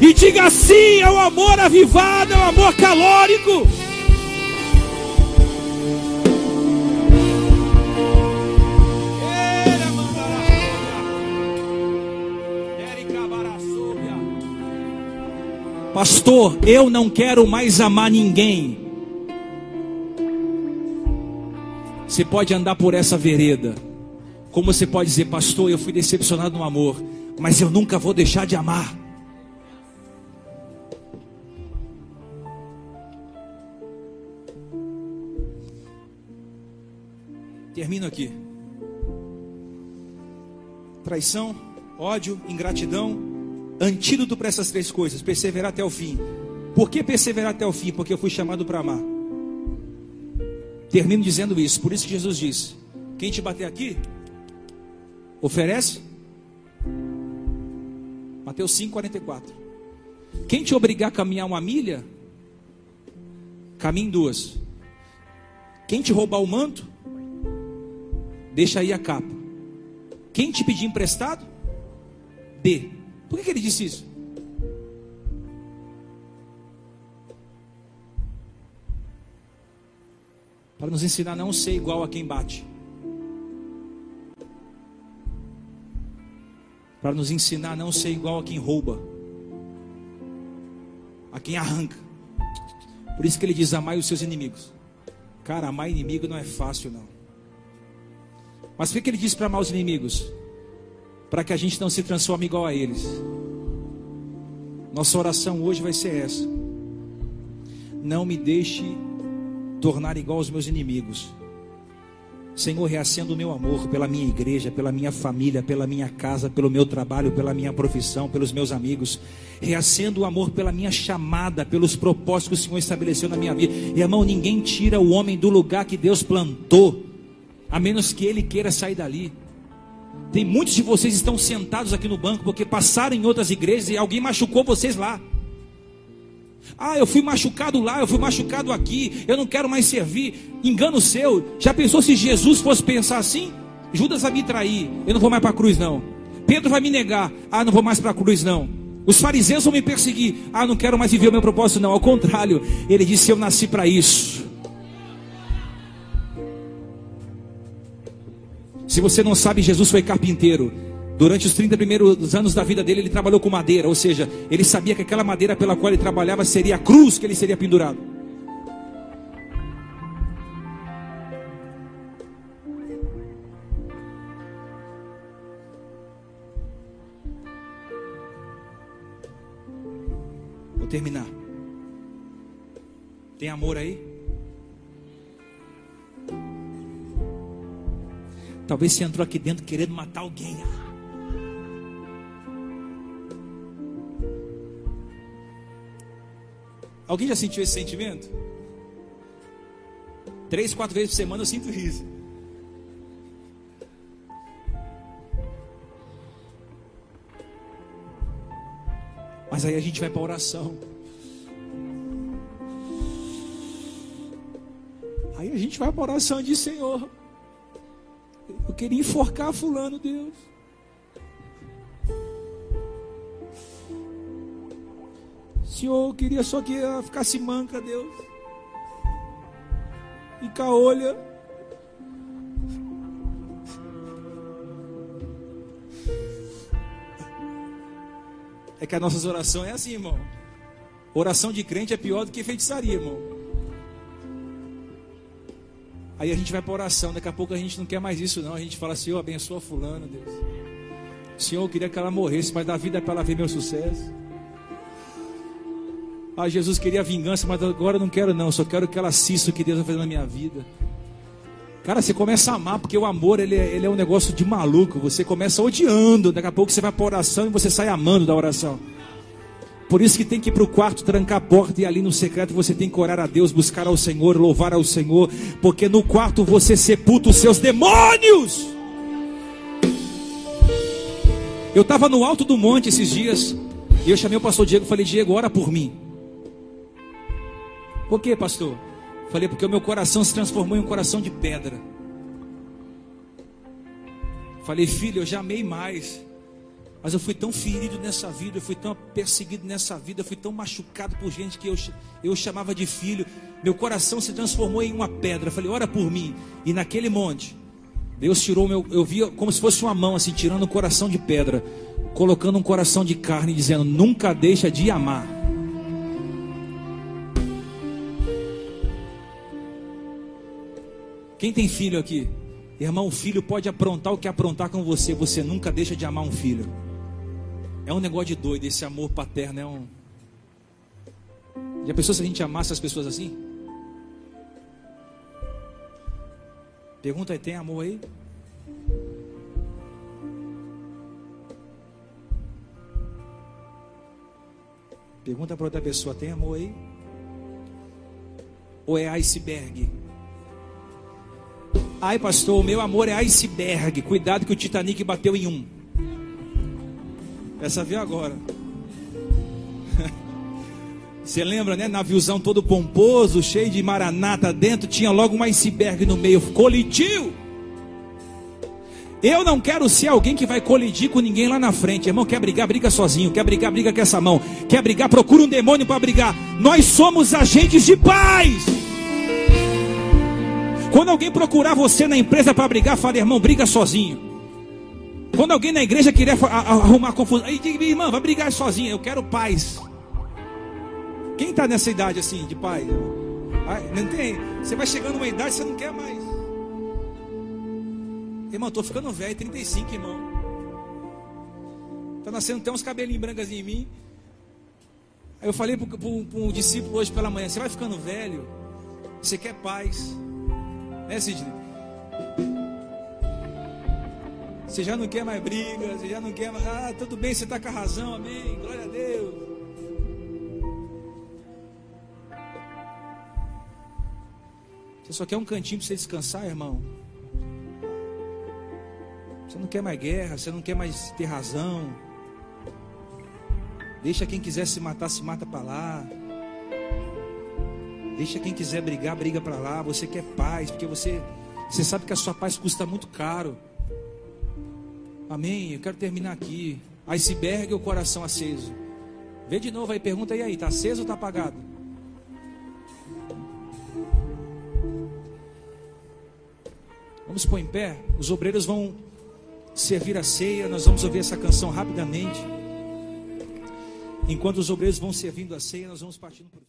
E 0.01 0.13
diga 0.13 0.51
sim 0.51 1.03
ao 1.03 1.19
amor 1.19 1.61
avivado, 1.61 2.35
ao 2.35 2.49
amor 2.49 2.75
calórico. 2.75 3.69
Pastor, 15.95 16.59
eu 16.67 16.91
não 16.91 17.09
quero 17.09 17.47
mais 17.47 17.81
amar 17.81 18.11
ninguém. 18.11 18.77
Você 22.09 22.25
pode 22.25 22.53
andar 22.53 22.75
por 22.75 22.95
essa 22.95 23.17
vereda. 23.17 23.77
Como 24.51 24.73
você 24.73 24.89
pode 24.89 25.09
dizer, 25.09 25.27
pastor, 25.27 25.71
eu 25.71 25.79
fui 25.79 25.93
decepcionado 25.93 26.59
no 26.59 26.65
amor, 26.65 27.01
mas 27.39 27.61
eu 27.61 27.71
nunca 27.71 27.97
vou 27.97 28.13
deixar 28.13 28.45
de 28.45 28.57
amar. 28.57 28.93
Termino 37.73 38.05
aqui. 38.05 38.33
Traição, 41.05 41.55
ódio, 42.01 42.41
ingratidão, 42.49 43.34
antídoto 43.81 44.37
para 44.37 44.49
essas 44.49 44.71
três 44.71 44.91
coisas, 44.91 45.23
perseverar 45.23 45.71
até 45.71 45.83
o 45.85 45.91
fim. 45.91 46.19
Por 46.75 46.91
que 46.91 47.03
perseverar 47.03 47.51
até 47.51 47.67
o 47.67 47.73
fim? 47.73 47.93
Porque 47.93 48.13
eu 48.13 48.19
fui 48.19 48.31
chamado 48.31 48.65
para 48.65 48.81
amar. 48.81 49.01
Termino 50.91 51.23
dizendo 51.23 51.59
isso, 51.59 51.81
por 51.81 51.93
isso 51.93 52.05
que 52.05 52.13
Jesus 52.13 52.39
disse: 52.39 52.75
quem 53.19 53.31
te 53.31 53.43
bater 53.43 53.65
aqui, 53.65 53.97
Oferece? 55.45 56.01
Mateus 58.47 58.73
5,44. 58.81 59.43
Quem 60.49 60.65
te 60.65 60.75
obrigar 60.75 61.11
a 61.11 61.13
caminhar 61.13 61.47
uma 61.47 61.61
milha, 61.61 62.03
caminhe 63.77 64.11
duas. 64.11 64.57
Quem 65.87 66.01
te 66.01 66.15
roubar 66.15 66.41
o 66.41 66.47
manto, 66.47 66.89
deixa 68.55 68.81
aí 68.81 68.91
a 68.91 68.99
capa. 68.99 69.29
Quem 70.33 70.51
te 70.51 70.65
pedir 70.65 70.87
emprestado, 70.87 71.47
dê. 72.63 72.89
Por 73.29 73.39
que, 73.39 73.45
que 73.45 73.51
ele 73.51 73.61
disse 73.61 73.85
isso? 73.85 74.07
Para 80.79 80.91
nos 80.91 81.03
ensinar 81.03 81.33
a 81.33 81.37
não 81.37 81.53
ser 81.53 81.73
igual 81.73 82.03
a 82.03 82.09
quem 82.09 82.25
bate. 82.25 82.65
para 87.05 87.13
nos 87.13 87.31
ensinar 87.31 87.73
a 87.73 87.77
não 87.77 87.93
ser 87.93 88.09
igual 88.09 88.39
a 88.39 88.43
quem 88.43 88.57
rouba, 88.57 88.99
a 91.31 91.39
quem 91.39 91.55
arranca. 91.55 91.99
Por 93.15 93.27
isso 93.27 93.39
que 93.39 93.45
ele 93.45 93.53
diz: 93.53 93.75
amai 93.75 93.99
os 93.99 94.07
seus 94.07 94.23
inimigos. 94.23 94.73
Cara, 95.45 95.69
amar 95.69 95.91
inimigo 95.91 96.27
não 96.27 96.35
é 96.35 96.43
fácil, 96.43 96.91
não. 96.91 97.07
Mas 98.79 98.91
por 98.91 99.03
que 99.03 99.11
ele 99.11 99.19
diz 99.19 99.35
para 99.35 99.45
amar 99.45 99.61
os 99.61 99.69
inimigos? 99.69 100.33
Para 101.31 101.45
que 101.45 101.53
a 101.53 101.57
gente 101.57 101.81
não 101.81 101.91
se 101.91 102.03
transforme 102.03 102.47
igual 102.47 102.67
a 102.67 102.75
eles. 102.75 103.07
Nossa 104.93 105.19
oração 105.19 105.63
hoje 105.63 105.83
vai 105.83 105.93
ser 105.93 106.25
essa. 106.25 106.49
Não 108.03 108.25
me 108.25 108.37
deixe 108.37 108.85
tornar 109.81 110.17
igual 110.17 110.39
aos 110.39 110.51
meus 110.51 110.67
inimigos. 110.67 111.35
Senhor, 112.55 112.87
reacenda 112.87 113.33
o 113.33 113.37
meu 113.37 113.51
amor 113.51 113.89
pela 113.89 114.07
minha 114.07 114.29
igreja, 114.29 114.71
pela 114.71 114.93
minha 114.93 115.11
família, 115.11 115.61
pela 115.61 115.89
minha 115.89 116.09
casa, 116.09 116.49
pelo 116.49 116.71
meu 116.71 116.87
trabalho, 116.87 117.33
pela 117.33 117.53
minha 117.53 117.73
profissão, 117.73 118.29
pelos 118.29 118.53
meus 118.53 118.71
amigos. 118.71 119.19
Reacenda 119.61 120.21
o 120.21 120.25
amor 120.25 120.51
pela 120.51 120.71
minha 120.71 120.93
chamada, 120.93 121.67
pelos 121.67 121.97
propósitos 121.97 122.61
que 122.61 122.65
o 122.65 122.69
Senhor 122.69 122.79
estabeleceu 122.79 123.29
na 123.29 123.37
minha 123.37 123.53
vida. 123.53 123.73
E 123.75 124.01
irmão, 124.01 124.23
ninguém 124.23 124.61
tira 124.61 125.01
o 125.01 125.11
homem 125.11 125.37
do 125.37 125.51
lugar 125.51 125.85
que 125.85 125.97
Deus 125.97 126.23
plantou, 126.23 127.05
a 127.69 127.81
menos 127.81 128.13
que 128.13 128.25
ele 128.25 128.43
queira 128.43 128.71
sair 128.71 128.95
dali. 128.95 129.33
Tem 130.33 130.45
muitos 130.45 130.75
de 130.75 130.83
vocês 130.83 131.15
estão 131.15 131.39
sentados 131.39 131.93
aqui 131.93 132.09
no 132.09 132.19
banco 132.19 132.43
porque 132.43 132.65
passaram 132.65 133.15
em 133.15 133.25
outras 133.25 133.51
igrejas 133.51 133.89
e 133.89 133.97
alguém 133.97 134.21
machucou 134.21 134.65
vocês 134.65 134.97
lá. 134.97 135.21
Ah, 136.77 136.99
eu 136.99 137.07
fui 137.07 137.23
machucado 137.23 137.81
lá, 137.81 138.01
eu 138.01 138.07
fui 138.07 138.19
machucado 138.19 138.73
aqui, 138.73 139.25
eu 139.29 139.37
não 139.37 139.47
quero 139.47 139.69
mais 139.69 139.87
servir. 139.87 140.35
Engano 140.63 141.01
seu. 141.01 141.57
Já 141.59 141.73
pensou 141.73 142.03
se 142.03 142.17
Jesus 142.17 142.61
fosse 142.61 142.83
pensar 142.83 143.19
assim? 143.19 143.53
Judas 143.93 144.23
vai 144.23 144.33
me 144.33 144.43
trair, 144.43 144.91
eu 145.07 145.15
não 145.15 145.21
vou 145.21 145.31
mais 145.31 145.41
para 145.41 145.51
a 145.51 145.55
cruz 145.55 145.79
não. 145.79 146.03
Pedro 146.47 146.69
vai 146.69 146.81
me 146.81 146.91
negar, 146.91 147.33
ah, 147.51 147.65
não 147.65 147.73
vou 147.73 147.83
mais 147.83 148.01
para 148.01 148.11
a 148.11 148.15
cruz 148.15 148.43
não. 148.43 148.69
Os 149.07 149.21
fariseus 149.21 149.63
vão 149.65 149.73
me 149.73 149.83
perseguir, 149.83 150.35
ah, 150.53 150.67
não 150.67 150.75
quero 150.75 150.99
mais 150.99 151.13
viver 151.13 151.29
o 151.29 151.33
meu 151.33 151.43
propósito 151.43 151.81
não. 151.81 151.93
Ao 151.93 152.01
contrário, 152.01 152.61
ele 152.89 153.05
disse: 153.05 153.31
Eu 153.31 153.37
nasci 153.37 153.69
para 153.69 153.87
isso. 153.87 154.45
Se 158.87 159.01
você 159.01 159.23
não 159.23 159.35
sabe, 159.35 159.63
Jesus 159.63 159.91
foi 159.91 160.03
carpinteiro. 160.03 160.73
Durante 161.17 161.47
os 161.47 161.55
30 161.55 161.77
primeiros 161.77 162.35
anos 162.35 162.55
da 162.55 162.65
vida 162.65 162.83
dele, 162.83 163.01
ele 163.01 163.09
trabalhou 163.09 163.39
com 163.39 163.49
madeira, 163.49 163.87
ou 163.87 163.95
seja, 163.95 164.29
ele 164.51 164.65
sabia 164.65 164.95
que 164.95 165.03
aquela 165.03 165.23
madeira 165.23 165.55
pela 165.55 165.77
qual 165.77 165.93
ele 165.93 166.03
trabalhava 166.03 166.45
seria 166.45 166.75
a 166.75 166.79
cruz 166.79 167.19
que 167.19 167.27
ele 167.27 167.35
seria 167.35 167.57
pendurado. 167.57 167.99
Vou 180.77 180.89
terminar. 180.89 181.27
Tem 183.39 183.49
amor 183.49 183.77
aí? 183.77 184.14
Talvez 188.67 188.93
você 188.93 189.05
entrou 189.05 189.25
aqui 189.25 189.39
dentro 189.39 189.65
querendo 189.65 189.93
matar 189.93 190.21
alguém. 190.21 190.57
Alguém 197.07 197.29
já 197.29 197.37
sentiu 197.37 197.63
esse 197.63 197.73
sentimento? 197.73 198.31
Três, 200.49 200.73
quatro 200.73 200.95
vezes 200.95 201.11
por 201.11 201.17
semana 201.17 201.43
eu 201.43 201.47
sinto 201.47 201.69
isso. 201.69 202.05
Mas 209.51 209.65
aí 209.65 209.77
a 209.77 209.81
gente 209.81 210.01
vai 210.01 210.11
para 210.11 210.21
a 210.21 210.25
oração. 210.25 210.79
Aí 215.37 215.53
a 215.53 215.57
gente 215.57 215.79
vai 215.79 215.93
para 215.93 216.01
a 216.01 216.05
oração 216.05 216.41
e 216.41 216.43
diz: 216.43 216.59
Senhor, 216.59 217.09
eu 218.75 218.77
queria 218.77 219.01
enforcar 219.01 219.53
Fulano, 219.53 220.01
Deus. 220.01 220.35
Senhor, 225.65 226.09
eu 226.09 226.15
queria 226.15 226.43
só 226.43 226.61
que 226.61 226.77
ela 226.77 227.01
ficasse 227.01 227.39
manca, 227.39 227.81
Deus. 227.81 228.13
E 230.43 230.49
caolha. 230.49 231.17
É 238.81 238.87
que 238.87 238.97
a 238.97 239.01
nossa 239.01 239.29
oração 239.29 239.65
é 239.65 239.71
assim, 239.71 239.93
irmão. 239.93 240.19
Oração 241.15 241.53
de 241.53 241.63
crente 241.63 241.95
é 241.95 241.97
pior 241.97 242.25
do 242.25 242.33
que 242.33 242.43
feitiçaria, 242.43 242.95
irmão. 242.95 243.34
Aí 246.25 246.33
a 246.33 246.35
gente 246.35 246.51
vai 246.51 246.63
para 246.63 246.73
oração, 246.73 247.13
daqui 247.13 247.29
a 247.29 247.33
pouco 247.35 247.53
a 247.53 247.57
gente 247.59 247.79
não 247.79 247.85
quer 247.85 248.01
mais 248.01 248.19
isso, 248.19 248.41
não. 248.41 248.55
A 248.55 248.59
gente 248.59 248.79
fala, 248.79 248.97
Senhor, 248.97 249.19
abençoa 249.19 249.61
fulano, 249.61 250.07
Deus. 250.07 250.35
Senhor, 251.37 251.61
eu 251.61 251.69
queria 251.69 251.87
que 251.87 251.99
ela 251.99 252.11
morresse, 252.11 252.51
mas 252.55 252.65
dá 252.65 252.79
vida 252.79 252.99
para 253.03 253.13
ela 253.13 253.23
ver 253.23 253.37
meu 253.37 253.47
sucesso. 253.47 254.11
Ah, 256.35 256.49
Jesus 256.49 256.79
queria 256.79 257.03
vingança, 257.03 257.47
mas 257.47 257.63
agora 257.63 257.97
eu 257.97 258.01
não 258.01 258.09
quero 258.09 258.33
não, 258.33 258.51
só 258.51 258.65
quero 258.65 258.89
que 258.89 258.99
ela 258.99 259.09
assista 259.09 259.51
o 259.51 259.53
que 259.53 259.63
Deus 259.63 259.77
vai 259.77 259.87
fazer 259.87 259.99
na 259.99 260.07
minha 260.07 260.25
vida. 260.25 260.65
Cara, 261.83 262.01
você 262.01 262.15
começa 262.15 262.53
a 262.53 262.55
amar, 262.55 262.79
porque 262.79 262.97
o 262.97 263.05
amor 263.05 263.39
ele 263.39 263.57
é, 263.57 263.77
ele 263.77 263.85
é 263.85 263.91
um 263.91 263.95
negócio 263.95 264.33
de 264.33 264.47
maluco. 264.47 264.99
Você 265.01 265.25
começa 265.25 265.61
odiando, 265.61 266.33
daqui 266.33 266.47
a 266.47 266.53
pouco 266.53 266.73
você 266.73 266.81
vai 266.81 266.91
para 266.91 267.05
oração 267.05 267.49
e 267.49 267.51
você 267.51 267.69
sai 267.69 267.89
amando 267.89 268.25
da 268.25 268.35
oração. 268.35 268.81
Por 269.95 270.03
isso 270.03 270.19
que 270.19 270.25
tem 270.25 270.41
que 270.41 270.49
ir 270.49 270.53
para 270.53 270.65
o 270.65 270.67
quarto, 270.67 271.05
trancar 271.05 271.39
a 271.39 271.41
porta 271.41 271.81
e 271.81 271.87
ali 271.87 272.03
no 272.03 272.11
secreto 272.11 272.53
você 272.53 272.75
tem 272.75 272.91
que 272.91 272.99
orar 272.99 273.21
a 273.21 273.29
Deus, 273.29 273.53
buscar 273.53 273.87
ao 273.87 273.97
Senhor, 273.97 274.37
louvar 274.37 274.75
ao 274.75 274.83
Senhor, 274.83 275.31
porque 275.63 275.89
no 275.89 276.03
quarto 276.03 276.45
você 276.45 276.77
sepulta 276.77 277.29
os 277.31 277.37
seus 277.37 277.61
demônios. 277.61 278.67
Eu 281.73 281.83
estava 281.83 282.09
no 282.09 282.25
alto 282.25 282.45
do 282.45 282.59
monte 282.59 282.89
esses 282.89 283.09
dias 283.09 283.57
e 284.05 284.11
eu 284.11 284.17
chamei 284.17 284.37
o 284.37 284.41
pastor 284.41 284.67
Diego 284.67 284.85
e 284.85 284.89
falei: 284.89 285.05
Diego, 285.05 285.33
ora 285.33 285.49
por 285.49 285.71
mim. 285.71 285.93
Por 288.09 288.21
quê, 288.21 288.35
pastor? 288.35 288.77
Falei, 289.31 289.49
porque 289.49 289.65
o 289.65 289.71
meu 289.71 289.81
coração 289.81 290.25
se 290.25 290.35
transformou 290.35 290.77
em 290.77 290.81
um 290.81 290.87
coração 290.87 291.21
de 291.21 291.31
pedra. 291.31 291.81
Falei, 294.65 294.89
filho, 294.89 295.23
eu 295.23 295.27
já 295.27 295.39
amei 295.39 295.63
mais. 295.63 296.24
Mas 297.05 297.13
eu 297.13 297.21
fui 297.21 297.35
tão 297.35 297.53
ferido 297.53 297.99
nessa 297.99 298.31
vida, 298.31 298.57
eu 298.57 298.63
fui 298.63 298.75
tão 298.75 298.97
perseguido 299.13 299.67
nessa 299.67 299.99
vida, 299.99 300.23
eu 300.23 300.25
fui 300.25 300.39
tão 300.39 300.51
machucado 300.51 301.15
por 301.17 301.31
gente 301.31 301.59
que 301.59 301.69
eu, 301.69 301.75
eu 302.25 302.35
chamava 302.35 302.75
de 302.75 302.87
filho. 302.87 303.27
Meu 303.63 303.75
coração 303.75 304.23
se 304.23 304.33
transformou 304.33 304.83
em 304.83 304.91
uma 304.91 305.07
pedra. 305.07 305.51
Falei, 305.51 305.71
ora 305.71 305.87
por 305.87 306.11
mim. 306.11 306.35
E 306.65 306.73
naquele 306.73 307.11
monte, 307.11 307.55
Deus 308.19 308.41
tirou 308.43 308.67
meu. 308.67 308.87
Eu 308.91 309.05
via 309.05 309.27
como 309.27 309.53
se 309.53 309.61
fosse 309.61 309.83
uma 309.83 309.95
mão, 309.95 310.17
assim, 310.17 310.33
tirando 310.33 310.63
um 310.63 310.67
coração 310.67 311.07
de 311.07 311.19
pedra, 311.19 311.63
colocando 312.15 312.59
um 312.59 312.63
coração 312.63 313.05
de 313.05 313.15
carne, 313.15 313.53
dizendo: 313.53 313.85
nunca 313.85 314.35
deixa 314.35 314.71
de 314.71 314.91
amar. 314.91 315.27
Quem 321.37 321.53
tem 321.53 321.69
filho 321.69 321.99
aqui? 321.99 322.31
Irmão, 322.81 323.07
o 323.07 323.11
filho 323.11 323.43
pode 323.43 323.69
aprontar 323.69 324.15
o 324.15 324.17
que 324.17 324.27
aprontar 324.27 324.71
com 324.71 324.83
você, 324.83 325.13
você 325.13 325.43
nunca 325.43 325.71
deixa 325.71 325.95
de 325.95 326.07
amar 326.07 326.25
um 326.25 326.33
filho. 326.33 326.84
É 327.87 327.93
um 327.93 328.01
negócio 328.01 328.27
de 328.27 328.37
doido, 328.37 328.65
esse 328.65 328.85
amor 328.85 329.11
paterno 329.11 329.61
é 329.61 329.67
um. 329.67 329.87
Já 331.87 331.93
pensou 331.93 332.15
se 332.15 332.23
a 332.23 332.25
gente 332.25 332.43
amasse 332.43 332.73
as 332.73 332.81
pessoas 332.81 333.07
assim? 333.07 333.37
Pergunta 337.03 337.35
aí, 337.35 337.39
tem 337.39 337.55
amor 337.55 337.85
aí? 337.85 338.01
Pergunta 345.23 345.55
para 345.55 345.65
outra 345.65 345.81
pessoa, 345.83 346.15
tem 346.15 346.31
amor 346.31 346.57
aí? 346.57 346.75
Ou 348.87 348.97
é 348.97 349.09
iceberg? 349.09 349.91
Ai, 352.01 352.19
pastor, 352.19 352.61
o 352.61 352.63
meu 352.63 352.81
amor 352.81 353.09
é 353.09 353.13
iceberg. 353.15 354.01
Cuidado 354.03 354.47
que 354.47 354.53
o 354.53 354.57
Titanic 354.57 355.03
bateu 355.05 355.37
em 355.37 355.47
um. 355.47 355.84
Essa 357.65 357.83
viu 357.83 357.99
agora. 357.99 358.37
Você 361.25 361.43
lembra, 361.43 361.75
né? 361.75 361.89
Naviozão 361.89 362.39
todo 362.39 362.63
pomposo, 362.63 363.43
cheio 363.43 363.71
de 363.71 363.83
maranata 363.83 364.53
dentro, 364.53 364.87
tinha 364.87 365.11
logo 365.11 365.35
um 365.35 365.43
iceberg 365.43 366.05
no 366.05 366.15
meio, 366.15 366.43
colidiu. 366.53 367.33
Eu 369.23 369.43
não 369.43 369.59
quero 369.59 369.89
ser 369.89 370.09
alguém 370.09 370.37
que 370.37 370.45
vai 370.45 370.61
colidir 370.61 371.09
com 371.09 371.21
ninguém 371.21 371.49
lá 371.49 371.59
na 371.59 371.73
frente. 371.73 372.07
Irmão, 372.07 372.27
quer 372.27 372.39
brigar, 372.39 372.67
briga 372.69 372.91
sozinho. 372.91 373.31
Quer 373.31 373.43
brigar, 373.43 373.73
briga 373.73 373.91
com 373.91 374.01
essa 374.03 374.21
mão. 374.21 374.39
Quer 374.69 374.83
brigar, 374.83 375.09
procura 375.09 375.45
um 375.45 375.49
demônio 375.49 375.87
para 375.87 375.99
brigar. 375.99 376.37
Nós 376.61 376.85
somos 376.85 377.33
agentes 377.33 377.87
de 377.87 377.97
paz. 377.97 378.67
Quando 380.93 381.09
alguém 381.09 381.31
procurar 381.31 381.73
você 381.73 382.07
na 382.07 382.19
empresa 382.19 382.53
para 382.53 382.69
brigar, 382.69 382.99
fala, 382.99 383.17
irmão, 383.17 383.41
briga 383.41 383.65
sozinho. 383.65 384.24
Quando 385.37 385.53
alguém 385.53 385.73
na 385.73 385.83
igreja 385.83 386.13
quiser 386.13 386.37
arrumar 386.45 387.13
confusão, 387.13 387.47
aí 387.47 387.59
diga, 387.59 387.85
irmã, 387.85 388.11
vai 388.11 388.21
brigar 388.21 388.53
sozinho, 388.53 388.91
eu 388.91 388.99
quero 388.99 389.23
paz. 389.23 389.81
Quem 391.37 391.51
está 391.51 391.67
nessa 391.67 391.91
idade 391.91 392.21
assim, 392.21 392.47
de 392.47 392.55
paz? 392.55 392.87
Não 393.95 394.07
tem. 394.09 394.37
Você 394.63 394.77
vai 394.77 394.87
chegando 394.87 395.15
numa 395.15 395.27
idade, 395.27 395.55
você 395.55 395.65
não 395.65 395.75
quer 395.75 395.93
mais. 395.93 396.23
Irmão, 398.53 398.69
estou 398.69 398.85
ficando 398.85 399.11
velho, 399.11 399.35
35, 399.35 399.93
irmão. 399.93 400.17
Está 402.19 402.31
nascendo 402.31 402.61
até 402.61 402.71
uns 402.71 402.83
cabelinhos 402.83 403.21
brancos 403.21 403.51
em 403.51 403.63
mim. 403.63 403.89
Aí 405.43 405.49
eu 405.49 405.53
falei 405.53 405.77
para 405.77 405.99
um 406.07 406.53
discípulo 406.53 406.99
hoje 406.99 407.11
pela 407.11 407.29
manhã: 407.29 407.49
Você 407.49 407.59
vai 407.59 407.69
ficando 407.69 407.99
velho, 407.99 408.47
você 409.21 409.37
quer 409.37 409.55
paz. 409.55 410.17
Né, 411.09 411.21
Sidney? 411.21 411.53
Você 414.67 414.83
já 414.83 414.97
não 414.97 415.07
quer 415.07 415.25
mais 415.25 415.43
briga, 415.43 415.97
você 415.97 416.09
já 416.09 416.21
não 416.21 416.33
quer 416.33 416.51
mais. 416.51 416.67
Ah, 416.67 416.95
tudo 416.99 417.17
bem, 417.17 417.35
você 417.35 417.45
está 417.45 417.61
com 417.61 417.69
a 417.69 417.71
razão, 417.71 418.15
amém. 418.15 418.59
Glória 418.61 418.85
a 418.85 418.89
Deus. 418.89 419.35
Você 425.05 425.13
só 425.13 425.27
quer 425.27 425.37
um 425.37 425.45
cantinho 425.45 425.79
para 425.79 425.87
você 425.87 425.95
descansar, 425.95 426.47
irmão. 426.47 426.83
Você 429.47 429.59
não 429.59 429.67
quer 429.67 429.83
mais 429.83 429.99
guerra, 429.99 430.39
você 430.39 430.51
não 430.51 430.63
quer 430.63 430.75
mais 430.75 431.11
ter 431.13 431.27
razão. 431.27 431.95
Deixa 434.03 434.27
quem 434.27 434.41
quiser 434.41 434.67
se 434.67 434.81
matar, 434.81 435.09
se 435.11 435.23
mata 435.23 435.45
para 435.45 435.63
lá. 435.63 436.07
Deixa 438.17 438.39
quem 438.39 438.55
quiser 438.55 438.81
brigar, 438.81 439.15
briga 439.15 439.41
para 439.41 439.57
lá. 439.57 439.83
Você 439.83 440.07
quer 440.07 440.23
paz, 440.37 440.71
porque 440.71 440.87
você, 440.87 441.23
você 441.71 441.85
sabe 441.85 442.07
que 442.07 442.13
a 442.13 442.17
sua 442.17 442.33
paz 442.33 442.57
custa 442.57 442.87
muito 442.87 443.07
caro. 443.07 443.57
Amém. 445.29 445.73
Eu 445.73 445.81
quero 445.81 445.97
terminar 445.97 446.33
aqui. 446.33 446.79
Iceberg 447.07 447.73
ou 447.73 447.81
coração 447.81 448.25
aceso? 448.25 448.73
Vê 449.49 449.61
de 449.61 449.71
novo 449.71 449.93
aí, 449.93 450.01
pergunta 450.01 450.33
aí, 450.33 450.43
aí, 450.43 450.57
tá 450.57 450.69
aceso 450.69 451.03
ou 451.03 451.07
tá 451.07 451.15
apagado? 451.15 451.57
Vamos 457.27 457.45
pôr 457.45 457.59
em 457.59 457.67
pé. 457.67 457.99
Os 458.19 458.31
obreiros 458.31 458.65
vão 458.65 458.95
servir 459.75 460.17
a 460.17 460.23
ceia. 460.23 460.69
Nós 460.69 460.87
vamos 460.87 461.05
ouvir 461.05 461.19
essa 461.19 461.37
canção 461.37 461.71
rapidamente. 461.71 462.41
Enquanto 464.29 464.59
os 464.59 464.71
obreiros 464.71 464.99
vão 464.99 465.13
servindo 465.13 465.55
a 465.55 465.61
ceia, 465.61 465.89
nós 465.89 466.01
vamos 466.01 466.17
partindo 466.17 466.49
por 466.49 466.65